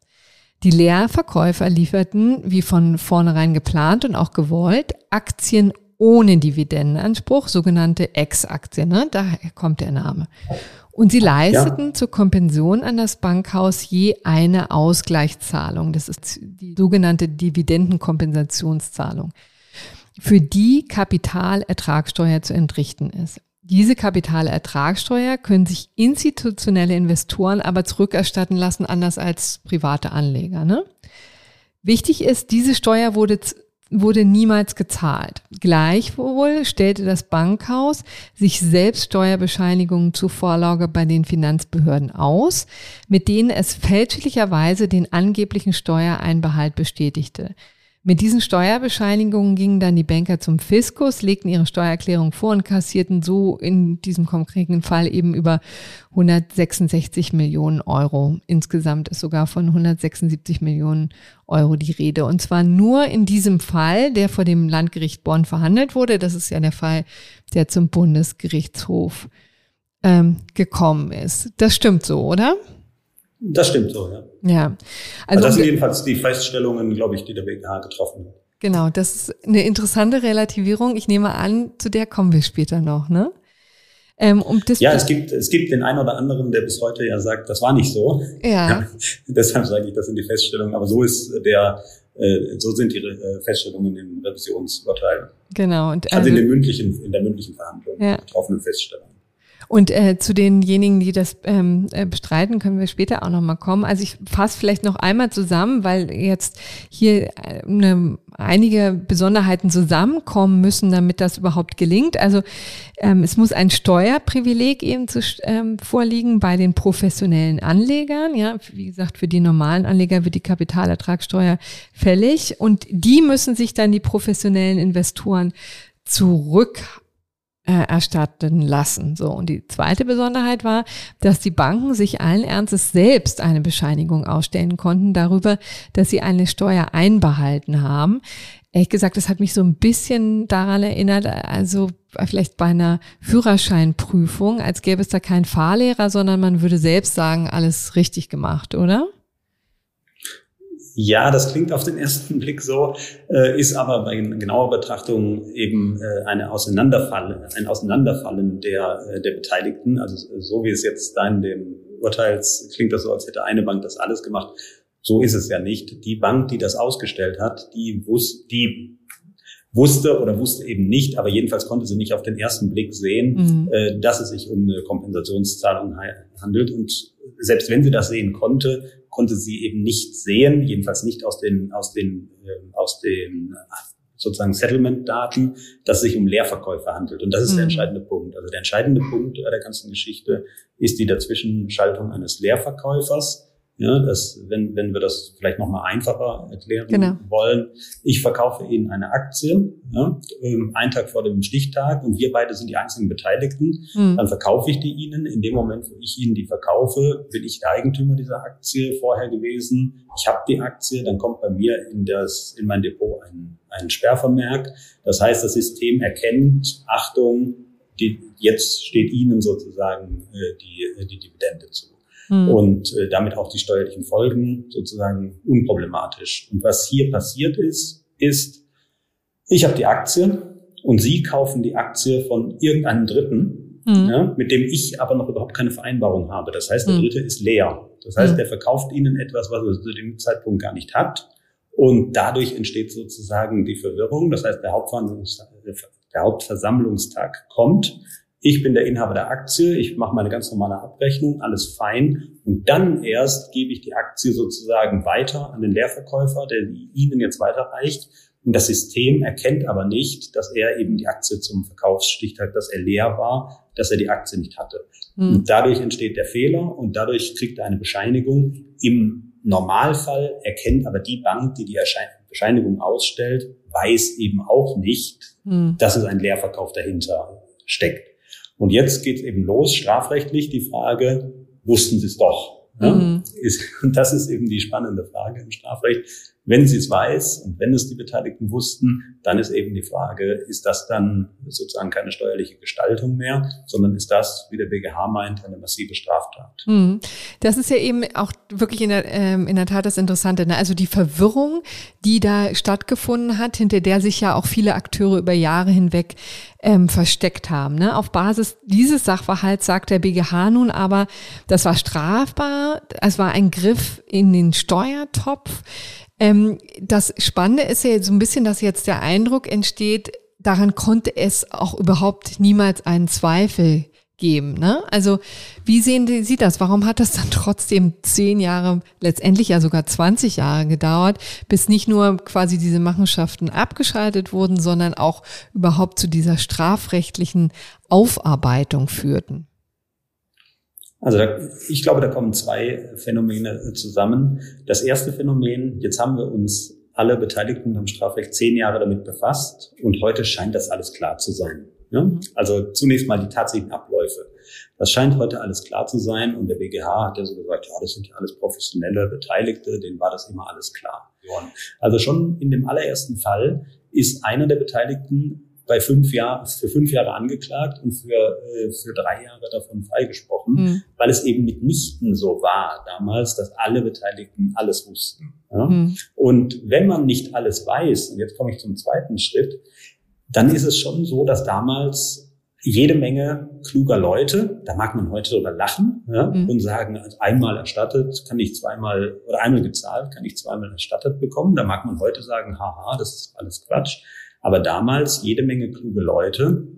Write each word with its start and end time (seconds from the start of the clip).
Die 0.65 0.71
Leerverkäufer 0.71 1.71
lieferten, 1.71 2.43
wie 2.45 2.63
von 2.63 2.99
vornherein 2.99 3.55
geplant 3.55 4.05
und 4.05 4.17
auch 4.17 4.33
gewollt, 4.33 4.93
Aktien 5.11 5.73
ohne 5.99 6.39
Dividendenanspruch, 6.39 7.49
sogenannte 7.49 8.15
Ex-Aktien, 8.15 8.89
ne? 8.89 9.09
daher 9.11 9.51
kommt 9.55 9.81
der 9.81 9.93
Name. 9.93 10.29
Und 10.91 11.13
sie 11.13 11.21
leisteten 11.21 11.89
ja. 11.89 11.95
zur 11.95 12.11
Kompension 12.11 12.83
an 12.83 12.97
das 12.97 13.17
Bankhaus 13.17 13.89
je 13.89 14.17
eine 14.25 14.73
Ausgleichszahlung. 14.73 15.93
Das 15.93 16.09
ist 16.09 16.41
die 16.43 16.75
sogenannte 16.77 17.29
Dividendenkompensationszahlung, 17.29 19.33
für 20.19 20.41
die 20.41 20.87
Kapitalertragssteuer 20.89 22.43
zu 22.43 22.55
entrichten 22.55 23.11
ist. 23.11 23.41
Diese 23.71 23.95
Kapitalertragssteuer 23.95 25.37
können 25.37 25.67
sich 25.67 25.91
institutionelle 25.95 26.97
Investoren 26.97 27.61
aber 27.61 27.85
zurückerstatten 27.85 28.57
lassen, 28.57 28.87
anders 28.87 29.19
als 29.19 29.61
private 29.63 30.13
Anleger. 30.13 30.65
Ne? 30.65 30.85
Wichtig 31.83 32.25
ist, 32.25 32.51
diese 32.51 32.75
Steuer 32.75 33.15
wurde, 33.15 33.39
wurde 33.91 34.25
niemals 34.25 34.75
gezahlt. 34.75 35.43
Gleichwohl 35.61 36.65
stellte 36.65 37.05
das 37.05 37.25
Bankhaus 37.25 38.05
sich 38.35 38.59
selbst 38.59 39.05
Steuerbescheinigungen 39.05 40.15
zur 40.15 40.31
Vorlage 40.31 40.89
bei 40.89 41.05
den 41.05 41.27
Finanzbehörden 41.27 42.11
aus, 42.11 42.67
mit 43.07 43.29
denen 43.29 43.51
es 43.51 43.75
fälschlicherweise 43.75 44.89
den 44.89 45.13
angeblichen 45.13 45.75
Steuereinbehalt 45.75 46.75
bestätigte. 46.75 47.55
Mit 48.05 48.21
diesen 48.21 48.41
Steuerbescheinigungen 48.41 49.57
gingen 49.57 49.81
dann 49.81 49.97
die 49.97 50.05
Banker 50.05 50.39
zum 50.39 50.61
Fiskus, 50.61 51.21
legten 51.21 51.49
ihre 51.49 51.67
Steuererklärung 51.67 52.33
vor 52.33 52.53
und 52.53 52.65
kassierten 52.65 53.23
so 53.23 53.59
in 53.59 54.01
diesem 54.01 54.25
konkreten 54.25 54.83
Fall 54.83 55.13
eben 55.13 55.35
über 55.35 55.61
166 56.11 57.33
Millionen 57.33 57.81
Euro. 57.81 58.39
Insgesamt 58.47 59.09
ist 59.09 59.21
sogar 59.21 59.47
von 59.47 59.67
176 59.67 60.61
Millionen 60.61 61.11
Euro 61.49 61.77
die 61.77 61.93
Rede. 61.93 62.25
Und 62.25 62.41
zwar 62.41 62.63
nur 62.63 63.05
in 63.07 63.27
diesem 63.27 63.59
Fall, 63.59 64.13
der 64.13 64.29
vor 64.29 64.45
dem 64.45 64.69
Landgericht 64.69 65.25
Bonn 65.25 65.45
verhandelt 65.45 65.95
wurde. 65.95 66.19
Das 66.19 66.35
ist 66.35 66.51
ja 66.51 66.61
der 66.61 66.73
Fall, 66.73 67.05
der 67.53 67.67
zum 67.67 67.89
Bundesgerichtshof 67.89 69.29
ähm, 70.05 70.37
gekommen 70.55 71.11
ist. 71.11 71.53
Das 71.57 71.75
stimmt 71.75 72.07
so, 72.07 72.25
oder? 72.25 72.55
Das 73.41 73.69
stimmt 73.69 73.93
so, 73.93 74.11
ja. 74.11 74.25
Ja. 74.43 74.65
Also, 74.65 74.79
also 75.27 75.43
das 75.43 75.55
sind 75.55 75.65
jedenfalls 75.65 76.05
die 76.05 76.17
Feststellungen, 76.17 76.95
glaube 76.95 77.15
ich, 77.15 77.25
die 77.25 77.35
der 77.35 77.43
BGH 77.43 77.81
getroffen 77.81 78.27
hat. 78.27 78.35
Genau, 78.61 78.91
das 78.91 79.15
ist 79.15 79.47
eine 79.47 79.65
interessante 79.65 80.23
Relativierung. 80.23 80.97
Ich 80.97 81.07
nehme 81.07 81.35
an, 81.35 81.73
zu 81.79 81.89
der 81.91 82.07
kommen 82.07 82.33
wir 82.33 82.43
später 82.43 82.81
noch, 82.81 83.09
ne? 83.09 83.33
Ähm, 84.21 84.43
um 84.43 84.61
das 84.67 84.81
ja, 84.81 84.93
es 84.95 85.07
gibt, 85.07 85.31
es 85.31 85.49
gibt 85.49 85.71
den 85.71 85.85
einen 85.85 86.01
oder 86.01 86.17
anderen, 86.17 86.51
der 86.51 86.63
bis 86.63 86.81
heute 86.83 87.07
ja 87.07 87.21
sagt, 87.21 87.49
das 87.49 87.63
war 87.63 87.73
nicht 87.73 87.93
so. 87.93 88.21
Ja. 88.43 88.51
ja 88.51 88.87
deshalb 89.29 89.65
sage 89.67 89.87
ich, 89.87 89.95
das 89.95 90.07
sind 90.07 90.17
die 90.17 90.25
Feststellungen. 90.25 90.75
Aber 90.75 90.89
so 90.89 91.05
ist 91.05 91.33
der, 91.45 91.81
äh, 92.15 92.59
so 92.59 92.73
sind 92.73 92.93
die 92.93 92.99
äh, 92.99 93.41
Feststellungen 93.45 93.97
im 93.97 94.21
Revisionsurteil. 94.25 95.31
Genau. 95.55 95.93
Und, 95.93 96.13
also, 96.13 96.17
also 96.17 96.29
in, 96.31 96.35
den 96.35 96.49
mündlichen, 96.49 97.01
in 97.05 97.13
der 97.13 97.23
mündlichen 97.23 97.55
Verhandlung 97.55 98.01
ja. 98.01 98.17
getroffenen 98.17 98.61
Feststellungen. 98.61 99.08
Und 99.69 99.91
äh, 99.91 100.19
zu 100.19 100.33
denjenigen, 100.33 100.99
die 100.99 101.13
das 101.13 101.37
ähm, 101.45 101.89
äh, 101.93 102.07
bestreiten, 102.07 102.59
können 102.59 102.79
wir 102.79 102.87
später 102.87 103.23
auch 103.23 103.29
nochmal 103.29 103.59
kommen. 103.59 103.85
Also 103.85 104.03
ich 104.03 104.17
fasse 104.29 104.59
vielleicht 104.59 104.83
noch 104.83 104.97
einmal 104.97 105.31
zusammen, 105.31 105.85
weil 105.85 106.11
jetzt 106.11 106.59
hier 106.89 107.29
äh, 107.37 107.63
eine, 107.67 108.17
einige 108.33 108.99
Besonderheiten 109.07 109.69
zusammenkommen 109.69 110.63
müssen, 110.63 110.91
damit 110.91 111.21
das 111.21 111.37
überhaupt 111.37 111.77
gelingt. 111.77 112.19
Also 112.19 112.43
ähm, 112.97 113.23
es 113.23 113.37
muss 113.37 113.53
ein 113.53 113.69
Steuerprivileg 113.69 114.83
eben 114.83 115.07
zu, 115.07 115.21
ähm, 115.43 115.79
vorliegen 115.79 116.41
bei 116.41 116.57
den 116.57 116.73
professionellen 116.73 117.61
Anlegern. 117.61 118.35
Ja, 118.35 118.57
wie 118.73 118.87
gesagt, 118.87 119.19
für 119.19 119.29
die 119.29 119.41
normalen 119.41 119.85
Anleger 119.85 120.25
wird 120.25 120.35
die 120.35 120.41
Kapitalertragssteuer 120.41 121.59
fällig 121.93 122.59
und 122.59 122.87
die 122.89 123.21
müssen 123.21 123.55
sich 123.55 123.75
dann 123.75 123.93
die 123.93 124.01
professionellen 124.01 124.79
Investoren 124.79 125.53
zurück 126.07 127.03
äh, 127.69 127.87
erstatten 127.87 128.63
lassen. 128.63 129.15
So. 129.15 129.31
Und 129.31 129.51
die 129.51 129.69
zweite 129.69 130.07
Besonderheit 130.07 130.65
war, 130.65 130.85
dass 131.21 131.39
die 131.39 131.51
Banken 131.51 131.93
sich 131.93 132.21
allen 132.21 132.43
Ernstes 132.43 132.93
selbst 132.93 133.43
eine 133.43 133.61
Bescheinigung 133.61 134.27
ausstellen 134.27 134.79
konnten 134.79 135.13
darüber, 135.13 135.59
dass 135.93 136.09
sie 136.09 136.23
eine 136.23 136.47
Steuer 136.47 136.89
einbehalten 136.93 137.83
haben. 137.83 138.23
Ehrlich 138.73 138.89
gesagt, 138.89 139.19
das 139.19 139.29
hat 139.29 139.39
mich 139.39 139.53
so 139.53 139.63
ein 139.63 139.75
bisschen 139.75 140.49
daran 140.49 140.83
erinnert, 140.83 141.27
also 141.27 141.89
vielleicht 142.25 142.57
bei 142.57 142.67
einer 142.67 143.01
Führerscheinprüfung, 143.21 144.61
als 144.61 144.81
gäbe 144.81 145.03
es 145.03 145.09
da 145.09 145.21
keinen 145.21 145.45
Fahrlehrer, 145.45 146.09
sondern 146.09 146.41
man 146.41 146.63
würde 146.63 146.79
selbst 146.79 147.15
sagen, 147.15 147.51
alles 147.51 147.97
richtig 147.97 148.31
gemacht, 148.31 148.75
oder? 148.75 149.07
Ja, 151.01 151.31
das 151.31 151.53
klingt 151.53 151.73
auf 151.73 151.85
den 151.85 151.97
ersten 151.97 152.39
Blick 152.41 152.61
so, 152.61 152.97
äh, 153.31 153.59
ist 153.59 153.77
aber 153.77 154.05
bei 154.05 154.17
genauer 154.17 154.69
Betrachtung 154.69 155.49
eben 155.53 155.97
äh, 156.03 156.25
eine 156.25 156.51
Auseinanderfallen, 156.51 157.45
ein 157.57 157.69
Auseinanderfallen 157.69 158.61
der, 158.61 158.99
äh, 159.09 159.21
der 159.21 159.31
Beteiligten. 159.31 160.01
Also 160.01 160.17
so 160.41 160.65
wie 160.65 160.71
es 160.71 160.83
jetzt 160.83 161.17
da 161.17 161.29
in 161.29 161.41
dem 161.41 161.77
Urteils 162.01 162.69
klingt 162.75 162.93
das 162.93 163.05
so, 163.05 163.13
als 163.13 163.29
hätte 163.29 163.45
eine 163.45 163.63
Bank 163.63 163.83
das 163.83 163.97
alles 163.97 164.25
gemacht. 164.25 164.59
So 165.01 165.23
ist 165.23 165.35
es 165.35 165.49
ja 165.49 165.61
nicht. 165.61 166.05
Die 166.05 166.17
Bank, 166.17 166.49
die 166.49 166.59
das 166.59 166.75
ausgestellt 166.75 167.39
hat, 167.39 167.71
die 167.77 168.03
wusste, 168.05 168.49
die 168.49 168.99
wusste 169.71 170.21
oder 170.21 170.37
wusste 170.41 170.67
eben 170.67 170.89
nicht, 170.89 171.17
aber 171.17 171.29
jedenfalls 171.29 171.67
konnte 171.67 171.87
sie 171.87 171.97
nicht 171.97 172.13
auf 172.13 172.23
den 172.23 172.37
ersten 172.37 172.73
Blick 172.73 172.93
sehen, 172.93 173.35
mhm. 173.35 173.69
äh, 173.71 174.01
dass 174.01 174.21
es 174.21 174.31
sich 174.31 174.51
um 174.51 174.65
eine 174.65 174.83
Kompensationszahlung 174.83 175.95
handelt. 176.43 176.73
Und 176.73 176.91
selbst 177.39 177.71
wenn 177.71 177.85
sie 177.85 177.93
das 177.93 178.09
sehen 178.09 178.33
konnte, 178.33 178.98
konnte 179.11 179.37
sie 179.37 179.65
eben 179.65 179.83
nicht 179.83 180.17
sehen, 180.17 180.63
jedenfalls 180.63 181.03
nicht 181.03 181.25
aus 181.25 181.41
den, 181.41 181.73
aus 181.73 181.93
den, 181.93 182.31
äh, 182.45 182.73
aus 182.75 183.01
den 183.01 183.55
sozusagen 184.19 184.53
Settlement-Daten, 184.53 185.55
dass 185.85 185.99
es 185.99 186.03
sich 186.03 186.17
um 186.17 186.27
Leerverkäufe 186.27 186.93
handelt. 186.93 187.23
Und 187.23 187.33
das 187.33 187.43
ist 187.43 187.53
mhm. 187.53 187.57
der 187.57 187.63
entscheidende 187.65 188.01
Punkt. 188.01 188.37
Also 188.37 188.49
der 188.49 188.59
entscheidende 188.59 189.01
Punkt 189.01 189.39
der 189.39 189.61
ganzen 189.61 189.91
Geschichte 189.91 190.45
ist 190.77 190.99
die 190.99 191.07
Dazwischenschaltung 191.07 192.13
eines 192.13 192.41
Leerverkäufers 192.41 193.48
ja, 193.79 194.01
das, 194.01 194.41
wenn, 194.49 194.75
wenn 194.75 194.93
wir 194.93 195.01
das 195.01 195.37
vielleicht 195.39 195.61
nochmal 195.61 195.85
einfacher 195.87 196.49
erklären 196.51 196.89
genau. 196.89 197.13
wollen. 197.29 197.71
Ich 198.03 198.23
verkaufe 198.23 198.67
Ihnen 198.67 198.91
eine 198.91 199.13
Aktie, 199.13 199.73
ja, 199.93 200.21
ähm, 200.43 200.73
einen 200.75 200.91
Tag 200.91 201.09
vor 201.09 201.23
dem 201.23 201.43
Stichtag 201.43 202.03
und 202.05 202.19
wir 202.19 202.33
beide 202.33 202.55
sind 202.55 202.69
die 202.69 202.77
einzigen 202.77 203.09
Beteiligten. 203.09 203.87
Mhm. 203.95 204.17
Dann 204.17 204.27
verkaufe 204.27 204.73
ich 204.73 204.81
die 204.81 204.93
Ihnen. 204.93 205.27
In 205.27 205.43
dem 205.43 205.55
Moment, 205.55 205.89
wo 205.89 205.95
ich 206.01 206.19
Ihnen 206.19 206.35
die 206.35 206.45
verkaufe, 206.45 207.29
bin 207.31 207.45
ich 207.45 207.61
der 207.61 207.71
Eigentümer 207.71 208.17
dieser 208.17 208.43
Aktie 208.43 208.95
vorher 208.99 209.29
gewesen. 209.29 210.05
Ich 210.19 210.27
habe 210.27 210.39
die 210.49 210.61
Aktie, 210.61 211.05
dann 211.05 211.19
kommt 211.19 211.41
bei 211.41 211.51
mir 211.51 211.89
in, 211.93 212.05
das, 212.05 212.57
in 212.59 212.67
mein 212.67 212.83
Depot 212.83 213.23
ein, 213.23 213.59
ein 213.71 213.89
Sperrvermerk. 213.91 214.71
Das 215.05 215.21
heißt, 215.21 215.45
das 215.45 215.55
System 215.55 216.01
erkennt, 216.01 216.83
Achtung, 216.89 217.55
die, 218.01 218.19
jetzt 218.39 218.85
steht 218.85 219.13
Ihnen 219.13 219.41
sozusagen 219.41 220.27
äh, 220.33 220.59
die, 220.61 221.01
äh, 221.01 221.07
die 221.07 221.19
Dividende 221.21 221.71
zu 221.71 221.98
mhm. 222.29 222.49
und 222.49 222.97
äh, 222.97 223.09
damit 223.09 223.37
auch 223.37 223.51
die 223.51 223.59
steuerlichen 223.59 224.05
Folgen 224.05 224.67
sozusagen 224.71 225.41
unproblematisch. 225.47 226.49
Und 226.53 226.63
was 226.63 226.87
hier 226.89 227.11
passiert 227.11 227.57
ist, 227.59 228.05
ist, 228.19 228.65
ich 229.49 229.65
habe 229.65 229.75
die 229.75 229.87
Aktie 229.87 230.57
und 230.83 230.99
Sie 231.01 231.23
kaufen 231.23 231.63
die 231.63 231.75
Aktie 231.75 232.25
von 232.27 232.59
irgendeinem 232.61 233.07
Dritten, 233.07 233.83
mhm. 233.87 234.09
ja, 234.09 234.35
mit 234.37 234.51
dem 234.51 234.63
ich 234.63 235.01
aber 235.01 235.15
noch 235.15 235.29
überhaupt 235.29 235.55
keine 235.55 235.71
Vereinbarung 235.71 236.31
habe. 236.31 236.53
Das 236.53 236.71
heißt, 236.71 236.89
der 236.89 236.97
mhm. 236.97 237.03
Dritte 237.03 237.21
ist 237.21 237.41
leer. 237.41 237.89
Das 238.05 238.17
heißt, 238.17 238.35
mhm. 238.35 238.37
der 238.37 238.47
verkauft 238.47 238.93
Ihnen 238.93 239.19
etwas, 239.19 239.51
was 239.51 239.63
er 239.63 239.83
zu 239.83 239.93
dem 239.93 240.19
Zeitpunkt 240.19 240.63
gar 240.63 240.73
nicht 240.73 240.95
hat. 240.95 241.29
Und 241.73 242.13
dadurch 242.13 242.57
entsteht 242.57 242.93
sozusagen 242.93 243.65
die 243.65 243.77
Verwirrung. 243.77 244.31
Das 244.31 244.45
heißt, 244.45 244.63
der, 244.63 244.73
Hauptversammlungstag, 244.73 245.49
der 246.13 246.23
Hauptversammlungstag 246.23 247.47
kommt. 247.55 248.01
Ich 248.41 248.63
bin 248.63 248.75
der 248.75 248.87
Inhaber 248.87 249.15
der 249.15 249.31
Aktie, 249.31 249.77
ich 249.77 249.97
mache 249.97 250.15
meine 250.15 250.29
ganz 250.29 250.53
normale 250.53 250.81
Abrechnung, 250.81 251.41
alles 251.43 251.75
fein. 251.77 252.39
Und 252.45 252.69
dann 252.69 253.03
erst 253.03 253.53
gebe 253.53 253.73
ich 253.73 253.81
die 253.81 253.95
Aktie 253.95 254.33
sozusagen 254.33 255.05
weiter 255.05 255.53
an 255.53 255.61
den 255.61 255.73
Leerverkäufer, 255.73 256.47
der 256.47 256.69
Ihnen 256.95 257.21
jetzt 257.21 257.41
weiterreicht. 257.41 258.09
Und 258.45 258.55
das 258.55 258.69
System 258.69 259.25
erkennt 259.25 259.69
aber 259.69 259.87
nicht, 259.87 260.37
dass 260.37 260.55
er 260.55 260.79
eben 260.79 260.97
die 260.97 261.09
Aktie 261.09 261.41
zum 261.41 261.65
Verkaufsstichtag, 261.65 262.53
dass 262.55 262.73
er 262.73 262.81
leer 262.81 263.19
war, 263.19 263.69
dass 263.75 263.91
er 263.91 263.97
die 263.97 264.09
Aktie 264.09 264.39
nicht 264.39 264.57
hatte. 264.57 264.87
Mhm. 265.17 265.37
Und 265.37 265.51
dadurch 265.51 265.81
entsteht 265.81 266.17
der 266.17 266.25
Fehler 266.25 266.79
und 266.79 266.95
dadurch 266.95 267.35
kriegt 267.37 267.59
er 267.59 267.67
eine 267.67 267.77
Bescheinigung. 267.77 268.55
Im 268.81 269.35
Normalfall 269.43 270.39
erkennt 270.45 270.87
aber 270.87 271.01
die 271.01 271.19
Bank, 271.19 271.57
die 271.57 271.65
die 271.65 271.79
Bescheinigung 272.29 272.81
ausstellt, 272.81 273.45
weiß 273.73 274.19
eben 274.19 274.41
auch 274.41 274.77
nicht, 274.79 275.37
mhm. 275.45 275.77
dass 275.79 275.97
es 275.97 276.05
ein 276.05 276.21
Leerverkauf 276.21 276.73
dahinter 276.73 277.43
steckt. 277.67 278.08
Und 278.59 278.71
jetzt 278.71 279.05
geht 279.05 279.19
es 279.19 279.23
eben 279.23 279.45
los, 279.45 279.75
strafrechtlich, 279.75 280.51
die 280.51 280.61
Frage, 280.61 281.33
wussten 281.65 281.99
Sie 281.99 282.07
es 282.07 282.17
doch? 282.17 282.69
Ja? 282.81 282.95
Mhm. 282.95 283.23
Ist, 283.41 283.63
und 283.83 283.97
das 283.97 284.13
ist 284.13 284.29
eben 284.29 284.47
die 284.47 284.61
spannende 284.61 285.05
Frage 285.05 285.41
im 285.41 285.51
Strafrecht. 285.51 286.35
Wenn 286.49 286.67
sie 286.67 286.79
es 286.79 286.89
weiß 286.89 287.43
und 287.45 287.61
wenn 287.61 287.75
es 287.75 287.91
die 287.91 287.95
Beteiligten 287.95 288.51
wussten, 288.51 289.19
dann 289.23 289.39
ist 289.39 289.51
eben 289.51 289.75
die 289.75 289.83
Frage, 289.83 290.33
ist 290.49 290.65
das 290.65 290.87
dann 290.87 291.29
sozusagen 291.47 291.91
keine 291.91 292.11
steuerliche 292.11 292.57
Gestaltung 292.57 293.17
mehr, 293.17 293.51
sondern 293.67 293.95
ist 293.95 294.11
das, 294.11 294.49
wie 294.51 294.57
der 294.57 294.65
BGH 294.65 295.09
meint, 295.09 295.45
eine 295.45 295.59
massive 295.59 295.95
Straftat. 295.95 296.65
Mhm. 296.65 297.01
Das 297.41 297.59
ist 297.59 297.69
ja 297.69 297.77
eben 297.77 298.03
auch 298.15 298.33
wirklich 298.51 298.81
in 298.81 298.89
der, 298.89 299.05
ähm, 299.05 299.47
in 299.47 299.57
der 299.57 299.67
Tat 299.67 299.85
das 299.85 299.99
Interessante. 299.99 300.47
Ne? 300.47 300.57
Also 300.57 300.73
die 300.73 300.87
Verwirrung, 300.87 301.63
die 302.07 302.19
da 302.19 302.55
stattgefunden 302.55 303.37
hat, 303.37 303.59
hinter 303.59 303.83
der 303.83 304.01
sich 304.01 304.23
ja 304.23 304.35
auch 304.35 304.47
viele 304.47 304.75
Akteure 304.75 305.19
über 305.19 305.35
Jahre 305.35 305.71
hinweg 305.71 306.15
ähm, 306.63 306.89
versteckt 306.89 307.51
haben. 307.51 307.75
Ne? 307.75 307.95
Auf 307.95 308.11
Basis 308.11 308.57
dieses 308.65 309.05
Sachverhalts 309.05 309.67
sagt 309.67 309.91
der 309.91 309.99
BGH 309.99 310.51
nun 310.51 310.71
aber, 310.71 311.09
das 311.47 311.67
war 311.67 311.77
strafbar, 311.77 312.81
es 313.03 313.19
war 313.19 313.33
ein 313.33 313.51
Griff 313.51 314.03
in 314.07 314.33
den 314.33 314.55
Steuertopf. 314.55 315.63
Ähm, 316.21 316.59
das 316.81 317.15
Spannende 317.19 317.65
ist 317.65 317.85
ja 317.85 318.03
so 318.03 318.13
ein 318.13 318.19
bisschen, 318.19 318.45
dass 318.45 318.61
jetzt 318.61 318.87
der 318.87 319.03
Eindruck 319.03 319.51
entsteht, 319.51 320.13
daran 320.39 320.75
konnte 320.75 321.17
es 321.17 321.51
auch 321.53 321.75
überhaupt 321.75 322.41
niemals 322.41 322.87
einen 322.87 323.09
Zweifel 323.09 323.87
geben. 324.19 324.55
Ne? 324.55 324.83
Also 324.91 325.21
wie 325.65 325.81
sehen 325.81 326.25
Sie 326.25 326.37
das? 326.37 326.61
Warum 326.61 326.85
hat 326.85 327.01
das 327.01 327.13
dann 327.13 327.31
trotzdem 327.31 327.95
zehn 328.03 328.41
Jahre, 328.41 328.81
letztendlich 329.01 329.49
ja 329.49 329.61
sogar 329.61 329.87
20 329.87 330.37
Jahre 330.37 330.67
gedauert, 330.67 331.19
bis 331.49 331.69
nicht 331.69 331.89
nur 331.89 332.19
quasi 332.19 332.59
diese 332.59 332.81
Machenschaften 332.81 333.49
abgeschaltet 333.49 334.33
wurden, 334.33 334.61
sondern 334.61 334.95
auch 334.95 335.23
überhaupt 335.55 335.99
zu 335.99 336.09
dieser 336.09 336.37
strafrechtlichen 336.37 337.53
Aufarbeitung 337.89 338.89
führten? 338.89 339.48
Also 341.01 341.19
da, 341.19 341.39
ich 341.69 341.83
glaube, 341.83 342.01
da 342.01 342.09
kommen 342.09 342.33
zwei 342.33 342.93
Phänomene 342.97 343.73
zusammen. 343.75 344.41
Das 344.67 344.83
erste 344.83 345.13
Phänomen, 345.13 345.81
jetzt 345.81 346.01
haben 346.01 346.17
wir 346.17 346.31
uns 346.31 346.77
alle 346.93 347.17
Beteiligten 347.17 347.75
beim 347.75 347.87
Strafrecht 347.87 348.35
zehn 348.35 348.57
Jahre 348.57 348.81
damit 348.81 349.05
befasst 349.05 349.73
und 349.83 350.01
heute 350.03 350.25
scheint 350.25 350.55
das 350.55 350.71
alles 350.71 350.93
klar 350.93 351.19
zu 351.19 351.31
sein. 351.31 351.69
Ja? 351.91 352.03
Mhm. 352.03 352.21
Also 352.35 352.73
zunächst 352.73 353.07
mal 353.07 353.19
die 353.19 353.29
tatsächlichen 353.29 353.73
Abläufe. 353.73 354.27
Das 354.79 354.91
scheint 354.91 355.17
heute 355.17 355.41
alles 355.41 355.63
klar 355.65 355.87
zu 355.87 355.99
sein 355.99 356.35
und 356.37 356.49
der 356.49 356.57
BGH 356.57 357.09
hat 357.09 357.19
ja 357.19 357.25
so 357.25 357.37
gesagt, 357.37 357.67
ja, 357.67 357.73
das 357.81 357.95
sind 357.95 358.09
ja 358.09 358.17
alles 358.17 358.37
professionelle 358.39 359.09
Beteiligte, 359.09 359.79
denen 359.79 360.01
war 360.01 360.11
das 360.11 360.29
immer 360.29 360.49
alles 360.51 360.73
klar. 360.73 361.15
Also 361.79 361.99
schon 361.99 362.39
in 362.41 362.51
dem 362.51 362.67
allerersten 362.67 363.17
Fall 363.17 363.67
ist 363.93 364.25
einer 364.25 364.47
der 364.47 364.57
Beteiligten 364.57 365.48
bei 365.69 365.81
fünf 365.81 366.13
Jahren, 366.13 366.47
für 366.47 366.69
fünf 366.69 366.91
Jahre 366.91 367.13
angeklagt 367.13 367.81
und 367.85 367.93
für, 367.93 368.09
äh, 368.11 368.73
für 368.73 368.95
drei 368.95 369.23
Jahre 369.25 369.49
davon 369.53 369.85
freigesprochen, 369.85 370.55
mhm. 370.55 370.83
weil 370.97 371.11
es 371.11 371.25
eben 371.25 371.45
mitnichten 371.45 372.15
so 372.15 372.41
war 372.43 372.85
damals, 372.87 373.37
dass 373.37 373.53
alle 373.53 373.83
Beteiligten 373.83 374.53
alles 374.57 374.89
wussten. 374.89 375.35
Ja? 375.53 375.67
Mhm. 375.67 375.97
Und 376.17 376.63
wenn 376.65 376.87
man 376.87 377.07
nicht 377.07 377.35
alles 377.35 377.67
weiß, 377.67 378.11
und 378.11 378.19
jetzt 378.19 378.37
komme 378.37 378.51
ich 378.51 378.59
zum 378.59 378.77
zweiten 378.77 379.19
Schritt, 379.19 379.61
dann 380.31 380.55
ist 380.55 380.65
es 380.65 380.79
schon 380.79 381.05
so, 381.05 381.25
dass 381.25 381.45
damals 381.45 382.29
jede 382.63 382.95
Menge 382.95 383.49
kluger 383.65 383.99
Leute, 383.99 384.61
da 384.65 384.75
mag 384.75 384.95
man 384.95 385.11
heute 385.11 385.31
sogar 385.31 385.53
lachen 385.53 386.05
ja, 386.09 386.27
mhm. 386.27 386.49
und 386.49 386.61
sagen, 386.61 386.97
also 386.97 387.17
einmal 387.21 387.57
erstattet 387.57 388.25
kann 388.29 388.39
ich 388.41 388.57
zweimal 388.57 389.21
oder 389.27 389.41
einmal 389.43 389.63
gezahlt 389.63 390.13
kann 390.13 390.25
ich 390.25 390.37
zweimal 390.37 390.73
erstattet 390.73 391.21
bekommen. 391.21 391.55
Da 391.55 391.63
mag 391.63 391.85
man 391.85 392.01
heute 392.01 392.23
sagen, 392.23 392.59
haha, 392.59 392.97
das 392.99 393.15
ist 393.15 393.35
alles 393.37 393.65
Quatsch. 393.65 394.03
Aber 394.41 394.61
damals 394.61 395.23
jede 395.23 395.43
Menge 395.43 395.71
kluge 395.71 396.01
Leute 396.01 396.69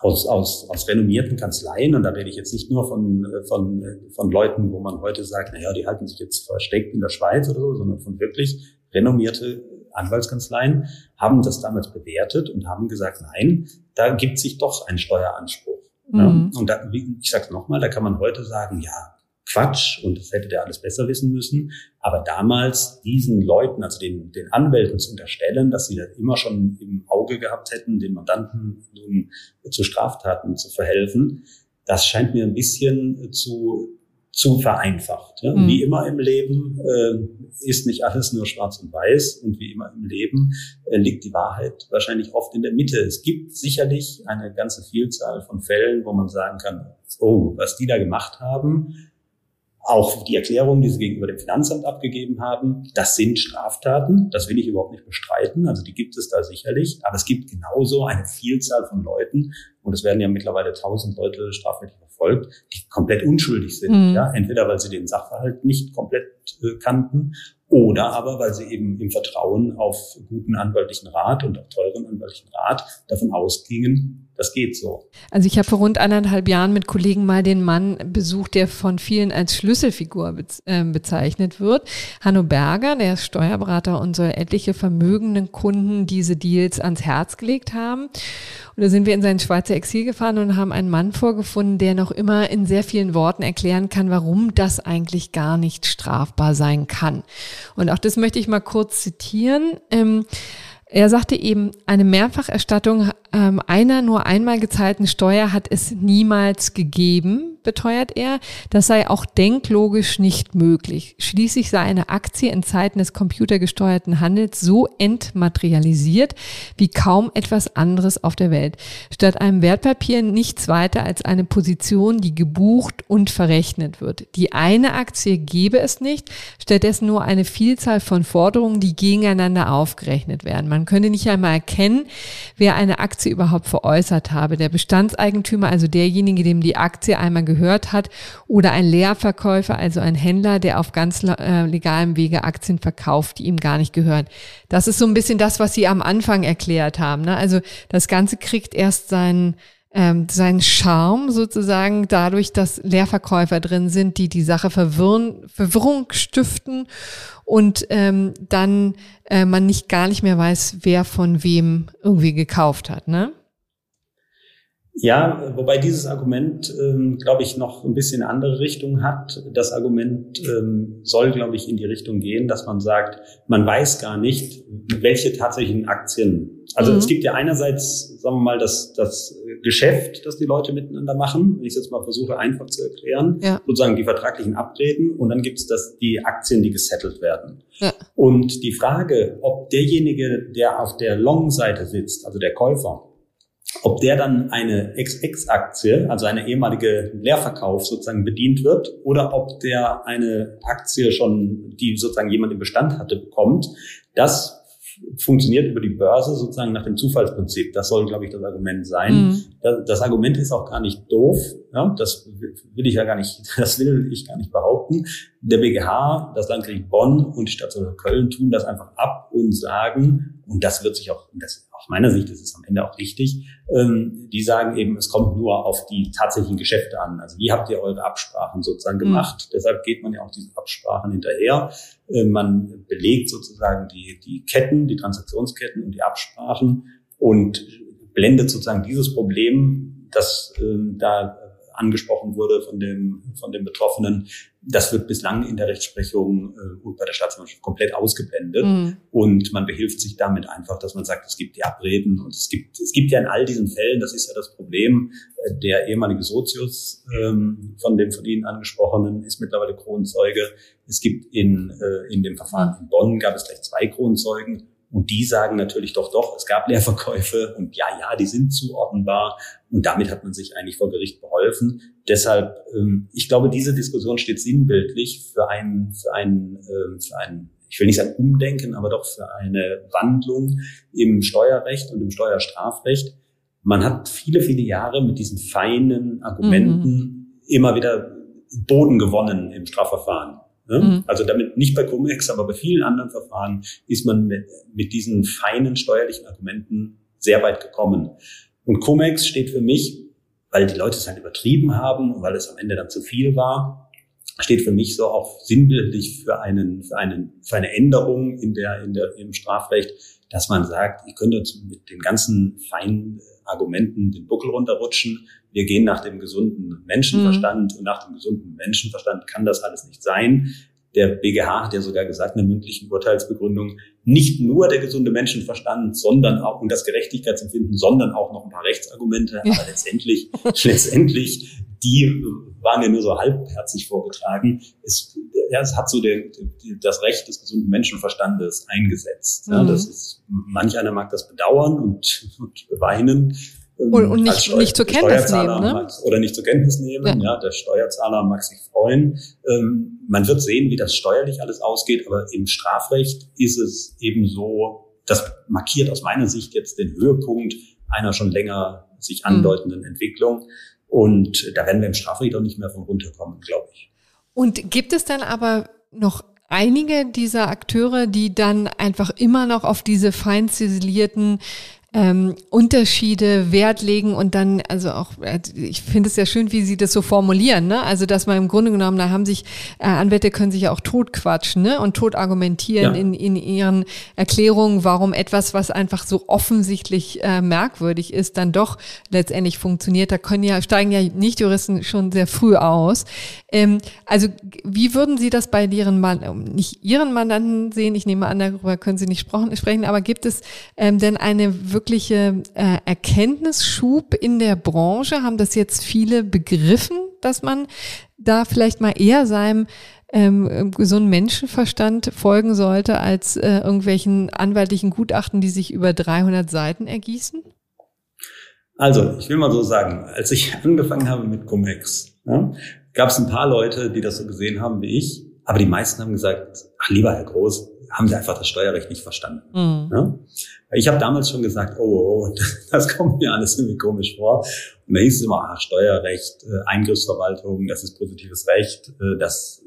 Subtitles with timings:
[0.00, 3.82] aus, aus, aus renommierten Kanzleien, und da rede ich jetzt nicht nur von, von,
[4.14, 7.48] von Leuten, wo man heute sagt, naja, die halten sich jetzt versteckt in der Schweiz
[7.48, 13.68] oder so, sondern von wirklich renommierte Anwaltskanzleien haben das damals bewertet und haben gesagt, nein,
[13.94, 15.82] da gibt sich doch ein Steueranspruch.
[16.10, 16.18] Mhm.
[16.18, 19.14] Ja, und da, ich sage nochmal, da kann man heute sagen, ja,
[19.50, 21.72] Quatsch und das hätte der alles besser wissen müssen.
[22.00, 26.76] Aber damals diesen Leuten, also den, den Anwälten zu unterstellen, dass sie das immer schon
[26.80, 29.30] im Auge gehabt hätten, den Mandanten nun
[29.70, 31.44] zu Straftaten zu verhelfen,
[31.86, 33.98] das scheint mir ein bisschen zu,
[34.30, 35.40] zu vereinfacht.
[35.42, 35.54] Ja?
[35.54, 35.66] Mhm.
[35.66, 39.90] Wie immer im Leben äh, ist nicht alles nur schwarz und weiß und wie immer
[39.96, 40.52] im Leben
[40.84, 42.98] äh, liegt die Wahrheit wahrscheinlich oft in der Mitte.
[42.98, 47.86] Es gibt sicherlich eine ganze Vielzahl von Fällen, wo man sagen kann, oh, was die
[47.86, 49.07] da gemacht haben,
[49.88, 54.28] auch die Erklärungen, die sie gegenüber dem Finanzamt abgegeben haben, das sind Straftaten.
[54.30, 55.66] Das will ich überhaupt nicht bestreiten.
[55.66, 57.00] Also die gibt es da sicherlich.
[57.04, 59.52] Aber es gibt genauso eine Vielzahl von Leuten,
[59.88, 63.92] und es werden ja mittlerweile tausend Leute strafrechtlich verfolgt, die komplett unschuldig sind.
[63.92, 64.14] Mhm.
[64.14, 66.26] Ja, entweder weil sie den Sachverhalt nicht komplett
[66.62, 67.32] äh, kannten
[67.68, 69.96] oder aber weil sie eben im Vertrauen auf
[70.28, 75.04] guten anwaltlichen Rat und auch teuren anwaltlichen Rat davon ausgingen, das geht so.
[75.32, 79.00] Also ich habe vor rund anderthalb Jahren mit Kollegen mal den Mann besucht, der von
[79.00, 81.88] vielen als Schlüsselfigur äh, bezeichnet wird.
[82.20, 87.74] Hanno Berger, der ist Steuerberater und soll etliche vermögenden Kunden diese Deals ans Herz gelegt
[87.74, 88.10] haben.
[88.76, 91.94] Und da sind wir in sein Schweizer Exil gefahren und haben einen Mann vorgefunden, der
[91.94, 96.86] noch immer in sehr vielen Worten erklären kann, warum das eigentlich gar nicht strafbar sein
[96.86, 97.24] kann.
[97.74, 99.80] Und auch das möchte ich mal kurz zitieren.
[99.90, 100.26] Ähm,
[100.90, 107.57] er sagte eben, eine Mehrfacherstattung ähm, einer nur einmal gezahlten Steuer hat es niemals gegeben
[107.68, 108.40] beteuert er,
[108.70, 111.16] das sei auch denklogisch nicht möglich.
[111.18, 116.34] Schließlich sei eine Aktie in Zeiten des computergesteuerten Handels so entmaterialisiert
[116.78, 118.78] wie kaum etwas anderes auf der Welt.
[119.12, 124.34] Statt einem Wertpapier nichts weiter als eine Position, die gebucht und verrechnet wird.
[124.34, 130.46] Die eine Aktie gebe es nicht, stattdessen nur eine Vielzahl von Forderungen, die gegeneinander aufgerechnet
[130.46, 130.70] werden.
[130.70, 132.06] Man könnte nicht einmal erkennen,
[132.56, 134.56] wer eine Aktie überhaupt veräußert habe.
[134.56, 137.57] Der Bestandseigentümer, also derjenige, dem die Aktie einmal gehört
[137.92, 138.08] hat,
[138.46, 143.46] oder ein Leerverkäufer, also ein Händler, der auf ganz äh, legalem Wege Aktien verkauft, die
[143.46, 144.26] ihm gar nicht gehören.
[144.68, 147.22] Das ist so ein bisschen das, was Sie am Anfang erklärt haben.
[147.22, 147.36] Ne?
[147.36, 149.56] Also das Ganze kriegt erst seinen
[149.94, 156.86] ähm, seinen Charme sozusagen dadurch, dass Leerverkäufer drin sind, die die Sache verwirren, Verwirrung stiften
[157.44, 158.94] und ähm, dann
[159.24, 163.32] äh, man nicht gar nicht mehr weiß, wer von wem irgendwie gekauft hat, ne?
[165.00, 169.42] Ja, wobei dieses Argument, ähm, glaube ich, noch ein bisschen andere Richtung hat.
[169.52, 174.00] Das Argument ähm, soll, glaube ich, in die Richtung gehen, dass man sagt, man weiß
[174.00, 174.64] gar nicht,
[175.00, 176.64] welche tatsächlichen Aktien.
[176.74, 176.98] Also mhm.
[176.98, 181.56] es gibt ja einerseits, sagen wir mal, das, das Geschäft, das die Leute miteinander machen,
[181.58, 183.60] wenn ich es jetzt mal versuche einfach zu erklären, ja.
[183.66, 187.62] sozusagen die vertraglichen Abreden und dann gibt es das, die Aktien, die gesettelt werden.
[187.78, 187.92] Ja.
[188.14, 193.07] Und die Frage, ob derjenige, der auf der Long-Seite sitzt, also der Käufer,
[193.82, 200.06] ob der dann eine XX-Aktie, also eine ehemalige Leerverkauf sozusagen bedient wird, oder ob der
[200.06, 203.66] eine Aktie schon, die sozusagen jemand im Bestand hatte, bekommt,
[204.14, 204.58] das
[205.16, 207.72] funktioniert über die Börse sozusagen nach dem Zufallsprinzip.
[207.72, 209.14] Das soll, glaube ich, das Argument sein.
[209.14, 209.44] Mhm.
[209.60, 211.38] Das, das, Argument ist auch gar nicht doof.
[211.72, 212.28] Ja, das
[212.74, 215.04] will ich ja gar nicht, das will ich gar nicht behaupten.
[215.40, 220.37] Der BGH, das Landgericht Bonn und die Stadt Köln tun das einfach ab und sagen,
[220.48, 223.46] und das wird sich auch, das aus meiner Sicht ist es am Ende auch richtig,
[223.74, 227.20] ähm, die sagen eben, es kommt nur auf die tatsächlichen Geschäfte an.
[227.20, 229.02] Also wie habt ihr eure Absprachen sozusagen mhm.
[229.02, 229.46] gemacht?
[229.46, 229.50] Mhm.
[229.52, 231.70] Deshalb geht man ja auch diese Absprachen hinterher.
[232.08, 236.84] Äh, man belegt sozusagen die, die Ketten, die Transaktionsketten und die Absprachen
[237.18, 237.66] und
[238.14, 240.62] blendet sozusagen dieses Problem, das äh,
[240.96, 241.38] da
[241.74, 244.26] angesprochen wurde von dem, von dem Betroffenen,
[244.70, 248.64] das wird bislang in der Rechtsprechung äh, und bei der Staatsanwaltschaft komplett ausgeblendet.
[248.64, 248.96] Mhm.
[249.10, 252.50] Und man behilft sich damit einfach, dass man sagt, es gibt die Abreden und es
[252.50, 255.10] gibt, es gibt ja in all diesen Fällen, das ist ja das Problem,
[255.44, 260.42] äh, der ehemalige Sozius ähm, von dem von Ihnen angesprochenen ist mittlerweile Kronzeuge.
[260.86, 265.10] Es gibt in, äh, in dem Verfahren in Bonn gab es gleich zwei Kronzeugen und
[265.10, 269.38] die sagen natürlich doch, doch, es gab Leerverkäufe und ja, ja, die sind zuordnenbar.
[269.70, 271.82] Und damit hat man sich eigentlich vor Gericht beholfen.
[272.08, 277.50] Deshalb, ähm, ich glaube, diese Diskussion steht sinnbildlich für ein, für ein, äh, für ein,
[277.68, 280.58] ich will nicht sagen Umdenken, aber doch für eine Wandlung
[280.94, 283.14] im Steuerrecht und im Steuerstrafrecht.
[283.62, 287.26] Man hat viele, viele Jahre mit diesen feinen Argumenten mhm.
[287.46, 288.16] immer wieder
[288.66, 290.40] Boden gewonnen im Strafverfahren.
[290.68, 290.78] Ne?
[290.78, 291.04] Mhm.
[291.06, 295.24] Also damit nicht bei Cum-Ex, aber bei vielen anderen Verfahren ist man mit, mit diesen
[295.24, 298.10] feinen steuerlichen Argumenten sehr weit gekommen.
[298.64, 300.04] Und Cum-Ex steht für mich,
[300.50, 303.34] weil die Leute es halt übertrieben haben und weil es am Ende dann zu viel
[303.34, 303.90] war,
[304.40, 308.82] steht für mich so auch sinnbildlich für einen, für einen, für eine Änderung in der,
[308.84, 309.90] in der, im Strafrecht,
[310.30, 315.26] dass man sagt, ihr könnt uns mit den ganzen feinen Argumenten den Buckel runterrutschen.
[315.52, 317.78] Wir gehen nach dem gesunden Menschenverstand mhm.
[317.78, 320.54] und nach dem gesunden Menschenverstand kann das alles nicht sein.
[320.94, 325.96] Der BGH hat ja sogar gesagt in der mündlichen Urteilsbegründung, nicht nur der gesunde Menschenverstand,
[325.96, 329.40] sondern auch und das Gerechtigkeitsempfinden, sondern auch noch ein paar Rechtsargumente.
[329.40, 330.30] Aber letztendlich,
[330.64, 332.24] letztendlich, die
[332.60, 334.60] waren ja nur so halbherzig vorgetragen.
[334.82, 335.18] Es,
[335.50, 336.24] ja, es hat so der,
[336.80, 339.48] das Recht des gesunden Menschenverstandes eingesetzt.
[339.48, 339.68] Ja, mhm.
[339.68, 343.36] das ist, manch einer mag das bedauern und, und weinen.
[343.78, 345.72] Ähm, und, und nicht, nicht zur Kenntnis nehmen, ne?
[345.72, 347.20] Mag, oder nicht zur Kenntnis nehmen.
[347.20, 347.34] Ja.
[347.34, 347.40] ja.
[347.40, 349.18] der Steuerzahler mag sich freuen.
[349.48, 354.26] Ähm, man wird sehen, wie das steuerlich alles ausgeht, aber im Strafrecht ist es eben
[354.26, 357.54] so, das markiert aus meiner Sicht jetzt den Höhepunkt
[357.88, 359.36] einer schon länger sich mhm.
[359.36, 359.86] andeutenden mhm.
[359.86, 360.48] Entwicklung.
[360.88, 363.92] Und da werden wir im Strafrecht nicht mehr von runterkommen, glaube ich.
[364.34, 369.82] Und gibt es dann aber noch einige dieser Akteure, die dann einfach immer noch auf
[369.82, 371.38] diese fein ziselierten
[371.98, 376.62] ähm, Unterschiede Wert legen und dann, also auch, äh, ich finde es ja schön, wie
[376.62, 377.82] Sie das so formulieren, ne?
[377.82, 379.44] Also, dass man im Grunde genommen, da haben sich,
[379.80, 381.80] äh, Anwälte können sich ja auch totquatschen, ne?
[381.80, 383.00] Und tot argumentieren ja.
[383.00, 383.84] in, in ihren
[384.14, 388.78] Erklärungen, warum etwas, was einfach so offensichtlich äh, merkwürdig ist, dann doch
[389.10, 390.12] letztendlich funktioniert.
[390.12, 393.06] Da können ja, steigen ja Nicht-Juristen schon sehr früh aus.
[393.50, 394.28] Ähm, also,
[394.62, 396.20] wie würden Sie das bei Ihren Mann,
[396.54, 397.96] nicht Ihren Mandanten sehen?
[397.96, 400.42] Ich nehme an, darüber können Sie nicht sprechen, aber gibt es
[400.76, 405.22] ähm, denn eine wirkliche äh, Erkenntnisschub in der Branche?
[405.22, 407.66] Haben das jetzt viele begriffen, dass man
[408.18, 409.66] da vielleicht mal eher seinem
[410.12, 416.86] ähm, gesunden Menschenverstand folgen sollte, als äh, irgendwelchen anwaltlichen Gutachten, die sich über 300 Seiten
[416.86, 417.42] ergießen?
[418.76, 422.52] Also, ich will mal so sagen, als ich angefangen habe mit Cum-Ex, ja,
[422.92, 426.02] gab es ein paar Leute, die das so gesehen haben wie ich, aber die meisten
[426.02, 429.42] haben gesagt, ach lieber Herr Groß, haben sie einfach das Steuerrecht nicht verstanden.
[429.52, 429.90] Mhm.
[429.92, 430.18] Ja?
[430.72, 432.34] Ich habe damals schon gesagt, oh, oh, oh
[432.70, 434.44] das kommt mir alles irgendwie komisch vor.
[434.86, 439.62] Und da hieß es immer, ach, Steuerrecht, äh, Eingriffsverwaltung, das ist positives Recht, äh, das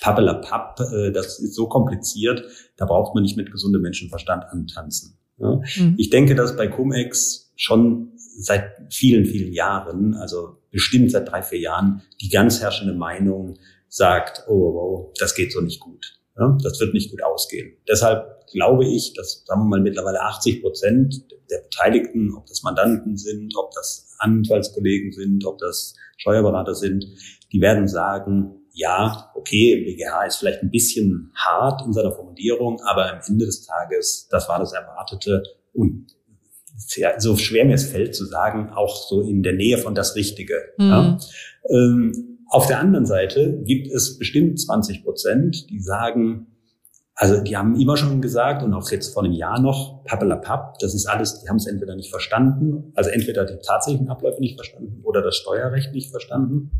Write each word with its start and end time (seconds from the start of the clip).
Pappelapapp, 0.00 0.80
äh, 0.80 1.12
das 1.12 1.38
ist 1.38 1.54
so 1.54 1.68
kompliziert, 1.68 2.44
da 2.76 2.86
braucht 2.86 3.14
man 3.14 3.22
nicht 3.22 3.36
mit 3.36 3.50
gesundem 3.50 3.82
Menschenverstand 3.82 4.44
antanzen. 4.44 5.18
Ja? 5.38 5.60
Mhm. 5.76 5.94
Ich 5.98 6.10
denke, 6.10 6.34
dass 6.34 6.56
bei 6.56 6.68
Cum-Ex 6.68 7.52
schon 7.56 8.12
seit 8.36 8.72
vielen, 8.90 9.24
vielen 9.24 9.52
Jahren, 9.52 10.14
also 10.14 10.58
bestimmt 10.70 11.10
seit 11.10 11.30
drei, 11.30 11.42
vier 11.42 11.60
Jahren, 11.60 12.02
die 12.20 12.28
ganz 12.28 12.60
herrschende 12.60 12.94
Meinung 12.94 13.58
sagt, 13.88 14.44
oh, 14.48 14.52
oh, 14.52 14.78
oh 14.78 15.12
das 15.18 15.34
geht 15.34 15.52
so 15.52 15.60
nicht 15.60 15.80
gut. 15.80 16.18
Ja, 16.36 16.56
das 16.62 16.80
wird 16.80 16.94
nicht 16.94 17.10
gut 17.10 17.22
ausgehen. 17.22 17.76
Deshalb 17.88 18.46
glaube 18.50 18.86
ich, 18.86 19.14
dass, 19.14 19.44
sagen 19.46 19.62
wir 19.62 19.68
mal, 19.68 19.80
mittlerweile 19.80 20.20
80 20.20 20.62
Prozent 20.62 21.24
der 21.50 21.58
Beteiligten, 21.58 22.34
ob 22.34 22.46
das 22.46 22.62
Mandanten 22.62 23.16
sind, 23.16 23.54
ob 23.56 23.70
das 23.72 24.16
Anwaltskollegen 24.18 25.12
sind, 25.12 25.44
ob 25.46 25.58
das 25.58 25.94
Steuerberater 26.16 26.74
sind, 26.74 27.06
die 27.52 27.60
werden 27.60 27.86
sagen, 27.86 28.64
ja, 28.72 29.30
okay, 29.34 29.84
BGH 29.84 30.24
ist 30.26 30.36
vielleicht 30.36 30.62
ein 30.62 30.70
bisschen 30.70 31.32
hart 31.36 31.82
in 31.86 31.92
seiner 31.92 32.10
Formulierung, 32.10 32.80
aber 32.84 33.12
am 33.12 33.20
Ende 33.26 33.46
des 33.46 33.64
Tages, 33.64 34.26
das 34.30 34.48
war 34.48 34.58
das 34.58 34.72
Erwartete 34.72 35.42
und 35.72 36.08
ja, 36.96 37.20
so 37.20 37.36
schwer 37.36 37.64
mir 37.64 37.74
es 37.74 37.84
fällt 37.84 38.16
zu 38.16 38.24
sagen, 38.24 38.70
auch 38.70 38.96
so 38.96 39.20
in 39.20 39.44
der 39.44 39.52
Nähe 39.52 39.78
von 39.78 39.94
das 39.94 40.16
Richtige. 40.16 40.54
Mhm. 40.78 40.88
Ja. 40.88 41.18
Ähm, 41.70 42.33
auf 42.48 42.66
der 42.66 42.80
anderen 42.80 43.06
Seite 43.06 43.62
gibt 43.64 43.88
es 43.88 44.18
bestimmt 44.18 44.60
20 44.60 45.04
Prozent, 45.04 45.70
die 45.70 45.80
sagen, 45.80 46.46
also 47.16 47.40
die 47.40 47.56
haben 47.56 47.78
immer 47.80 47.96
schon 47.96 48.20
gesagt 48.20 48.62
und 48.62 48.74
auch 48.74 48.90
jetzt 48.90 49.12
vor 49.14 49.24
einem 49.24 49.32
Jahr 49.32 49.60
noch, 49.60 50.04
pappelapapp, 50.04 50.78
das 50.80 50.94
ist 50.94 51.06
alles, 51.06 51.40
die 51.40 51.48
haben 51.48 51.56
es 51.56 51.66
entweder 51.66 51.94
nicht 51.94 52.10
verstanden, 52.10 52.92
also 52.94 53.10
entweder 53.10 53.44
die 53.44 53.58
tatsächlichen 53.64 54.08
Abläufe 54.08 54.40
nicht 54.40 54.56
verstanden 54.56 55.00
oder 55.04 55.22
das 55.22 55.36
Steuerrecht 55.36 55.92
nicht 55.92 56.10
verstanden. 56.10 56.70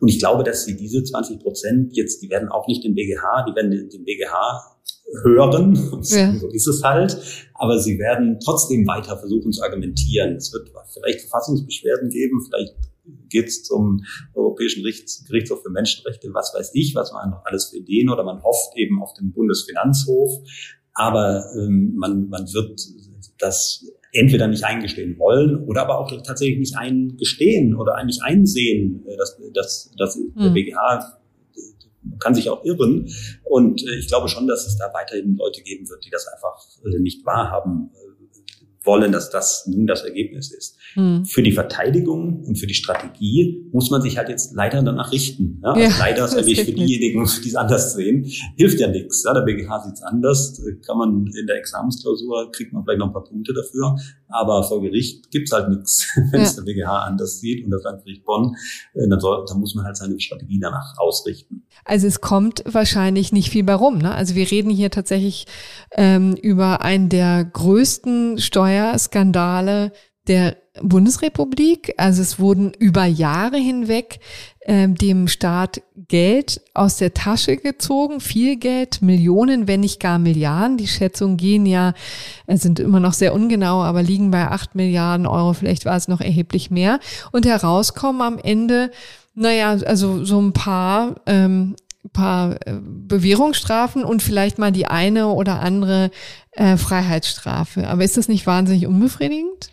Und 0.00 0.08
ich 0.08 0.18
glaube, 0.18 0.44
dass 0.44 0.64
sie 0.64 0.76
diese 0.76 1.02
20 1.02 1.40
Prozent 1.40 1.96
jetzt, 1.96 2.22
die 2.22 2.28
werden 2.28 2.48
auch 2.48 2.66
nicht 2.66 2.84
den 2.84 2.94
BGH, 2.94 3.46
die 3.48 3.54
werden 3.54 3.70
den 3.70 4.04
BGH 4.04 4.78
hören, 5.22 5.74
ja. 6.02 6.34
so 6.38 6.48
ist 6.48 6.66
es 6.66 6.82
halt, 6.82 7.16
aber 7.54 7.78
sie 7.78 7.98
werden 7.98 8.38
trotzdem 8.44 8.86
weiter 8.86 9.16
versuchen 9.16 9.52
zu 9.52 9.62
argumentieren. 9.62 10.36
Es 10.36 10.52
wird 10.52 10.70
vielleicht 10.92 11.20
Verfassungsbeschwerden 11.22 12.10
geben, 12.10 12.40
vielleicht 12.44 12.74
geht 13.28 13.48
es 13.48 13.62
zum 13.64 14.04
Europäischen 14.34 14.82
Gerichtshof 14.82 15.62
für 15.62 15.70
Menschenrechte, 15.70 16.32
was 16.32 16.52
weiß 16.54 16.72
ich, 16.74 16.94
was 16.94 17.12
man 17.12 17.30
noch 17.30 17.44
alles 17.44 17.70
für 17.70 17.78
Ideen 17.78 18.10
oder 18.10 18.24
man 18.24 18.42
hofft 18.42 18.76
eben 18.76 19.02
auf 19.02 19.14
den 19.14 19.32
Bundesfinanzhof. 19.32 20.30
Aber 20.94 21.44
ähm, 21.56 21.94
man, 21.96 22.28
man 22.28 22.42
wird 22.52 22.80
das 23.38 23.86
entweder 24.12 24.48
nicht 24.48 24.64
eingestehen 24.64 25.18
wollen 25.18 25.64
oder 25.66 25.82
aber 25.82 25.98
auch 25.98 26.10
tatsächlich 26.22 26.58
nicht 26.58 26.76
eingestehen 26.76 27.74
oder 27.76 27.94
eigentlich 27.94 28.22
einsehen, 28.22 29.04
äh, 29.06 29.16
dass, 29.16 29.40
dass, 29.54 29.92
dass 29.96 30.14
hm. 30.16 30.32
der 30.36 30.50
BGH 30.50 31.20
kann 32.18 32.34
sich 32.34 32.48
auch 32.50 32.64
irren. 32.64 33.08
Und 33.44 33.82
äh, 33.82 33.98
ich 33.98 34.08
glaube 34.08 34.28
schon, 34.28 34.46
dass 34.46 34.66
es 34.66 34.76
da 34.76 34.92
weiterhin 34.92 35.36
Leute 35.36 35.62
geben 35.62 35.88
wird, 35.88 36.04
die 36.04 36.10
das 36.10 36.26
einfach 36.26 36.58
äh, 36.84 36.98
nicht 36.98 37.24
wahrhaben 37.24 37.90
wollen, 38.82 39.12
dass 39.12 39.30
das 39.30 39.66
nun 39.66 39.86
das 39.86 40.02
Ergebnis 40.04 40.50
ist. 40.52 40.78
Hm. 40.94 41.24
Für 41.24 41.42
die 41.42 41.52
Verteidigung 41.52 42.44
und 42.44 42.56
für 42.56 42.66
die 42.66 42.74
Strategie 42.74 43.68
muss 43.72 43.90
man 43.90 44.00
sich 44.00 44.16
halt 44.16 44.28
jetzt 44.28 44.54
leider 44.54 44.82
danach 44.82 45.12
richten. 45.12 45.60
Ja? 45.62 45.72
Also 45.72 45.80
ja, 45.80 45.90
leider 45.98 46.24
ist 46.24 46.34
eigentlich 46.34 46.62
für 46.62 46.72
diejenigen, 46.72 47.28
die 47.44 47.48
es 47.48 47.56
anders 47.56 47.94
sehen, 47.94 48.24
hilft 48.56 48.80
ja 48.80 48.88
nichts. 48.88 49.22
Ja? 49.24 49.34
Der 49.34 49.42
BGH 49.42 49.84
sieht 49.84 49.94
es 49.94 50.02
anders, 50.02 50.62
kann 50.86 50.96
man 50.96 51.26
in 51.26 51.46
der 51.46 51.56
Examensklausur, 51.56 52.50
kriegt 52.52 52.72
man 52.72 52.84
vielleicht 52.84 53.00
noch 53.00 53.08
ein 53.08 53.12
paar 53.12 53.24
Punkte 53.24 53.52
dafür, 53.52 53.96
aber 54.28 54.64
vor 54.64 54.80
Gericht 54.80 55.30
gibt's 55.30 55.52
halt 55.52 55.68
nichts, 55.68 56.06
wenn 56.32 56.40
es 56.40 56.56
der 56.56 56.62
BGH 56.62 57.04
anders 57.04 57.40
sieht 57.40 57.64
und 57.64 57.70
das 57.70 57.82
Landgericht 57.82 58.24
Bonn, 58.24 58.56
äh, 58.94 59.08
dann, 59.08 59.20
soll, 59.20 59.44
dann 59.46 59.60
muss 59.60 59.74
man 59.74 59.84
halt 59.84 59.96
seine 59.96 60.18
Strategie 60.20 60.58
danach 60.60 60.96
ausrichten. 60.98 61.66
Also 61.84 62.06
es 62.06 62.20
kommt 62.20 62.62
wahrscheinlich 62.66 63.32
nicht 63.32 63.50
viel 63.50 63.64
bei 63.64 63.74
rum. 63.74 63.98
Ne? 63.98 64.14
Also 64.14 64.34
wir 64.34 64.50
reden 64.50 64.70
hier 64.70 64.90
tatsächlich 64.90 65.46
ähm, 65.92 66.34
über 66.34 66.82
einen 66.82 67.08
der 67.08 67.44
größten 67.44 68.38
Steuerskandale 68.70 69.92
der 70.28 70.56
Bundesrepublik. 70.80 71.94
Also 71.96 72.22
es 72.22 72.38
wurden 72.38 72.72
über 72.78 73.04
Jahre 73.04 73.56
hinweg 73.56 74.20
ähm, 74.64 74.94
dem 74.94 75.26
Staat 75.26 75.82
Geld 75.96 76.60
aus 76.72 76.96
der 76.96 77.14
Tasche 77.14 77.56
gezogen, 77.56 78.20
viel 78.20 78.56
Geld, 78.56 79.02
Millionen, 79.02 79.66
wenn 79.66 79.80
nicht 79.80 79.98
gar 79.98 80.18
Milliarden. 80.20 80.76
Die 80.76 80.86
Schätzungen 80.86 81.36
gehen 81.36 81.66
ja, 81.66 81.94
äh, 82.46 82.56
sind 82.56 82.78
immer 82.78 83.00
noch 83.00 83.12
sehr 83.12 83.34
ungenau, 83.34 83.82
aber 83.82 84.02
liegen 84.02 84.30
bei 84.30 84.46
acht 84.46 84.76
Milliarden 84.76 85.26
Euro. 85.26 85.52
Vielleicht 85.52 85.84
war 85.84 85.96
es 85.96 86.06
noch 86.06 86.20
erheblich 86.20 86.70
mehr. 86.70 87.00
Und 87.32 87.46
herauskommen 87.46 88.22
am 88.22 88.38
Ende, 88.38 88.92
naja, 89.34 89.70
also 89.70 90.24
so 90.24 90.40
ein 90.40 90.52
paar 90.52 91.16
ähm, 91.26 91.74
paar 92.12 92.58
äh, 92.66 92.78
Bewährungsstrafen 92.82 94.04
und 94.04 94.22
vielleicht 94.22 94.58
mal 94.58 94.72
die 94.72 94.86
eine 94.86 95.28
oder 95.28 95.60
andere 95.60 96.10
äh, 96.52 96.76
Freiheitsstrafe. 96.76 97.86
Aber 97.86 98.04
ist 98.04 98.16
das 98.16 98.28
nicht 98.28 98.46
wahnsinnig 98.46 98.86
unbefriedigend? 98.86 99.70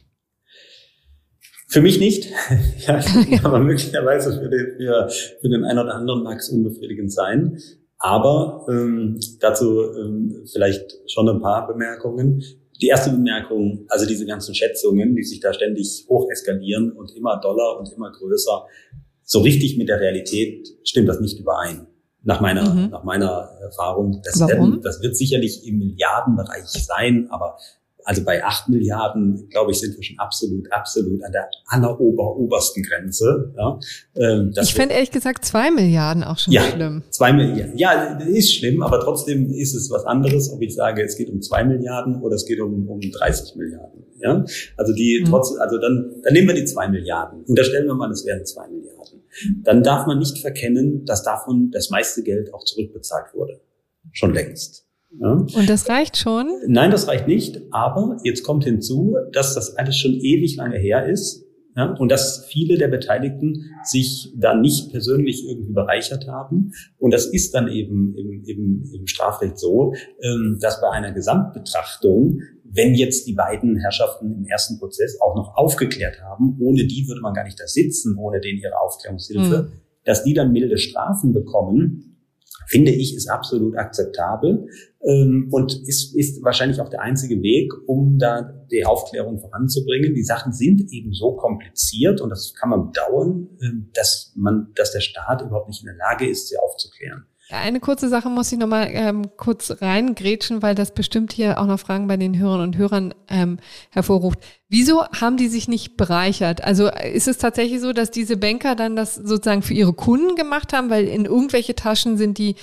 Für 1.70 1.82
mich 1.82 2.00
nicht. 2.00 2.30
ja, 2.88 3.02
aber 3.44 3.60
möglicherweise 3.60 4.34
für 4.34 4.50
den, 4.50 4.78
für, 4.78 5.10
für 5.42 5.50
den 5.50 5.64
einen 5.64 5.80
oder 5.80 5.96
anderen 5.96 6.24
mag 6.24 6.40
es 6.40 6.50
unbefriedigend 6.50 7.12
sein. 7.12 7.58
Aber 8.00 8.66
ähm, 8.70 9.20
dazu 9.40 9.82
ähm, 9.94 10.46
vielleicht 10.52 10.98
schon 11.08 11.28
ein 11.30 11.42
paar 11.42 11.66
Bemerkungen. 11.66 12.44
Die 12.80 12.88
erste 12.88 13.10
Bemerkung, 13.10 13.86
also 13.88 14.06
diese 14.06 14.28
ganzen 14.28 14.54
Schätzungen, 14.54 15.16
die 15.16 15.24
sich 15.24 15.40
da 15.40 15.52
ständig 15.52 16.06
hoch 16.08 16.30
eskalieren 16.30 16.92
und 16.92 17.16
immer 17.16 17.40
doller 17.40 17.80
und 17.80 17.92
immer 17.92 18.12
größer, 18.12 18.66
so 19.24 19.42
richtig 19.42 19.78
mit 19.78 19.90
der 19.90 20.00
Realität 20.00 20.68
stimmt 20.84 21.10
das 21.10 21.20
nicht 21.20 21.40
überein 21.40 21.88
nach 22.28 22.42
meiner, 22.42 22.70
mhm. 22.70 22.90
nach 22.90 23.04
meiner 23.06 23.50
Erfahrung. 23.62 24.22
Das, 24.24 24.38
werden, 24.40 24.82
das 24.84 25.02
wird 25.02 25.16
sicherlich 25.16 25.66
im 25.66 25.78
Milliardenbereich 25.80 26.66
sein, 26.66 27.28
aber 27.32 27.58
also 28.04 28.24
bei 28.24 28.44
acht 28.44 28.70
Milliarden, 28.70 29.48
glaube 29.50 29.72
ich, 29.72 29.80
sind 29.80 29.96
wir 29.96 30.04
schon 30.04 30.20
absolut, 30.20 30.72
absolut 30.72 31.24
an 31.24 31.32
der 31.32 31.50
allerober, 31.68 32.36
obersten 32.36 32.84
Grenze. 32.84 33.54
Ja, 33.58 33.80
ähm, 34.16 34.54
ich 34.62 34.74
fände 34.74 34.94
ehrlich 34.94 35.12
gesagt 35.12 35.46
zwei 35.46 35.72
Milliarden 35.72 36.24
auch 36.24 36.38
schon 36.38 36.54
ja, 36.54 36.64
schlimm. 36.64 37.04
Zwei 37.12 37.32
Milliarden. 37.32 37.78
Ja, 37.78 38.18
ist 38.20 38.54
schlimm, 38.54 38.82
aber 38.82 39.00
trotzdem 39.00 39.50
ist 39.52 39.74
es 39.74 39.90
was 39.90 40.06
anderes, 40.06 40.52
ob 40.52 40.62
ich 40.62 40.76
sage, 40.76 41.04
es 41.04 41.18
geht 41.18 41.30
um 41.30 41.42
zwei 41.42 41.64
Milliarden 41.64 42.22
oder 42.22 42.36
es 42.36 42.46
geht 42.46 42.60
um, 42.60 42.90
um 42.90 43.00
30 43.00 43.56
Milliarden. 43.56 44.04
Ja, 44.20 44.44
also 44.76 44.94
die 44.94 45.24
mhm. 45.24 45.30
trotz, 45.30 45.56
also 45.58 45.78
dann, 45.78 46.16
dann 46.24 46.34
nehmen 46.34 46.48
wir 46.48 46.56
die 46.56 46.66
zwei 46.66 46.88
Milliarden. 46.90 47.44
Unterstellen 47.46 47.88
wir 47.88 47.96
mal, 47.96 48.12
es 48.12 48.26
wären 48.26 48.46
zwei 48.46 48.68
Milliarden. 48.68 48.97
Dann 49.64 49.84
darf 49.84 50.08
man 50.08 50.20
nicht 50.20 50.40
verkennen, 50.40 51.06
dass 51.06 51.24
davon 51.24 51.72
das 51.72 51.90
meiste 51.90 52.24
Geld 52.24 52.54
auch 52.54 52.64
zurückbezahlt 52.64 53.34
wurde. 53.34 53.62
Schon 54.12 54.34
längst. 54.34 54.86
Ja. 55.20 55.32
Und 55.32 55.70
das 55.70 55.90
reicht 55.90 56.18
schon? 56.18 56.50
Nein, 56.68 56.92
das 56.92 57.08
reicht 57.08 57.28
nicht. 57.28 57.62
Aber 57.72 58.18
jetzt 58.24 58.44
kommt 58.44 58.64
hinzu, 58.64 59.16
dass 59.32 59.56
das 59.56 59.76
alles 59.76 59.98
schon 59.98 60.14
ewig 60.14 60.56
lange 60.58 60.78
her 60.78 61.08
ist. 61.08 61.48
Ja, 61.76 61.94
und 61.94 62.10
dass 62.10 62.48
viele 62.48 62.80
der 62.80 62.88
Beteiligten 62.88 63.70
sich 63.84 64.34
da 64.36 64.56
nicht 64.56 64.90
persönlich 64.92 65.48
irgendwie 65.48 65.74
bereichert 65.74 66.28
haben. 66.28 66.72
Und 66.98 67.14
das 67.14 67.28
ist 67.28 67.54
dann 67.54 67.68
eben 67.68 68.16
im, 68.18 68.44
im, 68.48 68.84
im 68.92 69.06
Strafrecht 69.06 69.60
so, 69.60 69.94
ähm, 70.20 70.58
dass 70.60 70.82
bei 70.82 70.90
einer 70.90 71.12
Gesamtbetrachtung, 71.12 72.42
wenn 72.78 72.94
jetzt 72.94 73.28
die 73.28 73.34
beiden 73.34 73.78
Herrschaften 73.78 74.32
im 74.32 74.46
ersten 74.46 74.80
Prozess 74.80 75.20
auch 75.20 75.36
noch 75.36 75.58
aufgeklärt 75.58 76.22
haben, 76.22 76.58
ohne 76.62 76.86
die 76.86 77.08
würde 77.08 77.22
man 77.22 77.34
gar 77.34 77.44
nicht 77.44 77.60
da 77.60 77.68
sitzen, 77.68 78.18
ohne 78.18 78.40
denen 78.40 78.60
ihre 78.60 78.80
Aufklärungshilfe, 78.80 79.64
mhm. 79.64 79.72
dass 80.06 80.24
die 80.24 80.34
dann 80.34 80.54
milde 80.54 80.78
Strafen 80.78 81.34
bekommen, 81.34 82.08
finde 82.68 82.92
ich, 82.92 83.16
ist 83.16 83.30
absolut 83.30 83.78
akzeptabel 83.78 84.70
ähm, 85.04 85.48
und 85.52 85.74
ist, 85.88 86.16
ist 86.16 86.44
wahrscheinlich 86.44 86.80
auch 86.80 86.90
der 86.90 87.02
einzige 87.02 87.42
Weg, 87.42 87.74
um 87.88 88.20
da 88.20 88.42
die 88.72 88.86
Aufklärung 88.86 89.40
voranzubringen. 89.40 90.14
Die 90.14 90.24
Sachen 90.24 90.54
sind 90.54 90.92
eben 90.92 91.14
so 91.14 91.34
kompliziert 91.36 92.22
und 92.22 92.30
das 92.30 92.54
kann 92.54 92.70
man 92.70 92.92
bedauern, 92.92 93.48
äh, 93.60 93.70
dass 93.94 94.34
man, 94.36 94.72
dass 94.76 94.92
der 94.92 95.00
Staat 95.00 95.42
überhaupt 95.42 95.70
nicht 95.70 95.82
in 95.82 95.88
der 95.88 95.96
Lage 95.96 96.30
ist, 96.30 96.50
sie 96.50 96.58
aufzuklären. 96.58 97.26
Eine 97.50 97.80
kurze 97.80 98.10
Sache 98.10 98.30
muss 98.30 98.52
ich 98.52 98.60
nochmal 98.60 98.90
ähm, 98.92 99.30
kurz 99.38 99.82
reingrätschen, 99.82 100.62
weil 100.62 100.76
das 100.76 100.94
bestimmt 100.94 101.32
hier 101.32 101.60
auch 101.60 101.66
noch 101.66 101.80
Fragen 101.80 102.08
bei 102.08 102.18
den 102.18 102.38
Hörern 102.38 102.60
und 102.60 102.78
Hörern 102.78 103.14
ähm, 103.30 103.60
hervorruft. 103.90 104.40
Wieso 104.68 105.06
haben 105.06 105.38
die 105.38 105.48
sich 105.48 105.70
nicht 105.70 105.96
bereichert? 105.96 106.64
Also 106.66 106.90
ist 106.90 107.30
es 107.30 107.38
tatsächlich 107.38 107.80
so, 107.80 107.94
dass 107.94 108.12
diese 108.12 108.36
Banker 108.36 108.76
dann 108.76 108.98
das 108.98 109.16
sozusagen 109.16 109.62
für 109.62 109.74
ihre 109.74 109.94
Kunden 109.94 110.36
gemacht 110.36 110.74
haben, 110.74 110.90
weil 110.90 111.08
in 111.08 111.24
irgendwelche 111.24 111.74
Taschen 111.74 112.18
sind 112.18 112.38
die 112.38 112.56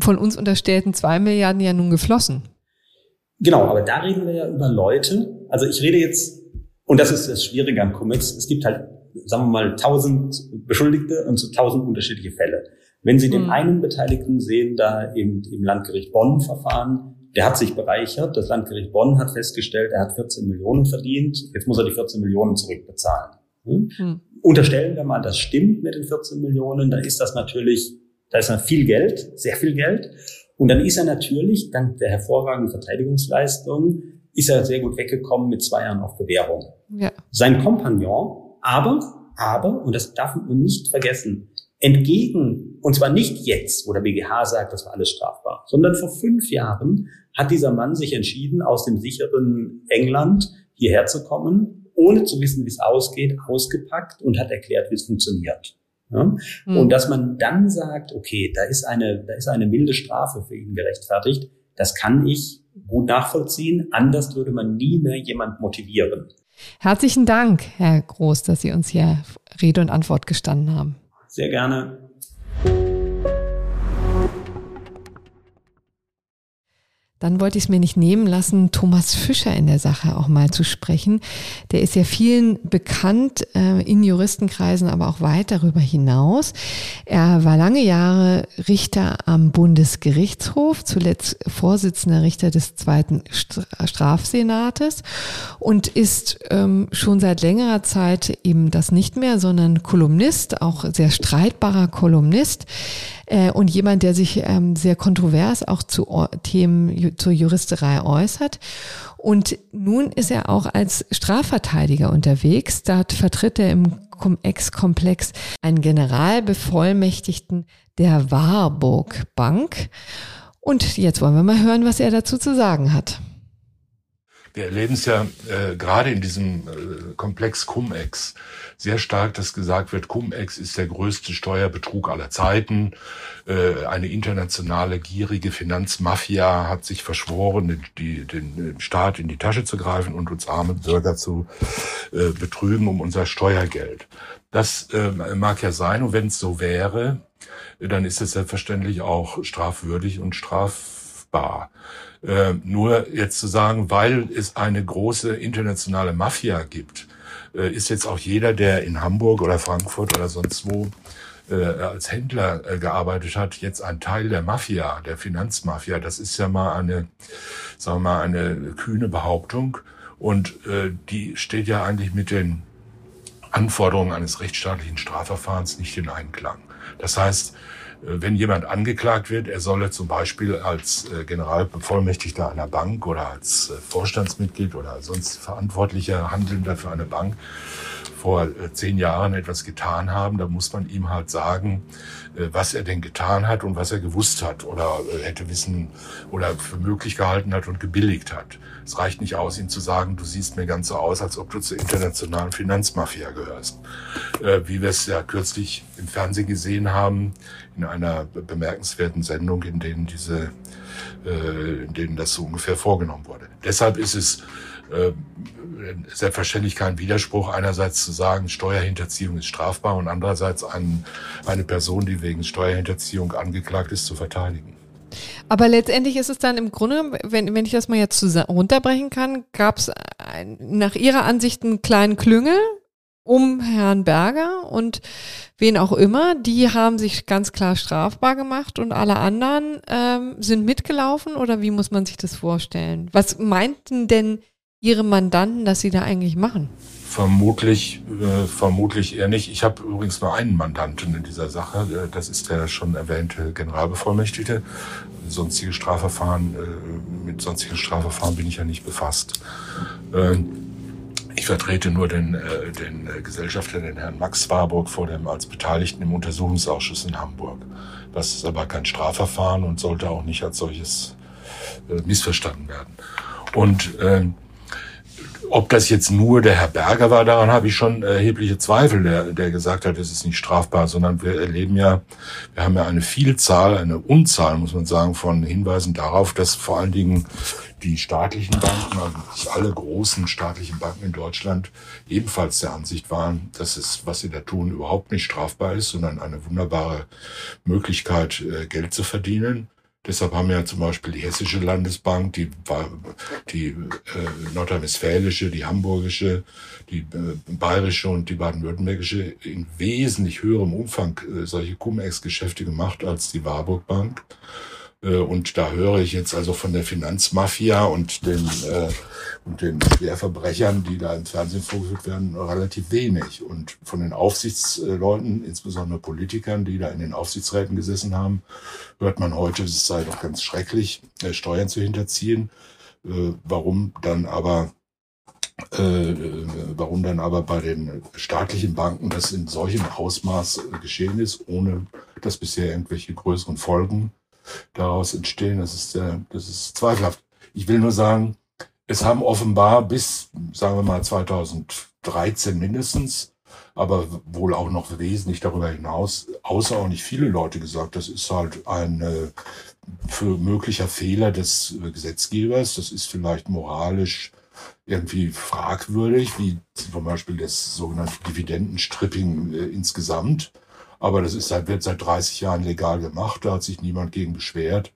von 0.00 0.16
uns 0.16 0.36
unterstellten 0.36 0.94
zwei 0.94 1.18
Milliarden 1.18 1.60
ja 1.60 1.74
nun 1.74 1.90
geflossen? 1.90 2.42
Genau, 3.40 3.64
aber 3.64 3.82
da 3.82 3.98
reden 3.98 4.26
wir 4.26 4.32
ja 4.34 4.48
über 4.48 4.68
Leute. 4.70 5.46
Also 5.50 5.66
ich 5.66 5.82
rede 5.82 5.98
jetzt, 5.98 6.40
und 6.84 6.98
das 6.98 7.10
ist 7.10 7.28
das 7.28 7.44
Schwierige 7.44 7.82
am 7.82 7.92
Cum-Ex, 7.92 8.34
es 8.34 8.46
gibt 8.46 8.64
halt, 8.64 8.88
sagen 9.26 9.44
wir 9.44 9.50
mal, 9.50 9.76
tausend 9.76 10.34
Beschuldigte 10.66 11.26
und 11.28 11.36
so 11.36 11.50
tausend 11.50 11.84
unterschiedliche 11.86 12.30
Fälle. 12.30 12.64
Wenn 13.04 13.18
Sie 13.18 13.30
den 13.30 13.44
mhm. 13.44 13.50
einen 13.50 13.80
Beteiligten 13.80 14.40
sehen, 14.40 14.76
da 14.76 15.14
eben 15.14 15.42
im 15.52 15.62
Landgericht 15.62 16.12
Bonn 16.12 16.40
Verfahren, 16.40 17.14
der 17.36 17.46
hat 17.46 17.58
sich 17.58 17.74
bereichert. 17.74 18.36
Das 18.36 18.48
Landgericht 18.48 18.92
Bonn 18.92 19.18
hat 19.18 19.30
festgestellt, 19.32 19.92
er 19.92 20.02
hat 20.02 20.14
14 20.14 20.48
Millionen 20.48 20.86
verdient. 20.86 21.38
Jetzt 21.52 21.68
muss 21.68 21.78
er 21.78 21.84
die 21.84 21.92
14 21.92 22.20
Millionen 22.20 22.56
zurückbezahlen. 22.56 23.36
Hm? 23.64 23.90
Mhm. 23.98 24.20
Unterstellen 24.42 24.96
wir 24.96 25.04
mal, 25.04 25.20
das 25.20 25.38
stimmt 25.38 25.82
mit 25.82 25.94
den 25.94 26.04
14 26.04 26.40
Millionen, 26.40 26.90
dann 26.90 27.02
ist 27.04 27.20
das 27.20 27.34
natürlich, 27.34 27.94
da 28.30 28.38
ist 28.38 28.50
dann 28.50 28.58
viel 28.58 28.84
Geld, 28.84 29.38
sehr 29.38 29.56
viel 29.56 29.74
Geld. 29.74 30.10
Und 30.56 30.68
dann 30.68 30.80
ist 30.80 30.96
er 30.96 31.04
natürlich, 31.04 31.70
dank 31.70 31.98
der 31.98 32.10
hervorragenden 32.10 32.70
Verteidigungsleistung, 32.70 34.02
ist 34.34 34.50
er 34.50 34.64
sehr 34.64 34.80
gut 34.80 34.96
weggekommen 34.96 35.48
mit 35.48 35.62
zwei 35.62 35.82
Jahren 35.82 36.00
auf 36.00 36.16
Bewährung. 36.16 36.64
Ja. 36.90 37.12
Sein 37.30 37.62
Kompagnon, 37.62 38.56
aber, 38.60 39.30
aber, 39.36 39.82
und 39.84 39.94
das 39.94 40.14
darf 40.14 40.36
man 40.36 40.60
nicht 40.60 40.90
vergessen, 40.90 41.50
entgegen, 41.80 42.78
und 42.82 42.94
zwar 42.94 43.10
nicht 43.10 43.46
jetzt, 43.46 43.86
wo 43.86 43.92
der 43.92 44.00
BGH 44.00 44.44
sagt, 44.44 44.72
das 44.72 44.86
war 44.86 44.94
alles 44.94 45.10
strafbar, 45.10 45.64
sondern 45.66 45.94
vor 45.94 46.10
fünf 46.10 46.50
Jahren 46.50 47.08
hat 47.36 47.50
dieser 47.50 47.72
Mann 47.72 47.94
sich 47.94 48.12
entschieden, 48.12 48.62
aus 48.62 48.84
dem 48.84 48.98
sicheren 49.00 49.82
England 49.88 50.50
hierher 50.74 51.06
zu 51.06 51.24
kommen, 51.24 51.90
ohne 51.94 52.24
zu 52.24 52.40
wissen, 52.40 52.64
wie 52.64 52.68
es 52.68 52.80
ausgeht, 52.80 53.36
ausgepackt 53.46 54.22
und 54.22 54.38
hat 54.38 54.50
erklärt, 54.50 54.90
wie 54.90 54.94
es 54.94 55.06
funktioniert. 55.06 55.76
Ja? 56.10 56.34
Mhm. 56.66 56.76
Und 56.76 56.90
dass 56.90 57.08
man 57.08 57.38
dann 57.38 57.68
sagt, 57.70 58.12
okay, 58.12 58.52
da 58.54 58.64
ist 58.64 58.84
eine, 58.84 59.24
da 59.24 59.34
ist 59.34 59.48
eine 59.48 59.66
milde 59.66 59.94
Strafe 59.94 60.42
für 60.42 60.56
ihn 60.56 60.74
gerechtfertigt, 60.74 61.50
das 61.76 61.94
kann 61.94 62.26
ich 62.26 62.62
gut 62.86 63.08
nachvollziehen. 63.08 63.88
Anders 63.90 64.34
würde 64.36 64.52
man 64.52 64.76
nie 64.76 65.00
mehr 65.00 65.18
jemand 65.18 65.60
motivieren. 65.60 66.28
Herzlichen 66.78 67.26
Dank, 67.26 67.64
Herr 67.76 68.00
Groß, 68.00 68.44
dass 68.44 68.62
Sie 68.62 68.70
uns 68.70 68.88
hier 68.88 69.18
Rede 69.60 69.80
und 69.80 69.90
Antwort 69.90 70.26
gestanden 70.26 70.74
haben. 70.74 70.96
Sehr 71.34 71.48
gerne. 71.48 72.03
Dann 77.24 77.40
wollte 77.40 77.56
ich 77.56 77.64
es 77.64 77.68
mir 77.70 77.80
nicht 77.80 77.96
nehmen 77.96 78.26
lassen, 78.26 78.70
Thomas 78.70 79.14
Fischer 79.14 79.56
in 79.56 79.66
der 79.66 79.78
Sache 79.78 80.18
auch 80.18 80.28
mal 80.28 80.50
zu 80.50 80.62
sprechen. 80.62 81.20
Der 81.72 81.80
ist 81.80 81.94
ja 81.94 82.04
vielen 82.04 82.58
bekannt 82.68 83.46
äh, 83.54 83.80
in 83.80 84.02
Juristenkreisen, 84.02 84.90
aber 84.90 85.08
auch 85.08 85.22
weit 85.22 85.50
darüber 85.50 85.80
hinaus. 85.80 86.52
Er 87.06 87.42
war 87.42 87.56
lange 87.56 87.82
Jahre 87.82 88.46
Richter 88.68 89.16
am 89.24 89.52
Bundesgerichtshof, 89.52 90.84
zuletzt 90.84 91.38
Vorsitzender 91.46 92.20
Richter 92.20 92.50
des 92.50 92.76
zweiten 92.76 93.24
Strafsenates 93.30 95.02
und 95.58 95.86
ist 95.86 96.40
ähm, 96.50 96.88
schon 96.92 97.20
seit 97.20 97.40
längerer 97.40 97.82
Zeit 97.82 98.38
eben 98.44 98.70
das 98.70 98.92
nicht 98.92 99.16
mehr, 99.16 99.40
sondern 99.40 99.82
Kolumnist, 99.82 100.60
auch 100.60 100.84
sehr 100.92 101.10
streitbarer 101.10 101.88
Kolumnist 101.88 102.66
äh, 103.24 103.50
und 103.50 103.70
jemand, 103.70 104.02
der 104.02 104.12
sich 104.12 104.42
ähm, 104.44 104.76
sehr 104.76 104.96
kontrovers 104.96 105.66
auch 105.66 105.82
zu 105.82 106.26
Themen 106.42 107.13
zur 107.16 107.32
Juristerei 107.32 108.02
äußert. 108.02 108.58
Und 109.16 109.58
nun 109.72 110.10
ist 110.12 110.30
er 110.30 110.48
auch 110.48 110.66
als 110.66 111.04
Strafverteidiger 111.10 112.10
unterwegs. 112.10 112.82
Dort 112.82 113.12
vertritt 113.12 113.58
er 113.58 113.70
im 113.70 114.10
Cum-Ex-Komplex 114.10 115.32
einen 115.62 115.80
Generalbevollmächtigten 115.80 117.66
der 117.98 118.30
Warburg 118.30 119.24
Bank. 119.34 119.88
Und 120.60 120.96
jetzt 120.96 121.20
wollen 121.20 121.36
wir 121.36 121.42
mal 121.42 121.62
hören, 121.62 121.84
was 121.84 122.00
er 122.00 122.10
dazu 122.10 122.38
zu 122.38 122.54
sagen 122.54 122.92
hat. 122.92 123.20
Wir 124.54 124.66
erleben 124.66 124.94
es 124.94 125.04
ja 125.04 125.26
äh, 125.48 125.74
gerade 125.74 126.10
in 126.10 126.20
diesem 126.20 126.68
äh, 126.68 127.14
Komplex 127.16 127.66
Cum-Ex 127.66 128.34
sehr 128.76 128.98
stark, 128.98 129.34
dass 129.34 129.52
gesagt 129.52 129.92
wird, 129.92 130.06
Cum-Ex 130.06 130.58
ist 130.58 130.78
der 130.78 130.86
größte 130.86 131.32
Steuerbetrug 131.32 132.08
aller 132.08 132.30
Zeiten. 132.30 132.92
Äh, 133.46 133.84
eine 133.86 134.06
internationale 134.06 135.00
gierige 135.00 135.50
Finanzmafia 135.50 136.68
hat 136.68 136.84
sich 136.84 137.02
verschworen, 137.02 137.84
die, 137.98 138.24
den 138.24 138.76
Staat 138.78 139.18
in 139.18 139.26
die 139.26 139.38
Tasche 139.38 139.64
zu 139.64 139.76
greifen 139.76 140.14
und 140.14 140.30
uns 140.30 140.46
arme 140.46 140.74
Bürger 140.74 141.16
zu 141.16 141.46
äh, 142.12 142.30
betrügen 142.30 142.86
um 142.86 143.00
unser 143.00 143.26
Steuergeld. 143.26 144.06
Das 144.52 144.88
äh, 144.92 145.10
mag 145.34 145.62
ja 145.62 145.72
sein 145.72 146.04
und 146.04 146.12
wenn 146.12 146.28
es 146.28 146.38
so 146.38 146.60
wäre, 146.60 147.22
dann 147.80 148.04
ist 148.04 148.20
es 148.20 148.32
selbstverständlich 148.32 149.00
auch 149.00 149.42
strafwürdig 149.42 150.20
und 150.20 150.36
strafbar. 150.36 151.70
Äh, 152.26 152.54
nur 152.64 153.08
jetzt 153.12 153.38
zu 153.38 153.46
sagen, 153.46 153.90
weil 153.90 154.28
es 154.34 154.56
eine 154.56 154.82
große 154.82 155.34
internationale 155.36 156.12
Mafia 156.12 156.62
gibt, 156.62 157.06
äh, 157.54 157.68
ist 157.68 157.90
jetzt 157.90 158.06
auch 158.06 158.18
jeder, 158.18 158.54
der 158.54 158.84
in 158.84 159.02
Hamburg 159.02 159.42
oder 159.42 159.58
Frankfurt 159.58 160.16
oder 160.16 160.28
sonst 160.28 160.68
wo 160.70 160.88
äh, 161.50 161.64
als 161.64 162.10
Händler 162.10 162.62
äh, 162.66 162.78
gearbeitet 162.78 163.36
hat, 163.36 163.56
jetzt 163.58 163.82
ein 163.82 164.00
Teil 164.00 164.30
der 164.30 164.40
Mafia, 164.40 165.00
der 165.04 165.18
Finanzmafia. 165.18 165.98
Das 165.98 166.18
ist 166.18 166.38
ja 166.38 166.48
mal 166.48 166.74
eine, 166.74 167.06
sagen 167.76 167.98
wir 167.98 168.10
mal, 168.10 168.22
eine 168.22 168.54
kühne 168.76 169.08
Behauptung. 169.08 169.78
Und 170.18 170.66
äh, 170.66 170.92
die 171.10 171.36
steht 171.36 171.68
ja 171.68 171.84
eigentlich 171.84 172.14
mit 172.14 172.30
den 172.30 172.62
Anforderungen 173.50 174.12
eines 174.12 174.40
rechtsstaatlichen 174.40 174.96
Strafverfahrens 174.96 175.78
nicht 175.78 175.96
in 175.98 176.08
Einklang. 176.08 176.58
Das 176.98 177.18
heißt, 177.18 177.54
wenn 178.06 178.36
jemand 178.36 178.64
angeklagt 178.64 179.30
wird, 179.30 179.48
er 179.48 179.60
solle 179.60 179.90
zum 179.90 180.06
Beispiel 180.06 180.56
als 180.56 181.10
äh, 181.12 181.24
Generalbevollmächtigter 181.24 182.50
einer 182.50 182.66
Bank 182.66 183.06
oder 183.06 183.30
als 183.30 183.70
äh, 183.70 183.74
Vorstandsmitglied 183.74 184.74
oder 184.74 185.00
sonst 185.00 185.38
verantwortlicher 185.38 186.30
Handelnder 186.30 186.76
für 186.76 186.90
eine 186.90 187.04
Bank 187.04 187.34
vor 188.24 188.48
zehn 188.72 188.96
Jahren 188.96 189.34
etwas 189.34 189.64
getan 189.64 190.10
haben, 190.10 190.38
da 190.38 190.48
muss 190.48 190.72
man 190.72 190.88
ihm 190.88 191.10
halt 191.10 191.28
sagen, 191.28 191.82
was 192.34 192.72
er 192.72 192.82
denn 192.82 193.02
getan 193.02 193.46
hat 193.46 193.64
und 193.64 193.76
was 193.76 193.92
er 193.92 194.00
gewusst 194.00 194.42
hat 194.42 194.64
oder 194.64 194.98
hätte 195.22 195.50
wissen 195.50 195.90
oder 196.30 196.54
für 196.54 196.78
möglich 196.78 197.16
gehalten 197.16 197.52
hat 197.52 197.68
und 197.68 197.80
gebilligt 197.80 198.32
hat. 198.32 198.58
Es 198.86 198.96
reicht 198.96 199.20
nicht 199.20 199.34
aus, 199.34 199.58
ihm 199.58 199.68
zu 199.68 199.78
sagen, 199.78 200.16
du 200.16 200.24
siehst 200.24 200.56
mir 200.56 200.64
ganz 200.64 200.88
so 200.88 200.96
aus, 200.96 201.20
als 201.20 201.36
ob 201.36 201.50
du 201.50 201.60
zur 201.60 201.78
internationalen 201.78 202.50
Finanzmafia 202.50 203.30
gehörst. 203.30 203.80
Wie 204.64 204.80
wir 204.80 204.88
es 204.88 205.04
ja 205.04 205.22
kürzlich 205.22 205.84
im 205.98 206.08
Fernsehen 206.08 206.46
gesehen 206.46 206.92
haben, 206.92 207.34
in 207.76 207.84
einer 207.84 208.24
bemerkenswerten 208.24 209.22
Sendung, 209.22 209.64
in 209.64 209.80
denen 209.80 210.06
diese, 210.06 210.50
äh, 211.26 211.84
in 211.84 211.92
denen 211.92 212.16
das 212.16 212.32
so 212.32 212.44
ungefähr 212.44 212.76
vorgenommen 212.76 213.26
wurde. 213.26 213.48
Deshalb 213.62 213.98
ist 213.98 214.14
es 214.14 214.42
äh, 214.92 215.12
selbstverständlich 216.12 216.76
kein 216.76 216.98
Widerspruch, 216.98 217.48
einerseits 217.48 218.04
zu 218.04 218.12
sagen, 218.12 218.48
Steuerhinterziehung 218.48 219.38
ist 219.38 219.46
strafbar 219.46 219.96
und 219.96 220.08
andererseits 220.08 220.64
ein, 220.64 221.04
eine 221.46 221.64
Person, 221.64 222.06
die 222.06 222.22
wegen 222.22 222.44
Steuerhinterziehung 222.44 223.32
angeklagt 223.32 223.92
ist, 223.92 224.06
zu 224.06 224.14
verteidigen. 224.14 224.76
Aber 225.48 225.68
letztendlich 225.68 226.16
ist 226.16 226.30
es 226.30 226.38
dann 226.38 226.56
im 226.56 226.72
Grunde, 226.72 227.18
wenn, 227.22 227.54
wenn 227.54 227.66
ich 227.66 227.72
das 227.72 227.88
mal 227.88 227.98
jetzt 227.98 228.22
runterbrechen 228.48 229.10
kann, 229.10 229.44
gab 229.52 229.78
es 229.78 229.90
nach 230.58 230.94
Ihrer 230.94 231.24
Ansicht 231.24 231.62
einen 231.62 231.82
kleinen 231.82 232.16
Klüngel, 232.16 232.58
um 233.24 233.60
Herrn 233.60 234.04
Berger 234.04 234.70
und 234.70 235.00
wen 235.56 235.78
auch 235.78 235.92
immer, 235.92 236.34
die 236.34 236.68
haben 236.68 236.98
sich 236.98 237.24
ganz 237.24 237.52
klar 237.52 237.74
strafbar 237.74 238.36
gemacht 238.36 238.78
und 238.78 238.92
alle 238.92 239.16
anderen 239.16 239.80
ähm, 239.88 240.36
sind 240.40 240.66
mitgelaufen 240.66 241.34
oder 241.34 241.62
wie 241.62 241.70
muss 241.70 241.90
man 241.90 242.04
sich 242.04 242.18
das 242.18 242.36
vorstellen? 242.36 243.08
Was 243.12 243.38
meinten 243.38 244.08
denn 244.08 244.40
Ihre 244.84 245.02
Mandanten, 245.02 245.64
dass 245.64 245.80
sie 245.80 245.88
da 245.88 246.02
eigentlich 246.02 246.36
machen? 246.36 246.68
Vermutlich, 247.08 248.02
äh, 248.20 248.46
vermutlich 248.46 249.16
eher 249.16 249.28
nicht. 249.28 249.50
Ich 249.50 249.64
habe 249.64 249.82
übrigens 249.82 250.20
nur 250.20 250.34
einen 250.34 250.58
Mandanten 250.58 251.14
in 251.14 251.22
dieser 251.22 251.48
Sache. 251.48 251.86
Äh, 251.90 252.08
das 252.10 252.28
ist 252.28 252.50
der 252.50 252.68
schon 252.68 252.94
erwähnte 252.94 253.52
Generalbevollmächtigte. 253.54 254.62
Sonstige 255.26 255.72
Strafverfahren, 255.72 256.54
äh, 256.54 257.26
mit 257.26 257.40
sonstigen 257.40 257.78
Strafverfahren 257.78 258.36
bin 258.36 258.46
ich 258.46 258.56
ja 258.56 258.64
nicht 258.64 258.84
befasst. 258.84 259.40
Äh, 260.12 260.36
ich 261.34 261.46
vertrete 261.46 261.90
nur 261.90 262.06
den, 262.06 262.34
äh, 262.34 262.70
den 262.72 263.06
äh, 263.06 263.22
Gesellschafter, 263.22 263.80
den 263.80 263.96
Herrn 263.96 264.18
Max 264.18 264.50
Warburg, 264.50 264.90
vor 264.90 265.06
dem 265.06 265.26
als 265.26 265.46
Beteiligten 265.46 266.02
im 266.02 266.12
Untersuchungsausschuss 266.12 267.06
in 267.06 267.18
Hamburg. 267.18 267.62
Das 268.12 268.34
ist 268.34 268.44
aber 268.44 268.66
kein 268.66 268.84
Strafverfahren 268.84 269.64
und 269.64 269.80
sollte 269.80 270.10
auch 270.10 270.24
nicht 270.24 270.44
als 270.44 270.58
solches 270.58 271.16
missverstanden 272.04 272.68
werden. 272.68 272.94
Und 273.54 273.98
äh, 273.98 274.26
ob 275.50 275.68
das 275.68 275.88
jetzt 275.88 276.10
nur 276.10 276.40
der 276.42 276.54
Herr 276.54 276.68
Berger 276.68 277.10
war, 277.10 277.24
daran 277.24 277.50
habe 277.50 277.68
ich 277.68 277.74
schon 277.74 278.02
erhebliche 278.02 278.58
Zweifel, 278.58 279.02
der, 279.02 279.24
der 279.24 279.50
gesagt 279.50 279.86
hat, 279.86 279.98
es 279.98 280.10
ist 280.10 280.26
nicht 280.26 280.36
strafbar, 280.36 280.88
sondern 280.88 281.22
wir 281.22 281.40
erleben 281.40 281.76
ja, 281.76 282.02
wir 282.54 282.64
haben 282.64 282.74
ja 282.74 282.84
eine 282.84 283.02
Vielzahl, 283.02 283.78
eine 283.78 283.98
Unzahl, 283.98 284.58
muss 284.58 284.74
man 284.74 284.86
sagen, 284.86 285.14
von 285.14 285.42
Hinweisen 285.42 285.94
darauf, 285.94 286.32
dass 286.34 286.54
vor 286.54 286.80
allen 286.80 286.92
Dingen 286.92 287.26
die 287.82 287.98
staatlichen 287.98 288.58
Banken, 288.58 288.98
also 289.30 289.50
alle 289.50 289.70
großen 289.70 290.26
staatlichen 290.26 290.78
Banken 290.78 291.04
in 291.04 291.12
Deutschland, 291.12 291.70
ebenfalls 292.08 292.60
der 292.60 292.72
Ansicht 292.72 293.10
waren, 293.10 293.50
dass 293.58 293.76
es, 293.76 294.02
was 294.06 294.20
sie 294.20 294.30
da 294.30 294.40
tun, 294.40 294.70
überhaupt 294.70 295.12
nicht 295.12 295.24
strafbar 295.24 295.74
ist, 295.74 295.90
sondern 295.90 296.18
eine 296.18 296.44
wunderbare 296.46 297.06
Möglichkeit, 297.64 298.40
äh, 298.40 298.66
Geld 298.66 298.94
zu 298.94 299.02
verdienen. 299.02 299.68
Deshalb 300.06 300.34
haben 300.34 300.50
ja 300.50 300.64
zum 300.64 300.80
Beispiel 300.80 301.12
die 301.14 301.20
Hessische 301.20 301.60
Landesbank, 301.60 302.34
die, 302.34 302.50
die 303.50 303.68
äh, 303.68 303.74
nordrhein-westfälische, 304.54 305.50
die 305.50 305.64
hamburgische, 305.64 306.44
die 306.90 306.98
äh, 306.98 307.36
bayerische 307.46 308.10
und 308.10 308.28
die 308.28 308.34
baden-württembergische 308.34 309.34
in 309.42 309.66
wesentlich 309.78 310.42
höherem 310.42 310.74
Umfang 310.74 311.18
äh, 311.20 311.46
solche 311.46 311.76
Cum-Ex-Geschäfte 311.76 312.66
gemacht 312.66 313.02
als 313.02 313.32
die 313.32 313.44
Warburg 313.44 313.86
Bank. 313.86 314.22
Äh, 315.04 315.16
und 315.16 315.56
da 315.56 315.70
höre 315.70 315.98
ich 315.98 316.12
jetzt 316.12 316.34
also 316.34 316.52
von 316.52 316.72
der 316.72 316.82
Finanzmafia 316.82 317.84
und 317.84 318.26
den, 318.26 318.48
äh, 318.66 318.88
und 319.44 319.60
den 319.60 319.78
Schwerverbrechern, 319.82 320.84
die 320.84 320.98
da 320.98 321.14
im 321.14 321.26
Fernsehen 321.26 321.62
vorgeführt 321.62 322.06
werden, 322.06 322.34
relativ 322.34 322.90
wenig. 322.90 323.42
Und 323.42 323.76
von 323.84 324.00
den 324.00 324.12
Aufsichtsleuten, 324.12 325.44
insbesondere 325.44 325.98
Politikern, 325.98 326.64
die 326.64 326.78
da 326.78 326.88
in 326.88 327.00
den 327.00 327.12
Aufsichtsräten 327.12 327.76
gesessen 327.76 328.16
haben, 328.16 328.42
hört 328.98 329.20
man 329.20 329.34
heute, 329.34 329.64
es 329.64 329.86
sei 329.86 330.04
doch 330.04 330.20
ganz 330.20 330.42
schrecklich, 330.42 331.02
äh, 331.22 331.32
Steuern 331.32 331.68
zu 331.68 331.80
hinterziehen. 331.80 332.50
Äh, 333.04 333.34
warum 333.44 333.92
dann 334.02 334.24
aber 334.26 334.72
äh, 335.70 336.14
warum 336.76 337.04
dann 337.04 337.20
aber 337.20 337.42
bei 337.42 337.60
den 337.60 338.02
staatlichen 338.16 338.74
Banken 338.74 339.08
das 339.08 339.30
in 339.30 339.46
solchem 339.46 339.84
Ausmaß 339.86 340.62
geschehen 340.82 341.20
ist, 341.20 341.46
ohne 341.46 341.86
dass 342.22 342.38
bisher 342.38 342.70
irgendwelche 342.70 343.14
größeren 343.14 343.56
Folgen 343.56 344.10
daraus 344.72 345.14
entstehen. 345.14 345.58
Das 345.58 345.74
ist, 345.74 345.96
äh, 345.96 346.18
das 346.30 346.48
ist 346.48 346.76
zweifelhaft. 346.76 347.22
Ich 347.52 347.68
will 347.68 347.78
nur 347.78 347.92
sagen, 347.92 348.36
es 348.86 349.04
haben 349.04 349.22
offenbar 349.22 349.82
bis, 349.82 350.30
sagen 350.52 350.76
wir 350.76 350.82
mal, 350.82 351.02
2013 351.02 352.58
mindestens, 352.58 353.32
aber 353.74 354.06
wohl 354.26 354.54
auch 354.54 354.70
noch 354.70 354.98
wesentlich 354.98 355.40
darüber 355.40 355.70
hinaus, 355.70 356.26
außerordentlich 356.42 357.02
viele 357.02 357.28
Leute 357.28 357.60
gesagt, 357.60 357.96
das 357.96 358.08
ist 358.08 358.30
halt 358.30 358.66
ein 358.66 359.00
äh, 359.00 359.28
für 360.08 360.38
möglicher 360.38 360.88
Fehler 360.88 361.30
des 361.30 361.74
Gesetzgebers. 361.80 362.74
Das 362.74 362.92
ist 362.92 363.06
vielleicht 363.06 363.48
moralisch 363.48 364.32
irgendwie 364.86 365.28
fragwürdig, 365.28 366.38
wie 366.38 366.58
zum 366.74 367.04
Beispiel 367.04 367.36
das 367.36 367.76
sogenannte 367.76 368.22
Dividendenstripping 368.28 369.52
äh, 369.52 369.66
insgesamt. 369.66 370.52
Aber 371.04 371.20
das 371.20 371.34
ist 371.34 371.48
seit, 371.48 371.68
wird 371.68 371.82
seit 371.82 372.00
30 372.00 372.40
Jahren 372.40 372.64
legal 372.64 372.98
gemacht. 372.98 373.44
Da 373.44 373.52
hat 373.52 373.62
sich 373.62 373.82
niemand 373.82 374.12
gegen 374.12 374.32
beschwert. 374.32 374.90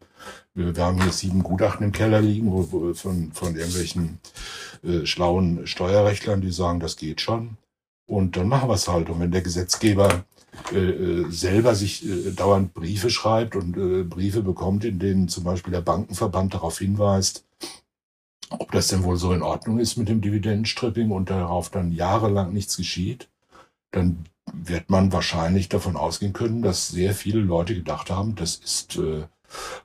Wir, 0.54 0.74
wir 0.74 0.82
haben 0.82 1.02
hier 1.02 1.12
sieben 1.12 1.42
Gutachten 1.42 1.84
im 1.84 1.92
Keller 1.92 2.22
liegen 2.22 2.50
wo, 2.50 2.72
wo, 2.72 2.94
von, 2.94 3.30
von 3.32 3.54
irgendwelchen 3.54 4.18
äh, 4.82 5.04
schlauen 5.04 5.66
Steuerrechtlern, 5.66 6.40
die 6.40 6.50
sagen, 6.50 6.80
das 6.80 6.96
geht 6.96 7.20
schon. 7.20 7.58
Und 8.06 8.38
dann 8.38 8.48
machen 8.48 8.70
wir 8.70 8.74
es 8.74 8.88
halt. 8.88 9.10
Und 9.10 9.20
wenn 9.20 9.32
der 9.32 9.42
Gesetzgeber 9.42 10.24
äh, 10.72 10.78
äh, 10.78 11.30
selber 11.30 11.74
sich 11.74 12.08
äh, 12.08 12.30
dauernd 12.30 12.72
Briefe 12.72 13.10
schreibt 13.10 13.54
und 13.54 14.08
Briefe 14.08 14.42
bekommt, 14.42 14.86
in 14.86 14.98
denen 14.98 15.28
zum 15.28 15.44
Beispiel 15.44 15.74
der 15.74 15.82
Bankenverband 15.82 16.54
darauf 16.54 16.78
hinweist, 16.78 17.44
ob 18.48 18.72
das 18.72 18.88
denn 18.88 19.04
wohl 19.04 19.18
so 19.18 19.34
in 19.34 19.42
Ordnung 19.42 19.78
ist 19.78 19.98
mit 19.98 20.08
dem 20.08 20.22
Dividendenstripping 20.22 21.10
und 21.10 21.28
darauf 21.28 21.68
dann 21.68 21.92
jahrelang 21.92 22.54
nichts 22.54 22.78
geschieht, 22.78 23.28
dann 23.90 24.24
wird 24.52 24.90
man 24.90 25.12
wahrscheinlich 25.12 25.68
davon 25.68 25.96
ausgehen 25.96 26.32
können, 26.32 26.62
dass 26.62 26.88
sehr 26.88 27.14
viele 27.14 27.40
Leute 27.40 27.74
gedacht 27.74 28.10
haben, 28.10 28.34
das 28.34 28.56
ist 28.56 28.96
äh, 28.96 29.24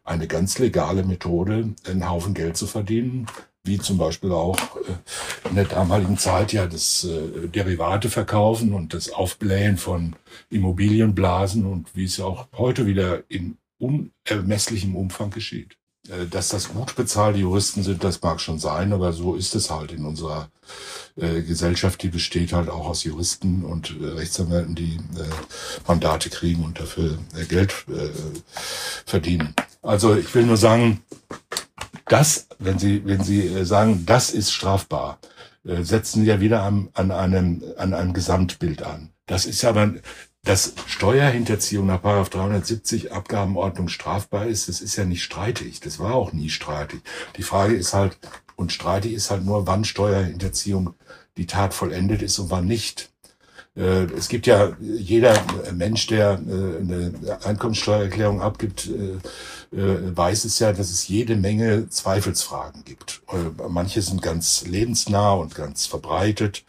eine 0.03 0.27
ganz 0.27 0.60
legale 0.60 1.03
Methode, 1.03 1.73
einen 1.85 2.10
Haufen 2.10 2.34
Geld 2.34 2.57
zu 2.57 2.68
verdienen, 2.68 3.27
wie 3.64 3.77
zum 3.77 3.98
Beispiel 3.98 4.31
auch 4.31 4.57
äh, 4.57 5.49
in 5.49 5.56
der 5.56 5.65
damaligen 5.65 6.18
Zeit 6.18 6.53
ja 6.53 6.68
das 6.68 7.06
äh, 7.06 7.48
Derivate 7.48 8.10
verkaufen 8.10 8.73
und 8.73 8.94
das 8.94 9.11
Aufblähen 9.11 9.77
von 9.77 10.15
Immobilienblasen 10.49 11.65
und 11.65 11.95
wie 11.95 12.06
es 12.06 12.18
ja 12.18 12.26
auch 12.26 12.48
heute 12.57 12.85
wieder 12.85 13.23
in 13.30 13.57
unermesslichem 13.80 14.95
Umfang 14.95 15.30
geschieht. 15.30 15.77
Äh, 16.09 16.27
dass 16.27 16.49
das 16.49 16.69
gut 16.69 16.95
bezahlte 16.95 17.39
Juristen 17.39 17.84
sind, 17.84 18.03
das 18.03 18.21
mag 18.21 18.41
schon 18.41 18.59
sein, 18.59 18.91
aber 18.91 19.13
so 19.13 19.35
ist 19.35 19.55
es 19.55 19.71
halt 19.71 19.91
in 19.91 20.05
unserer 20.05 20.49
äh, 21.15 21.41
Gesellschaft, 21.41 22.03
die 22.03 22.09
besteht 22.09 22.51
halt 22.51 22.69
auch 22.69 22.88
aus 22.88 23.03
Juristen 23.03 23.63
und 23.63 23.95
äh, 24.01 24.07
Rechtsanwälten, 24.07 24.75
die 24.75 24.95
äh, 24.95 25.88
Mandate 25.88 26.30
kriegen 26.30 26.65
und 26.65 26.80
dafür 26.80 27.17
äh, 27.38 27.45
Geld 27.45 27.73
äh, 27.88 28.09
verdienen. 29.05 29.55
Also 29.81 30.15
ich 30.15 30.34
will 30.35 30.45
nur 30.45 30.57
sagen, 30.57 31.01
das, 32.07 32.47
wenn 32.59 32.80
Sie, 32.80 33.05
wenn 33.05 33.23
Sie 33.23 33.63
sagen, 33.65 34.05
das 34.05 34.31
ist 34.31 34.51
strafbar, 34.51 35.19
setzen 35.63 36.21
Sie 36.21 36.27
ja 36.27 36.41
wieder 36.41 36.63
an, 36.63 36.89
an 36.93 37.11
einem, 37.11 37.63
an 37.77 37.93
einem 37.93 38.13
Gesamtbild 38.13 38.84
an. 38.84 39.09
Das 39.25 39.45
ist 39.45 39.61
ja 39.61 39.69
aber, 39.69 39.93
dass 40.44 40.74
Steuerhinterziehung 40.88 41.86
nach 41.86 42.02
370 42.02 43.14
Abgabenordnung 43.14 43.88
strafbar 43.88 44.45
ist, 44.48 44.68
das 44.68 44.82
ist 44.82 44.98
ja 44.98 45.06
nicht 45.06 45.24
streitig. 45.24 45.80
Das 45.80 45.99
war 45.99 46.15
auch 46.15 46.34
nie 46.34 46.49
streitig. 46.49 47.02
Die 47.38 47.44
Frage 47.44 47.76
ist 47.76 47.94
halt, 47.94 48.18
und 48.56 48.72
streitig 48.74 49.14
ist 49.14 49.32
halt 49.32 49.45
nur, 49.45 49.68
wann 49.68 49.86
Steuerhinterziehung 49.86 50.95
die 51.38 51.48
Tat 51.48 51.74
vollendet 51.74 52.22
ist 52.22 52.40
und 52.40 52.52
wann 52.52 52.65
nicht. 52.65 53.10
Äh, 53.76 54.03
es 54.18 54.28
gibt 54.28 54.45
ja 54.45 54.76
jeder 54.80 55.34
Mensch, 55.72 56.07
der 56.07 56.34
äh, 56.34 56.78
eine 56.82 57.14
Einkommenssteuererklärung 57.44 58.41
abgibt, 58.41 58.88
äh, 58.88 59.18
weiß 59.75 60.45
es 60.45 60.59
ja, 60.59 60.71
dass 60.71 60.91
es 60.91 61.07
jede 61.07 61.35
Menge 61.35 61.89
Zweifelsfragen 61.89 62.83
gibt. 62.85 63.21
Manche 63.69 64.01
sind 64.01 64.21
ganz 64.21 64.65
lebensnah 64.65 65.33
und 65.33 65.55
ganz 65.55 65.87
verbreitet 65.87 66.63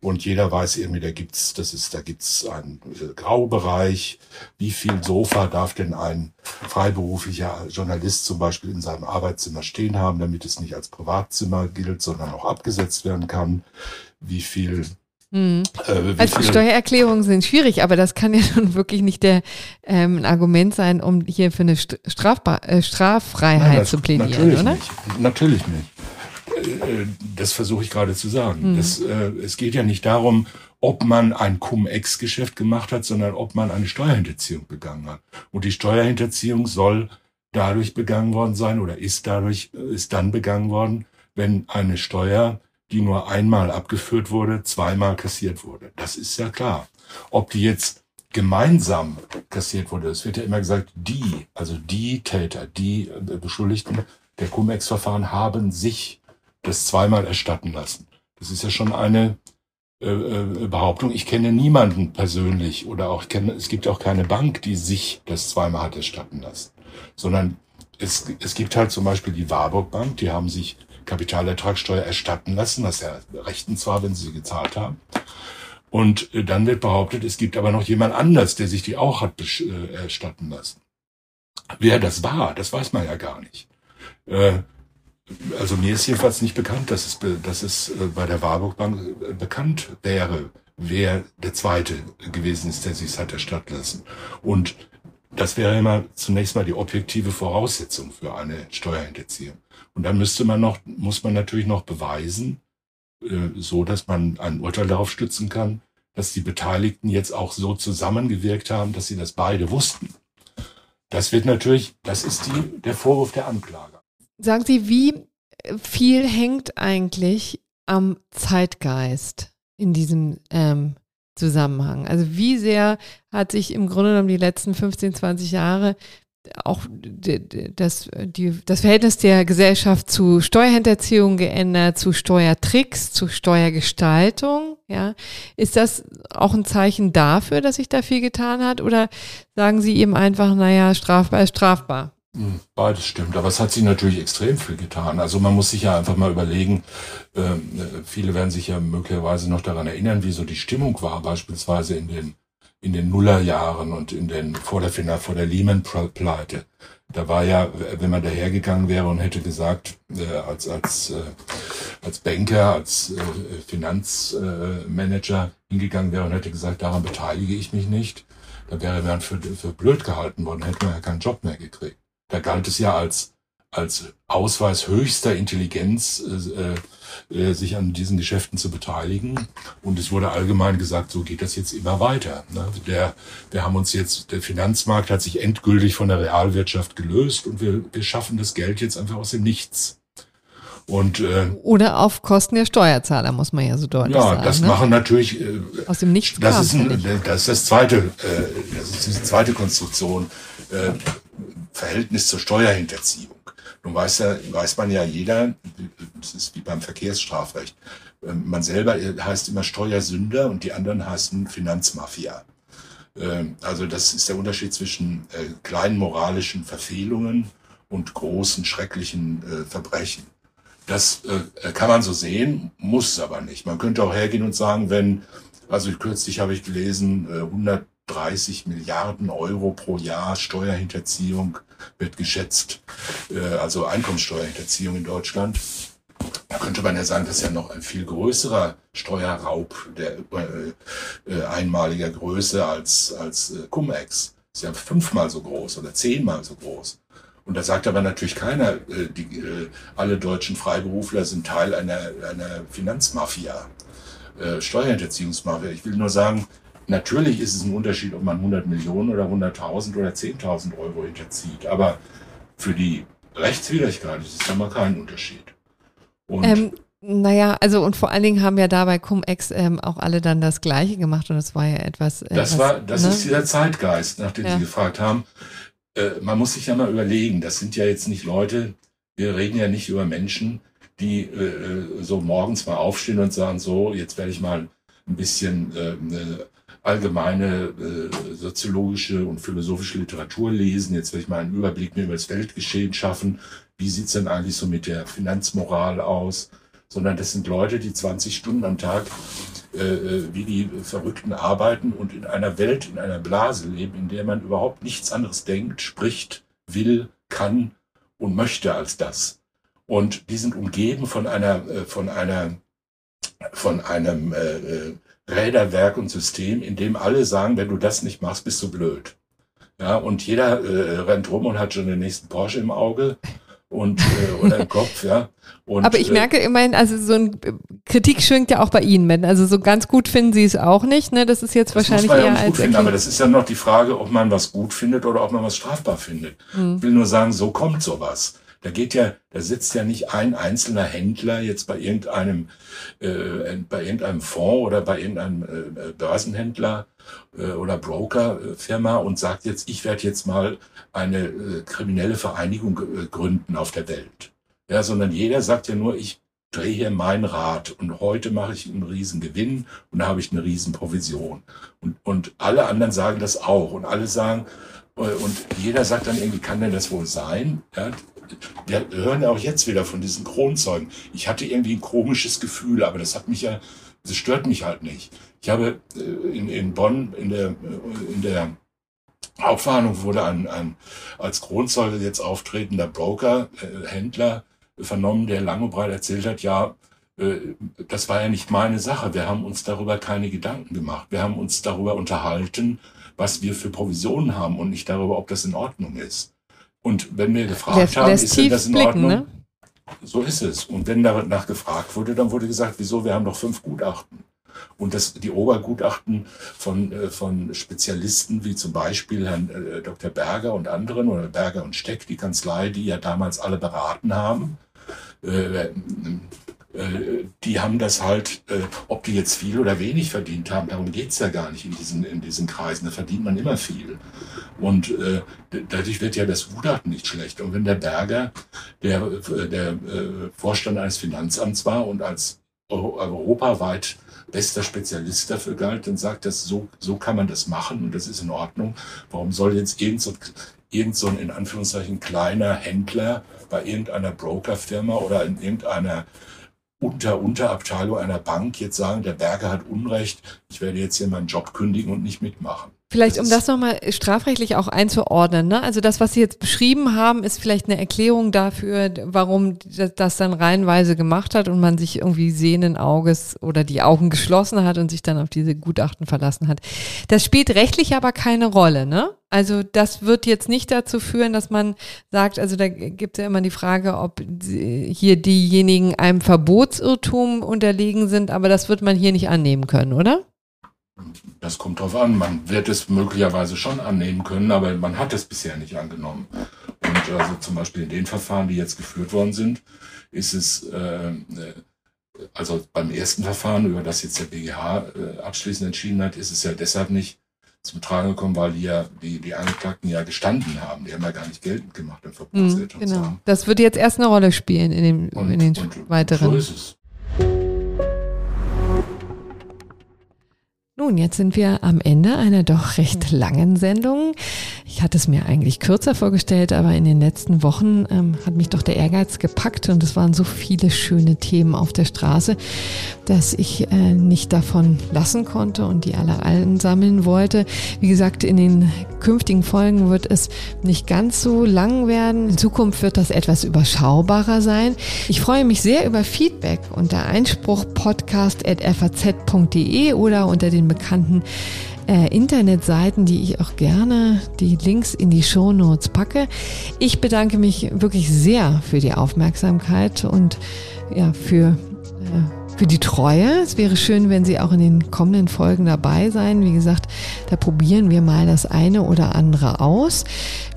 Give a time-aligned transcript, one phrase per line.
[0.00, 2.80] und jeder weiß irgendwie, da gibt's, das ist, da gibt's einen
[3.14, 4.18] Graubereich.
[4.58, 10.18] Wie viel Sofa darf denn ein freiberuflicher Journalist zum Beispiel in seinem Arbeitszimmer stehen haben,
[10.18, 13.62] damit es nicht als Privatzimmer gilt, sondern auch abgesetzt werden kann?
[14.20, 14.84] Wie viel
[15.30, 15.62] hm.
[15.86, 19.42] Äh, also Steuererklärungen sind schwierig, aber das kann ja schon wirklich nicht der
[19.84, 24.30] ähm, ein Argument sein, um hier für eine Strafbar äh, Straffreiheit Nein, das, zu plädieren,
[24.30, 24.72] natürlich oder?
[24.72, 25.20] Nicht.
[25.20, 26.82] Natürlich nicht.
[26.82, 27.06] Äh,
[27.36, 28.62] das versuche ich gerade zu sagen.
[28.62, 28.76] Hm.
[28.76, 30.46] Das, äh, es geht ja nicht darum,
[30.80, 35.20] ob man ein Cum-Ex-Geschäft gemacht hat, sondern ob man eine Steuerhinterziehung begangen hat.
[35.50, 37.10] Und die Steuerhinterziehung soll
[37.52, 42.60] dadurch begangen worden sein oder ist dadurch, äh, ist dann begangen worden, wenn eine Steuer
[42.90, 45.92] die nur einmal abgeführt wurde, zweimal kassiert wurde.
[45.96, 46.88] Das ist ja klar.
[47.30, 49.18] Ob die jetzt gemeinsam
[49.50, 54.04] kassiert wurde, es wird ja immer gesagt, die, also die Täter, die äh, Beschuldigten
[54.38, 56.20] der Cum-Ex-Verfahren haben sich
[56.62, 58.06] das zweimal erstatten lassen.
[58.38, 59.38] Das ist ja schon eine
[60.00, 61.10] äh, äh Behauptung.
[61.10, 65.48] Ich kenne niemanden persönlich oder auch kenne, es gibt auch keine Bank, die sich das
[65.50, 66.72] zweimal hat erstatten lassen,
[67.16, 67.56] sondern
[67.98, 70.76] es, es gibt halt zum Beispiel die Warburg Bank, die haben sich
[71.08, 75.00] Kapitalertragssteuer erstatten lassen, was ja rechten zwar, wenn sie sie gezahlt haben.
[75.90, 79.22] Und äh, dann wird behauptet, es gibt aber noch jemand anders, der sich die auch
[79.22, 80.80] hat äh, erstatten lassen.
[81.78, 83.68] Wer das war, das weiß man ja gar nicht.
[84.26, 84.60] Äh,
[85.58, 89.88] also mir ist jedenfalls nicht bekannt, dass es, dass es bei der Warburg Bank bekannt
[90.02, 91.94] wäre, wer der Zweite
[92.32, 94.04] gewesen ist, der sich hat erstatten lassen.
[94.40, 94.74] Und
[95.30, 99.58] das wäre immer zunächst mal die objektive Voraussetzung für eine Steuerhinterziehung.
[99.98, 102.60] Und dann müsste man noch, muss man natürlich noch beweisen,
[103.20, 105.80] äh, so dass man ein Urteil darauf stützen kann,
[106.14, 110.10] dass die Beteiligten jetzt auch so zusammengewirkt haben, dass sie das beide wussten.
[111.10, 113.98] Das wird natürlich, das ist die, der Vorwurf der Anklage.
[114.40, 115.14] Sagen Sie, wie
[115.82, 120.94] viel hängt eigentlich am Zeitgeist in diesem ähm,
[121.34, 122.06] Zusammenhang?
[122.06, 122.98] Also wie sehr
[123.32, 125.96] hat sich im Grunde genommen die letzten 15, 20 Jahre
[126.64, 134.76] auch das, die, das Verhältnis der Gesellschaft zu Steuerhinterziehung geändert, zu Steuertricks, zu Steuergestaltung.
[134.88, 135.14] Ja,
[135.56, 139.08] ist das auch ein Zeichen dafür, dass sich da viel getan hat, oder
[139.54, 142.12] sagen Sie eben einfach, naja, strafbar ist strafbar?
[142.36, 145.18] Hm, beides stimmt, aber es hat sich natürlich extrem viel getan.
[145.18, 146.84] Also man muss sich ja einfach mal überlegen,
[147.34, 147.42] äh,
[148.04, 152.08] viele werden sich ja möglicherweise noch daran erinnern, wie so die Stimmung war, beispielsweise in
[152.08, 152.34] den
[152.80, 156.64] in den Nullerjahren und in den vor der vor der Lehman-Pleite.
[157.10, 161.22] Da war ja, wenn man dahergegangen wäre und hätte gesagt, äh, als als äh,
[162.04, 163.22] als Banker, als äh,
[163.66, 168.26] Finanzmanager hingegangen wäre und hätte gesagt, daran beteilige ich mich nicht,
[168.68, 171.98] da wäre man für, für blöd gehalten worden, hätte man ja keinen Job mehr gekriegt.
[172.28, 173.34] Da galt es ja als
[173.78, 176.74] als Ausweis höchster Intelligenz äh,
[177.30, 179.48] äh, sich an diesen Geschäften zu beteiligen.
[179.82, 182.44] Und es wurde allgemein gesagt, so geht das jetzt immer weiter.
[182.52, 182.66] Ne?
[182.86, 183.14] Der,
[183.50, 187.84] wir haben uns jetzt, der Finanzmarkt hat sich endgültig von der Realwirtschaft gelöst und wir,
[187.92, 189.98] wir schaffen das Geld jetzt einfach aus dem Nichts.
[190.86, 194.40] Und, äh, Oder auf Kosten der Steuerzahler, muss man ja so deutlich ja, sagen.
[194.40, 194.68] Ja, das ne?
[194.68, 195.38] machen natürlich.
[195.38, 199.22] Äh, Aus dem Nichts das ist, ein, das ist das zweite, äh, das ist die
[199.22, 200.30] zweite Konstruktion.
[200.70, 200.92] Äh,
[201.72, 203.37] Verhältnis zur Steuerhinterziehung.
[203.88, 205.54] Nun weiß, ja, weiß man ja jeder,
[206.20, 207.74] das ist wie beim Verkehrsstrafrecht,
[208.22, 212.44] ähm, man selber heißt immer Steuersünder und die anderen heißen Finanzmafia.
[213.18, 217.46] Ähm, also das ist der Unterschied zwischen äh, kleinen moralischen Verfehlungen
[217.88, 220.24] und großen, schrecklichen äh, Verbrechen.
[220.84, 223.64] Das äh, kann man so sehen, muss aber nicht.
[223.64, 225.22] Man könnte auch hergehen und sagen, wenn,
[225.70, 227.26] also kürzlich habe ich gelesen,
[228.08, 231.58] 130 Milliarden Euro pro Jahr Steuerhinterziehung
[231.98, 232.80] wird geschätzt,
[233.30, 235.58] äh, also Einkommenssteuerhinterziehung in Deutschland.
[236.48, 241.32] Da könnte man ja sagen, das ist ja noch ein viel größerer Steuerraub der äh,
[241.32, 244.34] äh, einmaliger Größe als, als äh, Cum-Ex.
[244.52, 246.98] Ist ja fünfmal so groß oder zehnmal so groß.
[247.44, 252.10] Und da sagt aber natürlich keiner, äh, die, äh, alle deutschen Freiberufler sind Teil einer,
[252.28, 253.68] einer Finanzmafia,
[254.40, 255.70] äh, Steuerhinterziehungsmafia.
[255.70, 256.48] Ich will nur sagen,
[256.88, 261.66] natürlich ist es ein Unterschied, ob man 100 Millionen oder 100.000 oder 10.000 Euro hinterzieht.
[261.66, 261.98] Aber
[262.56, 263.06] für die
[263.36, 265.44] Rechtswidrigkeit ist es ja mal kein Unterschied.
[266.26, 270.20] Und ähm, naja, also und vor allen Dingen haben ja dabei Cum-Ex ähm, auch alle
[270.20, 272.22] dann das Gleiche gemacht und das war ja etwas.
[272.22, 273.10] Äh, das war, das ne?
[273.10, 274.54] ist dieser Zeitgeist, nach dem ja.
[274.54, 275.24] Sie gefragt haben.
[275.94, 278.74] Äh, man muss sich ja mal überlegen, das sind ja jetzt nicht Leute,
[279.16, 280.60] wir reden ja nicht über Menschen,
[280.98, 284.68] die äh, äh so morgens mal aufstehen und sagen, so, jetzt werde ich mal
[285.06, 285.92] ein bisschen äh,
[286.82, 292.14] allgemeine äh, soziologische und philosophische Literatur lesen, jetzt werde ich mal einen Überblick mir über
[292.14, 293.40] das Weltgeschehen schaffen,
[293.76, 296.50] wie sieht's denn eigentlich so mit der Finanzmoral aus,
[296.88, 299.06] sondern das sind Leute, die 20 Stunden am Tag
[299.74, 304.08] äh, äh, wie die Verrückten arbeiten und in einer Welt, in einer Blase leben, in
[304.08, 307.72] der man überhaupt nichts anderes denkt, spricht, will, kann
[308.16, 309.40] und möchte als das.
[309.86, 312.54] Und die sind umgeben von einer, äh, von einer,
[313.52, 314.94] von einem äh, äh,
[315.28, 319.16] Räderwerk und System, in dem alle sagen, wenn du das nicht machst, bist du blöd.
[319.80, 323.16] Ja, und jeder äh, rennt rum und hat schon den nächsten Porsche im Auge
[323.68, 325.28] und äh, oder im Kopf, ja.
[325.66, 327.38] Und, aber ich äh, merke immerhin, also so ein
[327.84, 329.24] Kritik schwingt ja auch bei Ihnen mit.
[329.24, 331.12] Also so ganz gut finden Sie es auch nicht.
[331.12, 331.26] Ne?
[331.26, 333.54] Das ist jetzt das wahrscheinlich eher ja als finden, aber das ist ja noch die
[333.54, 336.36] Frage, ob man was gut findet oder ob man was strafbar findet.
[336.52, 336.76] Hm.
[336.76, 338.34] Ich will nur sagen, so kommt sowas.
[338.60, 342.48] Da geht ja, da sitzt ja nicht ein einzelner Händler jetzt bei irgendeinem,
[342.98, 346.86] äh, bei irgendeinem Fonds oder bei irgendeinem äh, Börsenhändler
[347.38, 350.58] äh, oder Brokerfirma und sagt jetzt, ich werde jetzt mal
[350.92, 354.32] eine äh, kriminelle Vereinigung äh, gründen auf der Welt.
[354.68, 356.20] Ja, sondern jeder sagt ja nur, ich
[356.50, 360.32] drehe hier mein Rad und heute mache ich einen riesen Gewinn und da habe ich
[360.32, 361.42] eine riesen Provision.
[361.80, 364.46] Und, und alle anderen sagen das auch und alle sagen,
[364.96, 367.62] äh, und jeder sagt dann irgendwie, kann denn das wohl sein?
[367.76, 367.90] Ja,
[368.66, 370.90] wir hören ja auch jetzt wieder von diesen Kronzeugen.
[371.12, 373.60] Ich hatte irgendwie ein komisches Gefühl, aber das hat mich ja,
[374.04, 375.12] das stört mich halt nicht.
[375.40, 377.54] Ich habe äh, in, in Bonn in der,
[378.14, 378.56] in der
[379.40, 380.76] Hauptverhandlung wurde ein, ein
[381.18, 384.44] als Kronzeuge jetzt auftretender Broker, äh, Händler
[384.80, 386.74] vernommen, der lang und breit erzählt hat, ja,
[387.18, 387.54] äh,
[387.88, 389.14] das war ja nicht meine Sache.
[389.14, 391.08] Wir haben uns darüber keine Gedanken gemacht.
[391.10, 392.78] Wir haben uns darüber unterhalten,
[393.16, 396.34] was wir für Provisionen haben und nicht darüber, ob das in Ordnung ist.
[396.88, 399.08] Und wenn wir gefragt lässt, haben, lässt ist denn das in blicken, Ordnung?
[399.10, 399.26] Ne?
[400.02, 400.64] So ist es.
[400.64, 404.20] Und wenn danach gefragt wurde, dann wurde gesagt, wieso, wir haben doch fünf Gutachten.
[404.78, 410.10] Und das, die Obergutachten von, äh, von Spezialisten wie zum Beispiel Herrn äh, Dr.
[410.10, 414.56] Berger und anderen oder Berger und Steck, die Kanzlei, die ja damals alle beraten haben,
[415.22, 415.68] äh,
[417.44, 421.18] die haben das halt, äh, ob die jetzt viel oder wenig verdient haben, darum geht's
[421.18, 422.86] ja gar nicht in diesen, in diesen Kreisen.
[422.86, 423.98] Da verdient man immer viel.
[424.60, 425.22] Und äh,
[425.68, 427.40] dadurch wird ja das Gutachten nicht schlecht.
[427.40, 428.32] Und wenn der Berger
[428.82, 433.96] der, äh, der äh, Vorstand eines Finanzamts war und als europaweit
[434.30, 438.06] bester Spezialist dafür galt, dann sagt das, so, so kann man das machen und das
[438.06, 438.74] ist in Ordnung.
[439.10, 440.12] Warum soll jetzt irgend so,
[440.70, 446.04] irgend so ein in Anführungszeichen kleiner Händler bei irgendeiner Brokerfirma oder in irgendeiner
[446.80, 451.26] unter Unterabteilung einer Bank jetzt sagen, der Berger hat Unrecht, ich werde jetzt hier meinen
[451.26, 452.72] Job kündigen und nicht mitmachen.
[452.90, 455.46] Vielleicht, um das nochmal strafrechtlich auch einzuordnen.
[455.46, 455.62] Ne?
[455.62, 459.58] Also das, was Sie jetzt beschrieben haben, ist vielleicht eine Erklärung dafür, warum
[459.96, 464.64] das dann reihenweise gemacht hat und man sich irgendwie sehenden Auges oder die Augen geschlossen
[464.64, 466.60] hat und sich dann auf diese Gutachten verlassen hat.
[467.08, 468.86] Das spielt rechtlich aber keine Rolle.
[468.86, 469.10] Ne?
[469.28, 471.74] Also das wird jetzt nicht dazu führen, dass man
[472.10, 478.08] sagt, also da gibt es ja immer die Frage, ob hier diejenigen einem Verbotsirrtum unterlegen
[478.08, 480.24] sind, aber das wird man hier nicht annehmen können, oder?
[481.40, 482.16] Das kommt drauf an.
[482.16, 486.26] Man wird es möglicherweise schon annehmen können, aber man hat es bisher nicht angenommen.
[486.32, 489.62] Und also zum Beispiel in den Verfahren, die jetzt geführt worden sind,
[490.10, 491.12] ist es, äh,
[492.34, 496.42] also beim ersten Verfahren, über das jetzt der BGH äh, abschließend entschieden hat, ist es
[496.42, 497.20] ja deshalb nicht
[497.62, 500.84] zum Tragen gekommen, weil die ja, die, die Angeklagten ja gestanden haben.
[500.84, 502.12] Die haben ja gar nicht geltend gemacht im.
[502.32, 503.18] Mhm, genau.
[503.24, 506.30] Das wird jetzt erst eine Rolle spielen in, dem, und, in den und, weiteren.
[506.30, 506.77] So ist es.
[510.80, 514.12] Nun, jetzt sind wir am Ende einer doch recht langen Sendung.
[514.64, 518.48] Ich hatte es mir eigentlich kürzer vorgestellt, aber in den letzten Wochen ähm, hat mich
[518.48, 522.36] doch der Ehrgeiz gepackt und es waren so viele schöne Themen auf der Straße,
[523.06, 526.16] dass ich äh, nicht davon lassen konnte und die alle
[526.60, 527.44] sammeln wollte.
[527.80, 530.28] Wie gesagt, in den künftigen Folgen wird es
[530.62, 532.28] nicht ganz so lang werden.
[532.28, 534.76] In Zukunft wird das etwas überschaubarer sein.
[535.08, 541.22] Ich freue mich sehr über Feedback unter einspruchpodcast.faz.de oder unter den bekannten
[541.88, 546.28] äh, Internetseiten, die ich auch gerne die Links in die Show Notes packe.
[546.78, 550.38] Ich bedanke mich wirklich sehr für die Aufmerksamkeit und
[550.94, 553.40] ja, für äh, für die Treue.
[553.40, 556.42] Es wäre schön, wenn Sie auch in den kommenden Folgen dabei sein.
[556.42, 556.86] Wie gesagt,
[557.30, 560.04] da probieren wir mal das eine oder andere aus.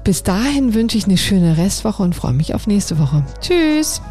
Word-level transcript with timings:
Bis 0.04 0.24
dahin 0.24 0.74
wünsche 0.74 0.98
ich 0.98 1.06
eine 1.06 1.18
schöne 1.18 1.58
Restwoche 1.58 2.02
und 2.02 2.16
freue 2.16 2.34
mich 2.34 2.56
auf 2.56 2.66
nächste 2.66 2.98
Woche. 2.98 3.24
Tschüss! 3.40 4.02